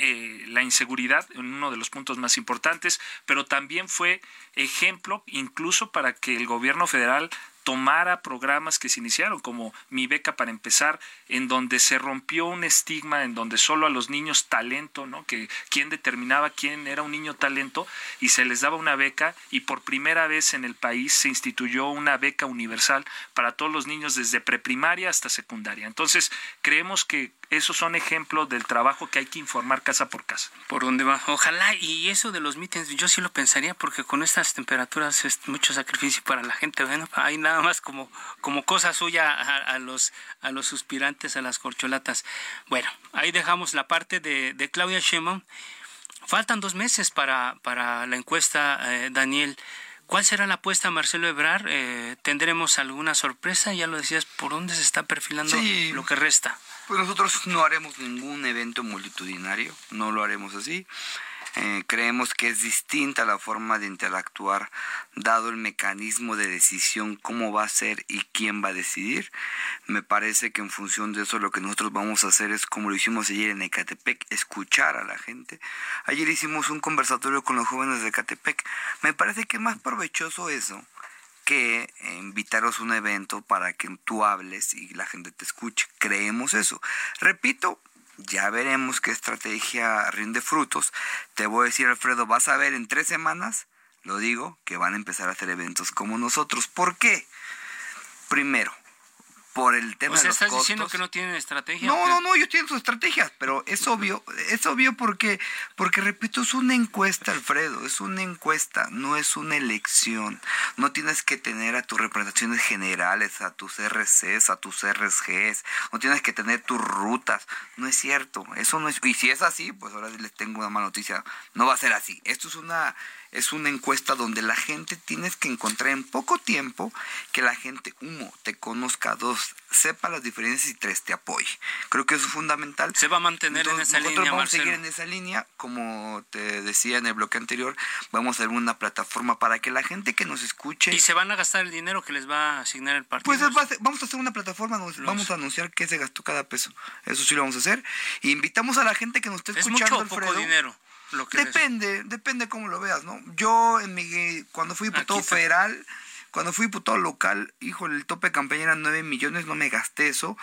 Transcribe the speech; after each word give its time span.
eh, 0.00 0.44
la 0.46 0.62
inseguridad 0.62 1.26
en 1.34 1.54
uno 1.54 1.72
de 1.72 1.76
los 1.76 1.90
puntos 1.90 2.18
más 2.18 2.36
importantes, 2.36 3.00
pero 3.26 3.44
también 3.44 3.88
fue 3.88 4.20
ejemplo 4.54 5.24
incluso 5.26 5.90
para 5.90 6.12
que 6.12 6.36
el 6.36 6.46
gobierno 6.46 6.86
federal 6.86 7.30
tomara 7.64 8.22
programas 8.22 8.78
que 8.78 8.88
se 8.88 9.00
iniciaron, 9.00 9.40
como 9.40 9.74
Mi 9.90 10.06
Beca 10.06 10.36
para 10.36 10.50
empezar, 10.50 11.00
en 11.28 11.48
donde 11.48 11.78
se 11.78 11.98
rompió 11.98 12.46
un 12.46 12.64
estigma, 12.64 13.24
en 13.24 13.34
donde 13.34 13.58
solo 13.58 13.86
a 13.86 13.90
los 13.90 14.10
niños 14.10 14.46
talento, 14.46 15.06
¿no? 15.06 15.24
Que 15.24 15.48
quién 15.68 15.90
determinaba 15.90 16.50
quién 16.50 16.86
era 16.86 17.02
un 17.02 17.10
niño 17.10 17.34
talento 17.34 17.86
y 18.20 18.30
se 18.30 18.44
les 18.44 18.60
daba 18.60 18.76
una 18.76 18.96
beca 18.96 19.34
y 19.50 19.60
por 19.60 19.82
primera 19.82 20.26
vez 20.26 20.54
en 20.54 20.64
el 20.64 20.74
país 20.74 21.12
se 21.12 21.28
instituyó 21.28 21.88
una 21.88 22.16
beca 22.16 22.46
universal 22.46 23.04
para 23.34 23.52
todos 23.52 23.72
los 23.72 23.86
niños 23.86 24.14
desde 24.14 24.40
preprimaria 24.40 25.10
hasta 25.10 25.28
secundaria. 25.28 25.86
Entonces, 25.86 26.30
creemos 26.62 27.04
que 27.04 27.32
esos 27.50 27.76
son 27.78 27.94
ejemplos 27.94 28.48
del 28.48 28.64
trabajo 28.64 29.08
que 29.08 29.20
hay 29.20 29.26
que 29.26 29.38
informar 29.38 29.82
casa 29.82 30.10
por 30.10 30.24
casa. 30.24 30.50
Por 30.66 30.82
dónde 30.82 31.04
va. 31.04 31.20
Ojalá, 31.28 31.74
y 31.76 32.10
eso 32.10 32.30
de 32.30 32.40
los 32.40 32.56
mítines, 32.56 32.88
yo 32.88 33.08
sí 33.08 33.20
lo 33.20 33.32
pensaría, 33.32 33.74
porque 33.74 34.04
con 34.04 34.22
estas 34.22 34.52
temperaturas 34.52 35.24
es 35.24 35.40
mucho 35.46 35.72
sacrificio 35.72 36.22
para 36.24 36.42
la 36.42 36.52
gente. 36.52 36.84
Bueno, 36.84 37.08
hay 37.12 37.38
nada 37.48 37.62
más 37.62 37.80
como, 37.80 38.10
como 38.40 38.64
cosa 38.64 38.92
suya 38.92 39.32
a, 39.32 39.78
los, 39.78 40.12
a 40.40 40.50
los 40.50 40.66
suspirantes, 40.66 41.36
a 41.36 41.42
las 41.42 41.58
corcholatas. 41.58 42.24
Bueno, 42.66 42.88
ahí 43.12 43.32
dejamos 43.32 43.74
la 43.74 43.88
parte 43.88 44.20
de, 44.20 44.54
de 44.54 44.70
Claudia 44.70 45.00
Sheinbaum. 45.00 45.42
Faltan 46.26 46.60
dos 46.60 46.74
meses 46.74 47.10
para, 47.10 47.56
para 47.62 48.06
la 48.06 48.16
encuesta, 48.16 48.78
eh, 48.84 49.08
Daniel. 49.10 49.56
¿Cuál 50.06 50.24
será 50.24 50.46
la 50.46 50.54
apuesta, 50.54 50.90
Marcelo 50.90 51.28
Ebrar? 51.28 51.66
Eh, 51.68 52.16
¿Tendremos 52.22 52.78
alguna 52.78 53.14
sorpresa? 53.14 53.74
Ya 53.74 53.86
lo 53.86 53.98
decías, 53.98 54.24
¿por 54.24 54.52
dónde 54.52 54.74
se 54.74 54.82
está 54.82 55.02
perfilando 55.02 55.56
lo 55.92 56.04
que 56.04 56.16
resta? 56.16 56.58
Pues 56.86 56.98
nosotros 56.98 57.46
no 57.46 57.62
haremos 57.62 57.98
ningún 57.98 58.46
evento 58.46 58.82
multitudinario, 58.82 59.74
no 59.90 60.10
lo 60.10 60.22
haremos 60.22 60.54
así. 60.54 60.86
Eh, 61.60 61.82
creemos 61.88 62.34
que 62.34 62.48
es 62.48 62.62
distinta 62.62 63.24
la 63.24 63.36
forma 63.40 63.80
de 63.80 63.88
interactuar 63.88 64.70
dado 65.16 65.48
el 65.48 65.56
mecanismo 65.56 66.36
de 66.36 66.46
decisión, 66.46 67.16
cómo 67.16 67.50
va 67.50 67.64
a 67.64 67.68
ser 67.68 68.04
y 68.06 68.20
quién 68.32 68.62
va 68.62 68.68
a 68.68 68.72
decidir. 68.72 69.32
Me 69.88 70.04
parece 70.04 70.52
que 70.52 70.60
en 70.60 70.70
función 70.70 71.12
de 71.12 71.22
eso 71.22 71.40
lo 71.40 71.50
que 71.50 71.60
nosotros 71.60 71.92
vamos 71.92 72.22
a 72.22 72.28
hacer 72.28 72.52
es 72.52 72.64
como 72.64 72.90
lo 72.90 72.94
hicimos 72.94 73.28
ayer 73.30 73.50
en 73.50 73.62
Ecatepec, 73.62 74.24
escuchar 74.30 74.96
a 74.96 75.04
la 75.04 75.18
gente. 75.18 75.58
Ayer 76.04 76.28
hicimos 76.28 76.70
un 76.70 76.78
conversatorio 76.78 77.42
con 77.42 77.56
los 77.56 77.66
jóvenes 77.66 78.02
de 78.02 78.08
Ecatepec. 78.08 78.64
Me 79.02 79.12
parece 79.12 79.44
que 79.44 79.56
es 79.56 79.62
más 79.62 79.78
provechoso 79.78 80.50
eso 80.50 80.84
que 81.44 81.92
invitaros 82.18 82.78
a 82.78 82.82
un 82.84 82.92
evento 82.92 83.42
para 83.42 83.72
que 83.72 83.88
tú 84.04 84.24
hables 84.24 84.74
y 84.74 84.94
la 84.94 85.06
gente 85.06 85.32
te 85.32 85.44
escuche. 85.44 85.88
Creemos 85.98 86.54
eso. 86.54 86.80
Repito, 87.20 87.80
ya 88.18 88.50
veremos 88.50 89.00
qué 89.00 89.10
estrategia 89.10 90.10
rinde 90.10 90.40
frutos. 90.40 90.92
Te 91.34 91.46
voy 91.46 91.62
a 91.62 91.70
decir, 91.70 91.86
Alfredo, 91.86 92.26
vas 92.26 92.48
a 92.48 92.56
ver 92.56 92.74
en 92.74 92.88
tres 92.88 93.06
semanas, 93.06 93.66
lo 94.02 94.18
digo, 94.18 94.58
que 94.64 94.76
van 94.76 94.94
a 94.94 94.96
empezar 94.96 95.28
a 95.28 95.32
hacer 95.32 95.48
eventos 95.50 95.90
como 95.90 96.18
nosotros. 96.18 96.66
¿Por 96.68 96.96
qué? 96.96 97.26
Primero, 98.28 98.72
por 99.52 99.74
el 99.74 99.96
tema 99.96 100.16
de 100.16 100.24
los 100.24 100.34
estás 100.34 100.52
diciendo 100.52 100.86
que 100.88 100.98
no 100.98 101.10
tienen 101.10 101.34
estrategia. 101.34 101.88
No, 101.88 102.06
no, 102.06 102.20
no, 102.20 102.34
ellos 102.34 102.48
tienen 102.48 102.68
sus 102.68 102.76
estrategias, 102.76 103.32
pero 103.38 103.64
es 103.66 103.86
obvio, 103.88 104.22
es 104.50 104.64
obvio 104.66 104.96
porque, 104.96 105.40
porque 105.74 106.00
repito, 106.00 106.42
es 106.42 106.54
una 106.54 106.74
encuesta, 106.74 107.32
Alfredo, 107.32 107.84
es 107.84 108.00
una 108.00 108.22
encuesta, 108.22 108.88
no 108.90 109.16
es 109.16 109.36
una 109.36 109.56
elección. 109.56 110.40
No 110.76 110.92
tienes 110.92 111.22
que 111.22 111.36
tener 111.36 111.76
a 111.76 111.82
tus 111.82 111.98
representaciones 111.98 112.60
generales, 112.62 113.40
a 113.40 113.52
tus 113.52 113.78
RCs, 113.78 114.50
a 114.50 114.56
tus 114.56 114.82
RSGs, 114.82 115.64
no 115.92 115.98
tienes 115.98 116.22
que 116.22 116.32
tener 116.32 116.60
tus 116.60 116.80
rutas. 116.80 117.46
No 117.76 117.86
es 117.86 117.96
cierto, 117.96 118.46
eso 118.56 118.78
no 118.78 118.88
es. 118.88 119.00
Y 119.02 119.14
si 119.14 119.30
es 119.30 119.42
así, 119.42 119.72
pues 119.72 119.94
ahora 119.94 120.08
les 120.08 120.32
tengo 120.32 120.60
una 120.60 120.70
mala 120.70 120.86
noticia, 120.86 121.24
no 121.54 121.66
va 121.66 121.74
a 121.74 121.78
ser 121.78 121.92
así. 121.92 122.20
Esto 122.24 122.48
es 122.48 122.54
una 122.54 122.94
es 123.32 123.52
una 123.52 123.68
encuesta 123.68 124.14
donde 124.14 124.42
la 124.42 124.56
gente 124.56 124.96
tienes 124.96 125.36
que 125.36 125.48
encontrar 125.48 125.90
en 125.90 126.04
poco 126.04 126.38
tiempo 126.38 126.92
que 127.32 127.42
la 127.42 127.54
gente, 127.54 127.94
uno, 128.00 128.32
te 128.42 128.54
conozca, 128.54 129.16
dos, 129.16 129.54
sepa 129.70 130.08
las 130.08 130.22
diferencias 130.22 130.70
y 130.70 130.74
tres, 130.74 131.02
te 131.02 131.12
apoye. 131.12 131.58
Creo 131.88 132.06
que 132.06 132.14
eso 132.14 132.26
es 132.26 132.32
fundamental. 132.32 132.94
Se 132.96 133.08
va 133.08 133.18
a 133.18 133.20
mantener 133.20 133.68
en 133.68 133.80
esa 133.80 134.00
línea, 134.00 134.30
vamos 134.30 134.44
a 134.44 134.46
seguir 134.46 134.72
en 134.72 134.84
esa 134.84 135.04
línea, 135.04 135.46
como 135.56 136.24
te 136.30 136.62
decía 136.62 136.98
en 136.98 137.06
el 137.06 137.14
bloque 137.14 137.38
anterior, 137.38 137.76
vamos 138.12 138.36
a 138.38 138.42
hacer 138.42 138.48
una 138.48 138.78
plataforma 138.78 139.38
para 139.38 139.58
que 139.58 139.70
la 139.70 139.82
gente 139.82 140.14
que 140.14 140.24
nos 140.24 140.42
escuche... 140.42 140.94
¿Y 140.94 141.00
se 141.00 141.12
van 141.12 141.30
a 141.30 141.36
gastar 141.36 141.64
el 141.66 141.70
dinero 141.70 142.02
que 142.02 142.12
les 142.12 142.28
va 142.28 142.58
a 142.58 142.60
asignar 142.60 142.96
el 142.96 143.04
partido? 143.04 143.24
Pues 143.24 143.40
vamos 143.80 144.02
a 144.02 144.06
hacer 144.06 144.18
una 144.18 144.32
plataforma, 144.32 144.78
vamos 144.78 145.30
a 145.30 145.34
anunciar 145.34 145.70
qué 145.72 145.86
se 145.86 145.98
gastó 145.98 146.22
cada 146.22 146.44
peso. 146.44 146.72
Eso 147.04 147.24
sí 147.24 147.34
lo 147.34 147.42
vamos 147.42 147.56
a 147.56 147.58
hacer. 147.58 147.82
Y 148.22 148.30
invitamos 148.30 148.78
a 148.78 148.84
la 148.84 148.94
gente 148.94 149.20
que 149.20 149.28
nos 149.28 149.38
esté 149.38 149.52
escuchando, 149.52 149.84
¿Es 149.84 150.10
mucho 150.10 150.26
poco 150.26 150.34
dinero? 150.34 150.74
Depende, 151.32 152.04
depende 152.04 152.48
cómo 152.48 152.68
lo 152.68 152.80
veas, 152.80 153.04
¿no? 153.04 153.20
Yo 153.36 153.80
en 153.80 153.94
mi 153.94 154.44
cuando 154.52 154.74
fui 154.74 154.88
diputado 154.88 155.22
federal, 155.22 155.86
cuando 156.30 156.52
fui 156.52 156.66
diputado 156.66 156.98
local, 156.98 157.54
hijo, 157.60 157.86
el 157.86 158.04
tope 158.06 158.28
de 158.28 158.32
campaña 158.32 158.64
era 158.64 158.74
9 158.74 159.02
millones, 159.02 159.46
no 159.46 159.54
me 159.54 159.68
gasté 159.68 160.08
eso, 160.08 160.36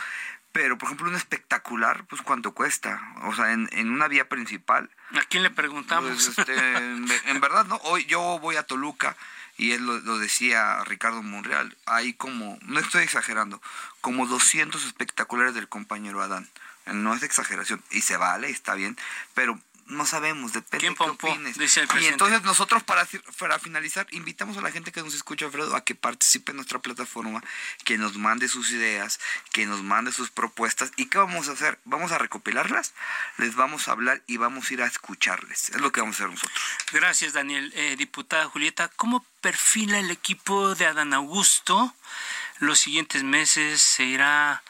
pero 0.51 0.77
por 0.77 0.87
ejemplo 0.87 1.09
un 1.09 1.15
espectacular, 1.15 2.05
pues 2.05 2.21
cuánto 2.21 2.53
cuesta, 2.53 3.01
o 3.23 3.35
sea, 3.35 3.51
en, 3.51 3.69
en 3.73 3.91
una 3.91 4.07
vía 4.07 4.29
principal. 4.29 4.89
¿A 5.13 5.21
quién 5.23 5.43
le 5.43 5.49
preguntamos? 5.49 6.11
Pues, 6.11 6.37
este, 6.37 6.77
en, 6.77 7.41
verdad, 7.41 7.65
¿no? 7.65 7.75
Hoy 7.83 8.05
yo 8.05 8.39
voy 8.39 8.55
a 8.55 8.63
Toluca 8.63 9.17
y 9.57 9.73
él 9.73 9.85
lo, 9.85 9.99
lo, 9.99 10.17
decía 10.17 10.81
Ricardo 10.85 11.21
Monreal, 11.21 11.77
hay 11.85 12.13
como, 12.13 12.57
no 12.61 12.79
estoy 12.79 13.03
exagerando, 13.03 13.61
como 14.01 14.27
200 14.27 14.85
espectaculares 14.85 15.53
del 15.55 15.67
compañero 15.67 16.21
Adán. 16.21 16.49
No 16.85 17.13
es 17.13 17.23
exageración, 17.23 17.83
y 17.89 18.01
se 18.01 18.15
vale, 18.15 18.49
está 18.49 18.75
bien, 18.75 18.95
pero 19.33 19.59
no 19.85 20.05
sabemos, 20.05 20.53
depende 20.53 20.89
de 20.89 20.95
qué 20.95 21.03
opines. 21.03 21.57
y 21.57 22.05
entonces 22.05 22.41
nosotros 22.43 22.83
para, 22.83 23.07
para 23.37 23.59
finalizar 23.59 24.07
invitamos 24.11 24.57
a 24.57 24.61
la 24.61 24.71
gente 24.71 24.91
que 24.91 25.01
nos 25.01 25.13
escucha, 25.13 25.45
Alfredo, 25.45 25.75
a 25.75 25.83
que 25.83 25.95
participe 25.95 26.51
en 26.51 26.57
nuestra 26.57 26.79
plataforma, 26.79 27.43
que 27.83 27.97
nos 27.97 28.17
mande 28.17 28.47
sus 28.47 28.71
ideas, 28.71 29.19
que 29.51 29.65
nos 29.65 29.83
mande 29.83 30.11
sus 30.11 30.31
propuestas. 30.31 30.91
¿Y 30.95 31.05
qué 31.05 31.17
vamos 31.19 31.49
a 31.49 31.51
hacer? 31.51 31.79
Vamos 31.85 32.11
a 32.11 32.17
recopilarlas, 32.17 32.93
les 33.37 33.55
vamos 33.55 33.87
a 33.87 33.91
hablar 33.91 34.23
y 34.25 34.37
vamos 34.37 34.69
a 34.69 34.73
ir 34.73 34.81
a 34.81 34.87
escucharles. 34.87 35.69
Es 35.69 35.81
lo 35.81 35.91
que 35.91 36.01
vamos 36.01 36.15
a 36.15 36.23
hacer 36.23 36.31
nosotros. 36.31 36.63
Gracias, 36.91 37.33
Daniel. 37.33 37.71
Eh, 37.75 37.95
diputada 37.97 38.45
Julieta, 38.45 38.89
¿cómo 38.95 39.25
perfila 39.41 39.99
el 39.99 40.09
equipo 40.09 40.73
de 40.75 40.87
Adán 40.87 41.13
Augusto? 41.13 41.93
Los 42.59 42.79
siguientes 42.79 43.23
meses 43.23 43.81
se 43.81 44.05
irá 44.05 44.63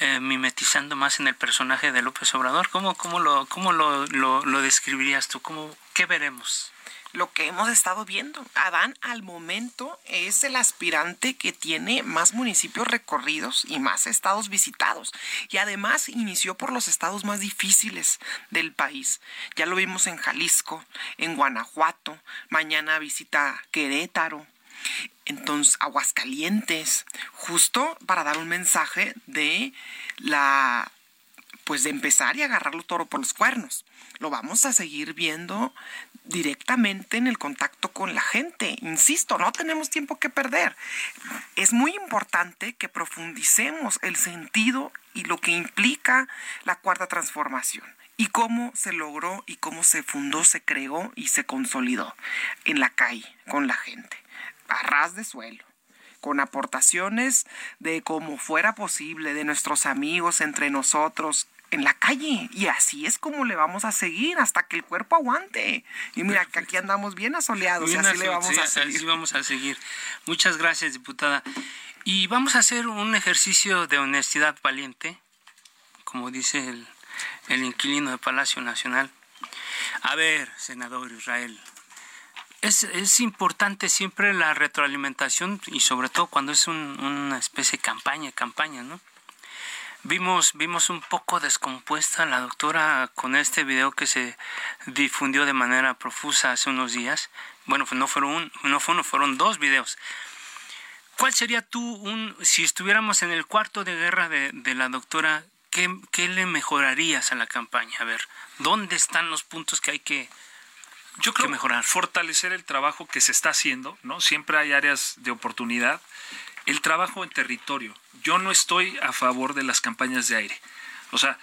eh, 0.00 0.20
mimetizando 0.20 0.96
más 0.96 1.20
en 1.20 1.28
el 1.28 1.34
personaje 1.34 1.92
de 1.92 2.02
López 2.02 2.34
Obrador. 2.34 2.68
¿Cómo, 2.68 2.94
cómo, 2.94 3.20
lo, 3.20 3.46
cómo 3.46 3.72
lo, 3.72 4.06
lo, 4.06 4.62
describirías 4.62 5.28
tú? 5.28 5.40
¿Cómo, 5.40 5.74
¿Qué 5.92 6.06
veremos? 6.06 6.72
lo 7.12 7.32
que 7.32 7.46
hemos 7.46 7.68
estado 7.68 8.04
viendo. 8.04 8.44
Adán 8.54 8.94
al 9.00 9.22
momento 9.22 9.98
es 10.04 10.44
el 10.44 10.56
aspirante 10.56 11.36
que 11.36 11.52
tiene 11.52 12.02
más 12.02 12.34
municipios 12.34 12.86
recorridos 12.86 13.64
y 13.66 13.78
más 13.78 14.06
estados 14.06 14.48
visitados. 14.48 15.12
Y 15.48 15.56
además 15.56 16.08
inició 16.08 16.54
por 16.54 16.70
los 16.70 16.86
estados 16.86 17.24
más 17.24 17.40
difíciles 17.40 18.18
del 18.50 18.72
país. 18.72 19.20
Ya 19.56 19.66
lo 19.66 19.76
vimos 19.76 20.06
en 20.06 20.18
Jalisco, 20.18 20.84
en 21.16 21.36
Guanajuato, 21.36 22.18
mañana 22.50 22.98
visita 22.98 23.62
Querétaro. 23.70 24.46
Entonces, 25.24 25.76
Aguascalientes, 25.80 27.04
justo 27.32 27.98
para 28.06 28.24
dar 28.24 28.38
un 28.38 28.48
mensaje 28.48 29.14
de 29.26 29.72
la 30.18 30.90
pues 31.64 31.82
de 31.82 31.90
empezar 31.90 32.34
y 32.34 32.42
agarrarlo 32.42 32.82
toro 32.82 33.04
por 33.04 33.20
los 33.20 33.34
cuernos. 33.34 33.84
Lo 34.20 34.30
vamos 34.30 34.64
a 34.64 34.72
seguir 34.72 35.12
viendo 35.12 35.74
directamente 36.24 37.18
en 37.18 37.26
el 37.26 37.36
contacto 37.36 37.92
con 37.92 38.14
la 38.14 38.22
gente. 38.22 38.76
Insisto, 38.80 39.36
no 39.36 39.52
tenemos 39.52 39.90
tiempo 39.90 40.18
que 40.18 40.30
perder. 40.30 40.74
Es 41.56 41.74
muy 41.74 41.94
importante 41.94 42.72
que 42.72 42.88
profundicemos 42.88 43.98
el 44.00 44.16
sentido 44.16 44.92
y 45.12 45.24
lo 45.24 45.38
que 45.38 45.50
implica 45.50 46.26
la 46.64 46.76
cuarta 46.76 47.06
transformación 47.06 47.84
y 48.16 48.28
cómo 48.28 48.72
se 48.74 48.92
logró 48.92 49.44
y 49.46 49.56
cómo 49.56 49.84
se 49.84 50.02
fundó, 50.02 50.44
se 50.44 50.62
creó 50.62 51.12
y 51.16 51.28
se 51.28 51.44
consolidó 51.44 52.14
en 52.64 52.80
la 52.80 52.90
calle, 52.90 53.26
con 53.46 53.66
la 53.66 53.74
gente, 53.74 54.16
a 54.68 54.82
ras 54.82 55.14
de 55.14 55.24
suelo 55.24 55.64
con 56.20 56.40
aportaciones 56.40 57.46
de 57.78 58.02
como 58.02 58.38
fuera 58.38 58.74
posible, 58.74 59.34
de 59.34 59.44
nuestros 59.44 59.86
amigos, 59.86 60.40
entre 60.40 60.68
nosotros, 60.70 61.46
en 61.70 61.84
la 61.84 61.94
calle. 61.94 62.48
Y 62.52 62.66
así 62.66 63.06
es 63.06 63.18
como 63.18 63.44
le 63.44 63.56
vamos 63.56 63.84
a 63.84 63.92
seguir 63.92 64.38
hasta 64.38 64.64
que 64.64 64.76
el 64.76 64.84
cuerpo 64.84 65.16
aguante. 65.16 65.84
Y 66.14 66.24
mira 66.24 66.44
que 66.46 66.58
aquí 66.60 66.76
andamos 66.76 67.14
bien 67.14 67.34
asoleados 67.34 67.90
y 67.90 67.96
así 67.96 68.18
le 68.18 68.28
vamos 68.28 68.58
a 68.58 68.66
seguir. 68.66 68.96
Así 68.96 69.04
vamos 69.04 69.34
a 69.34 69.42
seguir. 69.42 69.78
Muchas 70.26 70.56
gracias, 70.56 70.94
diputada. 70.94 71.42
Y 72.04 72.26
vamos 72.26 72.56
a 72.56 72.60
hacer 72.60 72.86
un 72.86 73.14
ejercicio 73.14 73.86
de 73.86 73.98
honestidad 73.98 74.56
valiente, 74.62 75.18
como 76.04 76.30
dice 76.30 76.58
el, 76.68 76.86
el 77.48 77.64
inquilino 77.64 78.10
de 78.10 78.18
Palacio 78.18 78.62
Nacional. 78.62 79.10
A 80.02 80.14
ver, 80.14 80.50
senador 80.56 81.12
Israel, 81.12 81.58
es, 82.60 82.82
es, 82.82 83.20
importante 83.20 83.88
siempre 83.88 84.34
la 84.34 84.54
retroalimentación 84.54 85.60
y 85.66 85.80
sobre 85.80 86.08
todo 86.08 86.26
cuando 86.26 86.52
es 86.52 86.66
una 86.66 87.38
especie 87.38 87.78
de 87.78 87.82
campaña, 87.82 88.32
campaña, 88.32 88.82
¿no? 88.82 89.00
Vimos, 90.04 90.52
vimos 90.54 90.90
un 90.90 91.00
poco 91.00 91.40
descompuesta 91.40 92.24
la 92.24 92.40
doctora 92.40 93.10
con 93.14 93.34
este 93.34 93.64
video 93.64 93.90
que 93.90 94.06
se 94.06 94.36
difundió 94.86 95.44
de 95.44 95.52
manera 95.52 95.94
profusa 95.94 96.52
hace 96.52 96.70
unos 96.70 96.92
días. 96.92 97.30
Bueno, 97.66 97.84
no 97.90 98.06
fueron, 98.06 98.30
un, 98.30 98.52
no 98.62 98.80
fueron, 98.80 99.04
fueron 99.04 99.38
dos 99.38 99.58
videos. 99.58 99.98
¿Cuál 101.16 101.34
sería 101.34 101.62
tú, 101.62 101.80
un, 101.80 102.36
si 102.42 102.62
estuviéramos 102.62 103.22
en 103.22 103.32
el 103.32 103.44
cuarto 103.44 103.82
de 103.82 103.96
guerra 103.96 104.28
de, 104.28 104.52
de 104.52 104.74
la 104.76 104.88
doctora, 104.88 105.44
¿qué, 105.70 105.92
¿qué, 106.12 106.28
le 106.28 106.46
mejorarías 106.46 107.32
a 107.32 107.34
la 107.34 107.48
campaña? 107.48 107.98
A 107.98 108.04
ver, 108.04 108.20
¿dónde 108.58 108.94
están 108.94 109.30
los 109.30 109.42
puntos 109.42 109.80
que 109.80 109.90
hay 109.90 109.98
que, 109.98 110.28
yo 111.18 111.34
creo 111.34 111.46
que 111.46 111.52
mejorar? 111.52 111.84
Fortalecer 111.84 112.52
el 112.52 112.64
trabajo 112.64 113.06
que 113.06 113.20
se 113.20 113.32
está 113.32 113.50
haciendo, 113.50 113.98
¿no? 114.02 114.20
Siempre 114.20 114.58
hay 114.58 114.72
áreas 114.72 115.14
de 115.18 115.30
oportunidad 115.30 116.00
el 116.68 116.82
trabajo 116.82 117.24
en 117.24 117.30
territorio. 117.30 117.94
Yo 118.22 118.36
no 118.38 118.50
estoy 118.50 118.98
a 118.98 119.12
favor 119.12 119.54
de 119.54 119.62
las 119.62 119.80
campañas 119.80 120.28
de 120.28 120.36
aire. 120.36 120.60
O 121.12 121.18
sea, 121.18 121.38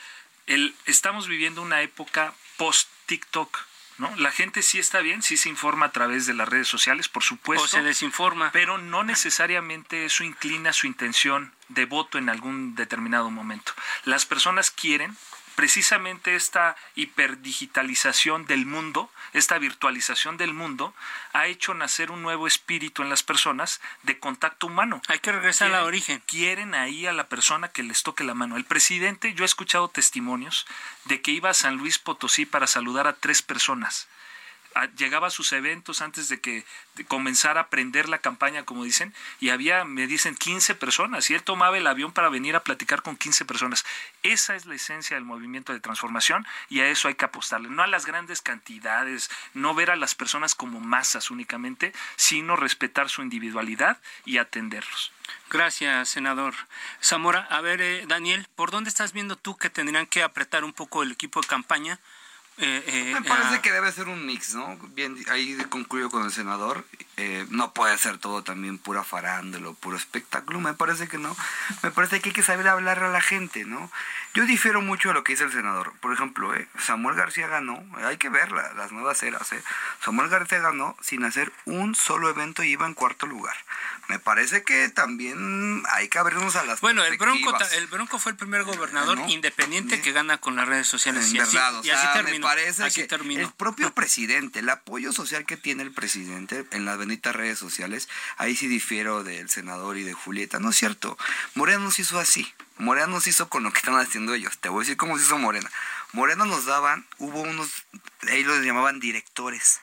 el, 0.45 0.75
estamos 0.85 1.27
viviendo 1.27 1.63
una 1.63 1.81
época 1.81 2.33
post-TikTok. 2.57 3.57
¿No? 3.97 4.13
La 4.17 4.29
gente 4.29 4.61
sí 4.61 4.77
está 4.77 4.99
bien, 4.99 5.23
sí 5.23 5.37
se 5.37 5.47
informa 5.47 5.85
a 5.85 5.91
través 5.93 6.25
de 6.25 6.33
las 6.33 6.49
redes 6.49 6.67
sociales, 6.67 7.07
por 7.07 7.23
supuesto. 7.23 7.63
O 7.63 7.67
se 7.67 7.81
desinforma. 7.81 8.51
Pero 8.51 8.77
no 8.77 9.05
necesariamente 9.05 10.03
eso 10.03 10.25
inclina 10.25 10.73
su 10.73 10.85
intención 10.85 11.53
de 11.69 11.85
voto 11.85 12.17
en 12.17 12.27
algún 12.29 12.75
determinado 12.75 13.31
momento. 13.31 13.71
Las 14.03 14.25
personas 14.25 14.69
quieren 14.69 15.15
precisamente 15.55 16.35
esta 16.35 16.75
hiperdigitalización 16.95 18.45
del 18.45 18.65
mundo, 18.65 19.09
esta 19.33 19.57
virtualización 19.57 20.37
del 20.37 20.53
mundo, 20.53 20.93
ha 21.33 21.47
hecho 21.47 21.73
nacer 21.73 22.11
un 22.11 22.21
nuevo 22.21 22.47
espíritu 22.47 23.01
en 23.01 23.09
las 23.09 23.23
personas 23.23 23.81
de 24.03 24.19
contacto 24.19 24.67
humano. 24.67 25.01
Hay 25.07 25.19
que 25.19 25.31
regresar 25.31 25.73
al 25.73 25.85
origen. 25.85 26.21
Quieren 26.25 26.75
ahí 26.75 27.07
a 27.07 27.13
la 27.13 27.27
persona 27.27 27.69
que 27.69 27.83
les 27.83 28.03
toque 28.03 28.23
la 28.23 28.33
mano. 28.33 28.57
El 28.57 28.65
presidente, 28.65 29.33
yo 29.33 29.43
he 29.43 29.45
escuchado 29.45 29.87
testimonios 29.87 30.65
de 31.05 31.21
que 31.21 31.31
iba 31.31 31.49
a 31.49 31.53
San 31.53 31.77
Luis 31.77 31.97
Potosí 31.97 32.45
para 32.45 32.67
saludar 32.67 33.07
a 33.07 33.13
tres 33.13 33.41
personas 33.41 34.07
llegaba 34.97 35.27
a 35.27 35.31
sus 35.31 35.53
eventos 35.53 36.01
antes 36.01 36.29
de 36.29 36.39
que 36.39 36.65
comenzara 37.07 37.61
a 37.61 37.69
prender 37.69 38.09
la 38.09 38.19
campaña, 38.19 38.63
como 38.63 38.83
dicen, 38.83 39.13
y 39.39 39.49
había, 39.49 39.85
me 39.85 40.07
dicen, 40.07 40.35
15 40.35 40.75
personas, 40.75 41.29
y 41.29 41.33
él 41.33 41.43
tomaba 41.43 41.77
el 41.77 41.87
avión 41.87 42.11
para 42.11 42.29
venir 42.29 42.55
a 42.55 42.63
platicar 42.63 43.01
con 43.01 43.17
15 43.17 43.45
personas. 43.45 43.85
Esa 44.23 44.55
es 44.55 44.65
la 44.65 44.75
esencia 44.75 45.15
del 45.15 45.25
movimiento 45.25 45.73
de 45.73 45.79
transformación 45.79 46.45
y 46.69 46.81
a 46.81 46.87
eso 46.87 47.07
hay 47.07 47.15
que 47.15 47.25
apostarle, 47.25 47.69
no 47.69 47.83
a 47.83 47.87
las 47.87 48.05
grandes 48.05 48.41
cantidades, 48.41 49.29
no 49.53 49.73
ver 49.73 49.91
a 49.91 49.95
las 49.95 50.15
personas 50.15 50.55
como 50.55 50.79
masas 50.79 51.31
únicamente, 51.31 51.93
sino 52.15 52.55
respetar 52.55 53.09
su 53.09 53.21
individualidad 53.21 53.99
y 54.25 54.37
atenderlos. 54.37 55.11
Gracias, 55.49 56.09
senador 56.09 56.53
Zamora. 57.01 57.47
A 57.49 57.61
ver, 57.61 57.81
eh, 57.81 58.05
Daniel, 58.07 58.47
¿por 58.55 58.71
dónde 58.71 58.89
estás 58.89 59.13
viendo 59.13 59.35
tú 59.35 59.57
que 59.57 59.69
tendrían 59.69 60.05
que 60.05 60.23
apretar 60.23 60.63
un 60.63 60.73
poco 60.73 61.03
el 61.03 61.11
equipo 61.11 61.41
de 61.41 61.47
campaña? 61.47 61.99
Eh, 62.57 62.83
eh, 62.87 63.11
Me 63.13 63.21
parece 63.21 63.59
que 63.61 63.71
debe 63.71 63.91
ser 63.91 64.07
un 64.07 64.25
mix, 64.25 64.55
¿no? 64.55 64.77
Bien, 64.93 65.15
ahí 65.29 65.57
concluyo 65.69 66.09
con 66.09 66.23
el 66.23 66.31
senador. 66.31 66.85
Eh, 67.17 67.45
no 67.49 67.71
puede 67.71 67.97
ser 67.97 68.17
todo 68.17 68.43
también 68.43 68.77
pura 68.77 69.03
farándolo, 69.03 69.73
puro 69.73 69.95
espectáculo. 69.95 70.59
Me 70.59 70.73
parece 70.73 71.07
que 71.07 71.17
no. 71.17 71.35
Me 71.81 71.91
parece 71.91 72.19
que 72.19 72.29
hay 72.29 72.33
que 72.33 72.43
saber 72.43 72.67
hablar 72.67 73.03
a 73.03 73.09
la 73.09 73.21
gente, 73.21 73.63
¿no? 73.63 73.89
Yo 74.33 74.45
difiero 74.45 74.81
mucho 74.81 75.09
de 75.09 75.13
lo 75.13 75.23
que 75.23 75.31
dice 75.31 75.45
el 75.45 75.51
senador. 75.51 75.93
Por 76.01 76.11
ejemplo, 76.11 76.53
Samuel 76.77 77.15
García 77.15 77.47
ganó, 77.47 77.81
hay 78.03 78.17
que 78.17 78.27
ver 78.27 78.51
las 78.51 78.91
nuevas 78.91 79.23
eras. 79.23 79.49
Samuel 80.03 80.27
García 80.27 80.59
ganó 80.59 80.97
sin 80.99 81.23
hacer 81.23 81.53
un 81.63 81.95
solo 81.95 82.29
evento 82.29 82.61
y 82.61 82.71
iba 82.71 82.85
en 82.85 82.95
cuarto 82.95 83.27
lugar. 83.27 83.55
Me 84.07 84.19
parece 84.19 84.63
que 84.63 84.89
también 84.89 85.83
hay 85.89 86.09
que 86.09 86.19
abrirnos 86.19 86.55
a 86.57 86.63
las 86.63 86.81
Bueno, 86.81 87.03
el 87.05 87.17
Bronco, 87.17 87.57
el 87.73 87.87
Bronco 87.87 88.19
fue 88.19 88.33
el 88.33 88.37
primer 88.37 88.63
gobernador 88.63 89.17
independiente 89.29 90.01
que 90.01 90.11
gana 90.11 90.37
con 90.37 90.55
las 90.57 90.67
redes 90.67 90.87
sociales. 90.87 91.31
y 91.33 91.39
así, 91.39 91.57
y 91.83 91.89
así 91.89 92.07
terminó 92.13 92.45
parece 92.45 92.91
que 92.91 93.07
el 93.41 93.51
propio 93.53 93.93
presidente, 93.93 94.59
el 94.59 94.69
apoyo 94.69 95.13
social 95.13 95.45
que 95.45 95.57
tiene 95.57 95.81
el 95.83 95.91
presidente 95.91 96.65
en 96.71 96.85
las 96.85 96.97
benditas 97.05 97.35
redes 97.35 97.59
sociales, 97.59 98.09
ahí 98.37 98.55
sí 98.55 98.67
difiero 98.67 99.23
del 99.23 99.49
senador 99.49 99.97
y 99.97 100.03
de 100.03 100.13
Julieta. 100.13 100.59
No 100.59 100.69
es 100.69 100.75
cierto. 100.75 101.17
Morena 101.53 101.79
nos 101.79 101.99
hizo 101.99 102.19
así. 102.19 102.51
Morena 102.77 103.07
nos 103.07 103.27
hizo 103.27 103.47
con 103.49 103.63
lo 103.63 103.71
que 103.71 103.79
están 103.79 103.95
haciendo 103.95 104.33
ellos. 104.33 104.57
Te 104.57 104.69
voy 104.69 104.79
a 104.79 104.81
decir 104.81 104.97
cómo 104.97 105.17
se 105.17 105.25
hizo 105.25 105.37
Morena. 105.37 105.69
Morena 106.11 106.45
nos 106.45 106.65
daban, 106.65 107.05
hubo 107.17 107.41
unos, 107.41 107.85
ellos 108.29 108.57
los 108.57 108.65
llamaban 108.65 108.99
directores 108.99 109.81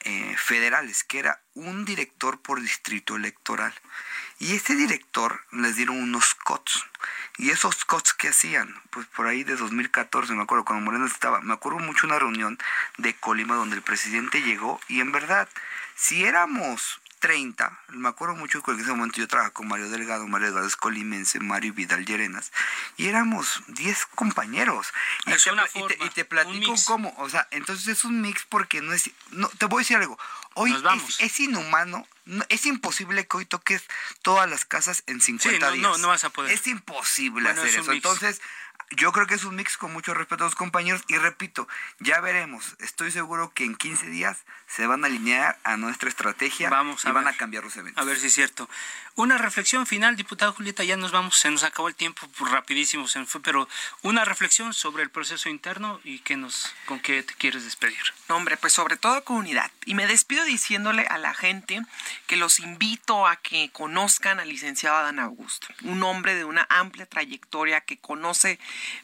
eh, 0.00 0.36
federales, 0.38 1.04
que 1.04 1.18
era 1.18 1.40
un 1.54 1.84
director 1.84 2.40
por 2.40 2.60
distrito 2.60 3.16
electoral. 3.16 3.74
Y 4.38 4.54
este 4.54 4.74
director 4.76 5.40
les 5.50 5.76
dieron 5.76 5.96
unos 5.96 6.34
COTS. 6.34 6.84
Y 7.38 7.50
esos 7.50 7.84
COTS 7.84 8.14
que 8.14 8.28
hacían, 8.28 8.74
pues 8.90 9.06
por 9.08 9.26
ahí 9.26 9.44
de 9.44 9.56
2014, 9.56 10.32
me 10.34 10.42
acuerdo, 10.42 10.64
cuando 10.64 10.84
Moreno 10.84 11.06
estaba, 11.06 11.40
me 11.40 11.54
acuerdo 11.54 11.78
mucho 11.80 12.06
una 12.06 12.18
reunión 12.18 12.58
de 12.98 13.14
Colima 13.14 13.56
donde 13.56 13.76
el 13.76 13.82
presidente 13.82 14.42
llegó 14.42 14.80
y 14.88 15.00
en 15.00 15.12
verdad, 15.12 15.48
si 15.96 16.24
éramos 16.24 17.00
30, 17.20 17.80
me 17.88 18.08
acuerdo 18.08 18.36
mucho 18.36 18.62
que 18.62 18.72
en 18.72 18.80
ese 18.80 18.90
momento 18.90 19.18
yo 19.18 19.26
trabajaba 19.26 19.54
con 19.54 19.68
Mario 19.68 19.88
Delgado, 19.88 20.28
Mario 20.28 20.48
Delgado 20.48 20.66
es 20.66 20.76
colimense, 20.76 21.40
Mario 21.40 21.72
Vidal 21.72 22.04
Llerenas, 22.04 22.52
y 22.96 23.08
éramos 23.08 23.62
10 23.68 24.06
compañeros. 24.14 24.92
Y, 25.26 25.32
te, 25.32 26.04
y, 26.04 26.10
te, 26.10 26.24
platico 26.24 26.74
cómo, 26.84 27.14
o 27.18 27.28
sea, 27.28 27.48
entonces 27.50 27.88
es 27.88 28.04
un 28.04 28.20
mix 28.20 28.44
porque 28.48 28.82
no 28.82 28.92
es, 28.92 29.10
no, 29.30 29.48
te 29.48 29.66
voy 29.66 29.80
a 29.80 29.82
decir 29.82 29.96
algo, 29.96 30.18
hoy 30.54 30.76
es, 31.18 31.40
inhumano 31.40 32.06
es 32.48 32.66
imposible 32.66 33.26
que 33.26 33.36
hoy 33.36 33.46
toques 33.46 33.84
todas 34.22 34.48
las 34.50 34.64
casas 34.64 35.04
en 35.06 35.20
50 35.20 35.70
días. 35.70 35.82
No, 35.82 35.96
no 35.98 36.08
vas 36.08 36.24
a 36.24 36.30
poder. 36.30 36.52
Es 36.52 36.66
imposible 36.66 37.48
hacer 37.48 37.68
eso. 37.68 37.92
Entonces, 37.92 38.40
yo 38.90 39.12
creo 39.12 39.26
que 39.26 39.34
es 39.34 39.44
un 39.44 39.56
mix 39.56 39.76
con 39.76 39.92
mucho 39.92 40.14
respeto 40.14 40.44
a 40.44 40.46
los 40.46 40.54
compañeros 40.54 41.02
y 41.08 41.16
repito, 41.16 41.66
ya 41.98 42.20
veremos. 42.20 42.76
Estoy 42.78 43.10
seguro 43.10 43.52
que 43.52 43.64
en 43.64 43.74
15 43.74 44.06
días 44.06 44.44
se 44.68 44.86
van 44.86 45.02
a 45.04 45.08
alinear 45.08 45.58
a 45.64 45.76
nuestra 45.76 46.08
estrategia 46.08 46.70
vamos 46.70 47.04
y 47.04 47.10
van 47.10 47.26
a 47.26 47.36
cambiar 47.36 47.64
los 47.64 47.76
eventos. 47.76 48.00
A 48.00 48.06
ver 48.06 48.18
si 48.18 48.26
es 48.26 48.34
cierto. 48.34 48.68
Una 49.14 49.38
reflexión 49.38 49.86
final, 49.86 50.14
diputada 50.14 50.52
Julieta, 50.52 50.84
ya 50.84 50.96
nos 50.96 51.10
vamos, 51.10 51.38
se 51.38 51.50
nos 51.50 51.64
acabó 51.64 51.88
el 51.88 51.94
tiempo 51.94 52.28
pues, 52.36 52.50
rapidísimo, 52.50 53.08
se 53.08 53.24
fue, 53.24 53.40
pero 53.40 53.66
una 54.02 54.24
reflexión 54.24 54.74
sobre 54.74 55.02
el 55.02 55.10
proceso 55.10 55.48
interno 55.48 56.00
y 56.04 56.18
qué 56.18 56.36
nos, 56.36 56.74
con 56.84 57.00
qué 57.00 57.22
te 57.22 57.34
quieres 57.34 57.64
despedir. 57.64 57.96
hombre, 58.28 58.56
pues 58.56 58.74
sobre 58.74 58.96
todo 58.96 59.24
comunidad. 59.24 59.70
Y 59.86 59.94
me 59.94 60.06
despido 60.06 60.44
diciéndole 60.44 61.06
a 61.06 61.16
la 61.18 61.32
gente 61.32 61.80
que 62.26 62.36
los 62.36 62.60
invito 62.60 63.26
a 63.26 63.36
que 63.36 63.70
conozcan 63.72 64.38
al 64.38 64.48
licenciado 64.48 64.96
Adán 64.96 65.18
Augusto, 65.18 65.68
un 65.84 66.02
hombre 66.02 66.34
de 66.34 66.44
una 66.44 66.66
amplia 66.68 67.06
trayectoria 67.06 67.80
que 67.80 67.96
conoce 67.96 68.58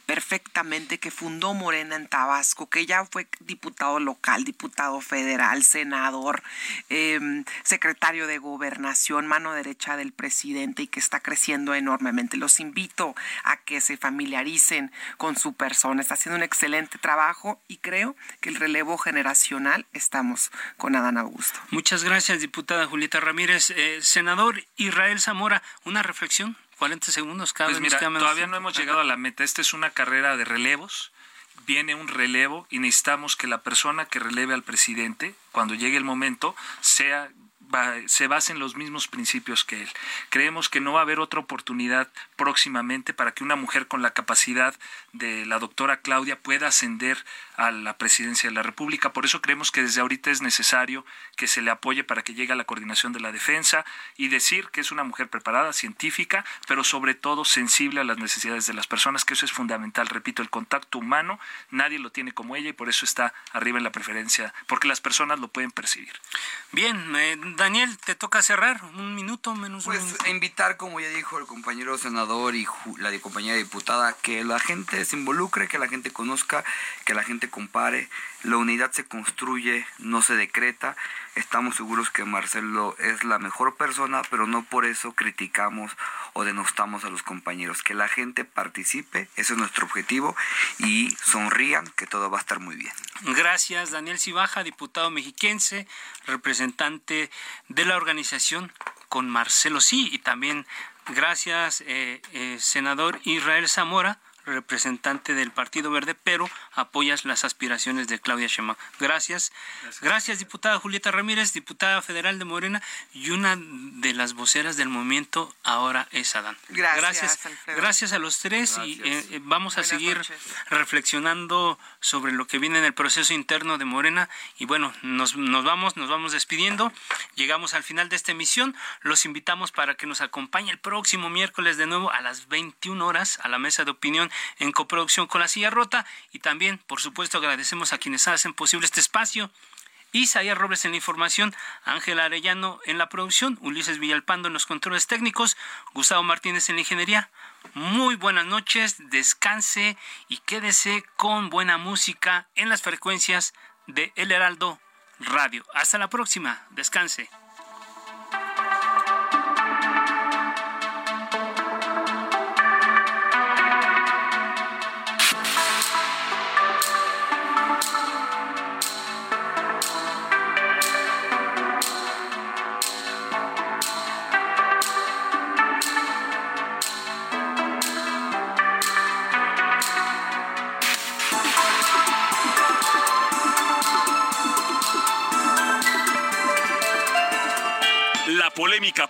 perfectamente 0.05 0.99
que 0.99 1.11
fundó 1.11 1.53
Morena 1.53 1.95
en 1.95 2.07
Tabasco, 2.07 2.69
que 2.69 2.85
ya 2.85 3.05
fue 3.05 3.27
diputado 3.39 3.99
local, 3.99 4.43
diputado 4.43 5.01
federal, 5.01 5.63
senador, 5.63 6.43
em, 6.89 7.45
secretario 7.63 8.27
de 8.27 8.37
gobernación, 8.37 9.27
mano 9.27 9.53
derecha 9.53 9.97
del 9.97 10.11
presidente 10.11 10.83
y 10.83 10.87
que 10.87 10.99
está 10.99 11.19
creciendo 11.19 11.73
enormemente. 11.75 12.37
Los 12.37 12.59
invito 12.59 13.15
a 13.43 13.57
que 13.57 13.81
se 13.81 13.97
familiaricen 13.97 14.91
con 15.17 15.37
su 15.37 15.53
persona. 15.53 16.01
Está 16.01 16.15
haciendo 16.15 16.37
un 16.37 16.43
excelente 16.43 16.97
trabajo 16.97 17.61
y 17.67 17.77
creo 17.77 18.15
que 18.41 18.49
el 18.49 18.55
relevo 18.55 18.97
generacional 18.97 19.85
estamos 19.93 20.51
con 20.77 20.95
Adán 20.95 21.17
Augusto. 21.17 21.59
Muchas 21.71 22.03
gracias, 22.03 22.39
diputada 22.39 22.87
Julieta 22.87 23.19
Ramírez. 23.19 23.71
Eh, 23.71 23.99
senador 24.01 24.63
Israel 24.77 25.19
Zamora, 25.19 25.61
una 25.85 26.03
reflexión. 26.03 26.57
40 26.83 27.13
segundos 27.13 27.53
cada 27.53 27.69
pues 27.69 27.79
mira, 27.79 27.97
todavía 27.97 28.45
no 28.45 28.57
hemos 28.57 28.77
llegado 28.77 28.99
a 28.99 29.05
la 29.05 29.15
meta. 29.15 29.45
Esta 29.45 29.61
es 29.61 29.73
una 29.73 29.91
carrera 29.91 30.35
de 30.35 30.43
relevos. 30.43 31.13
Viene 31.65 31.95
un 31.95 32.09
relevo 32.09 32.67
y 32.69 32.79
necesitamos 32.79 33.37
que 33.37 33.47
la 33.47 33.61
persona 33.61 34.05
que 34.05 34.19
releve 34.19 34.53
al 34.53 34.63
presidente, 34.63 35.33
cuando 35.53 35.75
llegue 35.75 35.95
el 35.95 36.03
momento, 36.03 36.57
sea 36.81 37.31
se 38.07 38.27
basa 38.27 38.51
en 38.51 38.59
los 38.59 38.75
mismos 38.75 39.07
principios 39.07 39.63
que 39.63 39.81
él. 39.81 39.89
Creemos 40.29 40.69
que 40.69 40.79
no 40.81 40.93
va 40.93 40.99
a 40.99 41.03
haber 41.03 41.19
otra 41.19 41.39
oportunidad 41.39 42.11
próximamente 42.35 43.13
para 43.13 43.31
que 43.31 43.43
una 43.43 43.55
mujer 43.55 43.87
con 43.87 44.01
la 44.01 44.11
capacidad 44.11 44.75
de 45.13 45.45
la 45.45 45.57
doctora 45.57 46.01
Claudia 46.01 46.37
pueda 46.37 46.67
ascender 46.67 47.23
a 47.55 47.71
la 47.71 47.97
presidencia 47.97 48.49
de 48.49 48.55
la 48.55 48.63
República. 48.63 49.13
Por 49.13 49.25
eso 49.25 49.41
creemos 49.41 49.71
que 49.71 49.81
desde 49.81 50.01
ahorita 50.01 50.31
es 50.31 50.41
necesario 50.41 51.05
que 51.35 51.47
se 51.47 51.61
le 51.61 51.71
apoye 51.71 52.03
para 52.03 52.23
que 52.23 52.33
llegue 52.33 52.53
a 52.53 52.55
la 52.55 52.63
coordinación 52.63 53.13
de 53.13 53.19
la 53.19 53.31
defensa 53.31 53.85
y 54.17 54.27
decir 54.27 54.69
que 54.69 54.81
es 54.81 54.91
una 54.91 55.03
mujer 55.03 55.29
preparada, 55.29 55.73
científica, 55.73 56.45
pero 56.67 56.83
sobre 56.83 57.15
todo 57.15 57.45
sensible 57.45 58.01
a 58.01 58.03
las 58.03 58.17
necesidades 58.17 58.65
de 58.65 58.73
las 58.73 58.87
personas, 58.87 59.25
que 59.25 59.33
eso 59.33 59.45
es 59.45 59.51
fundamental. 59.51 60.07
Repito, 60.07 60.41
el 60.41 60.49
contacto 60.49 60.99
humano 60.99 61.39
nadie 61.71 61.99
lo 61.99 62.11
tiene 62.11 62.31
como 62.31 62.55
ella 62.55 62.69
y 62.69 62.73
por 62.73 62.89
eso 62.89 63.05
está 63.05 63.33
arriba 63.51 63.77
en 63.77 63.83
la 63.83 63.91
preferencia, 63.91 64.53
porque 64.67 64.87
las 64.87 65.01
personas 65.01 65.39
lo 65.39 65.47
pueden 65.47 65.71
percibir. 65.71 66.13
Bien, 66.71 67.15
eh, 67.15 67.37
Daniel, 67.57 67.97
te 67.97 68.15
toca 68.15 68.41
cerrar 68.41 68.83
un 68.95 69.15
minuto 69.15 69.55
menos 69.55 69.85
pues, 69.85 70.15
invitar, 70.27 70.77
como 70.77 70.99
ya 70.99 71.09
dijo 71.09 71.37
el 71.37 71.45
compañero 71.45 71.97
senador 71.97 72.55
y 72.55 72.67
la 72.97 73.11
compañera 73.19 73.57
diputada, 73.57 74.15
que 74.21 74.43
la 74.43 74.59
gente 74.59 75.05
se 75.05 75.15
involucre, 75.15 75.67
que 75.67 75.77
la 75.77 75.87
gente 75.87 76.11
conozca, 76.11 76.63
que 77.05 77.13
la 77.13 77.23
gente 77.23 77.42
compare. 77.49 78.09
La 78.43 78.57
unidad 78.57 78.91
se 78.91 79.05
construye, 79.05 79.85
no 79.99 80.21
se 80.21 80.35
decreta. 80.35 80.95
Estamos 81.35 81.75
seguros 81.75 82.09
que 82.09 82.25
Marcelo 82.25 82.95
es 82.99 83.23
la 83.23 83.39
mejor 83.39 83.75
persona, 83.75 84.21
pero 84.29 84.47
no 84.47 84.63
por 84.63 84.85
eso 84.85 85.13
criticamos 85.13 85.91
o 86.33 86.43
denostamos 86.43 87.05
a 87.05 87.09
los 87.09 87.23
compañeros. 87.23 87.83
Que 87.83 87.93
la 87.93 88.07
gente 88.07 88.45
participe, 88.45 89.29
ese 89.35 89.53
es 89.53 89.59
nuestro 89.59 89.85
objetivo, 89.85 90.35
y 90.79 91.15
sonrían, 91.23 91.87
que 91.95 92.07
todo 92.07 92.29
va 92.29 92.37
a 92.37 92.41
estar 92.41 92.59
muy 92.59 92.75
bien. 92.75 92.93
Gracias, 93.21 93.91
Daniel 93.91 94.19
Cibaja, 94.19 94.63
diputado 94.63 95.09
mexiquense, 95.09 95.87
representante 96.27 97.29
de 97.69 97.85
la 97.85 97.95
organización 97.95 98.71
con 99.09 99.29
Marcelo 99.29 99.79
Sí, 99.79 100.09
y 100.11 100.19
también 100.19 100.65
gracias, 101.07 101.81
eh, 101.81 102.21
eh, 102.31 102.57
senador 102.59 103.19
Israel 103.23 103.69
Zamora 103.69 104.19
representante 104.45 105.33
del 105.33 105.51
Partido 105.51 105.91
Verde, 105.91 106.15
pero 106.15 106.49
apoyas 106.73 107.25
las 107.25 107.43
aspiraciones 107.43 108.07
de 108.07 108.19
Claudia 108.19 108.47
Sheinbaum. 108.47 108.77
Gracias. 108.99 109.51
Gracias. 110.01 110.39
diputada 110.39 110.79
Julieta 110.79 111.11
Ramírez, 111.11 111.53
diputada 111.53 112.01
federal 112.01 112.39
de 112.39 112.45
Morena 112.45 112.81
y 113.13 113.29
una 113.31 113.57
de 113.57 114.13
las 114.13 114.33
voceras 114.33 114.77
del 114.77 114.89
movimiento 114.89 115.53
ahora 115.63 116.07
es 116.11 116.35
Adán. 116.35 116.57
Gracias. 116.69 117.39
Gracias, 117.67 118.13
a 118.13 118.19
los 118.19 118.39
tres 118.39 118.77
y 118.83 119.01
eh, 119.03 119.39
vamos 119.43 119.77
a 119.77 119.83
seguir 119.83 120.21
reflexionando 120.69 121.79
sobre 121.99 122.31
lo 122.31 122.47
que 122.47 122.59
viene 122.59 122.79
en 122.79 122.85
el 122.85 122.93
proceso 122.93 123.33
interno 123.33 123.77
de 123.77 123.85
Morena 123.85 124.29
y 124.57 124.65
bueno, 124.65 124.93
nos, 125.01 125.35
nos 125.35 125.63
vamos, 125.63 125.97
nos 125.97 126.09
vamos 126.09 126.31
despidiendo. 126.31 126.91
Llegamos 127.35 127.73
al 127.73 127.83
final 127.83 128.09
de 128.09 128.15
esta 128.15 128.31
emisión. 128.31 128.75
Los 129.01 129.25
invitamos 129.25 129.71
para 129.71 129.95
que 129.95 130.05
nos 130.05 130.21
acompañe 130.21 130.71
el 130.71 130.79
próximo 130.79 131.29
miércoles 131.29 131.77
de 131.77 131.87
nuevo 131.87 132.11
a 132.11 132.21
las 132.21 132.47
21 132.47 133.05
horas 133.05 133.39
a 133.43 133.47
la 133.47 133.59
mesa 133.59 133.85
de 133.85 133.91
opinión 133.91 134.31
en 134.59 134.71
coproducción 134.71 135.27
con 135.27 135.41
La 135.41 135.47
Silla 135.47 135.69
Rota 135.69 136.05
y 136.31 136.39
también, 136.39 136.79
por 136.87 137.01
supuesto, 137.01 137.37
agradecemos 137.37 137.93
a 137.93 137.97
quienes 137.97 138.27
hacen 138.27 138.53
posible 138.53 138.85
este 138.85 138.99
espacio. 138.99 139.51
Isaías 140.13 140.57
Robles 140.57 140.85
en 140.85 140.91
la 140.91 140.97
información, 140.97 141.55
Ángela 141.85 142.25
Arellano 142.25 142.79
en 142.85 142.99
la 142.99 143.09
producción, 143.09 143.57
Ulises 143.61 143.97
Villalpando 143.97 144.47
en 144.47 144.53
los 144.53 144.67
controles 144.67 145.07
técnicos, 145.07 145.57
Gustavo 145.93 146.21
Martínez 146.21 146.69
en 146.69 146.75
la 146.75 146.81
ingeniería. 146.81 147.31
Muy 147.73 148.15
buenas 148.15 148.45
noches, 148.45 148.95
descanse 149.09 149.97
y 150.27 150.37
quédese 150.37 151.03
con 151.17 151.49
buena 151.49 151.79
música 151.79 152.47
en 152.53 152.69
las 152.69 152.83
frecuencias 152.83 153.55
de 153.87 154.13
El 154.15 154.31
Heraldo 154.31 154.79
Radio. 155.19 155.65
Hasta 155.73 155.97
la 155.97 156.09
próxima, 156.09 156.67
descanse. 156.69 157.27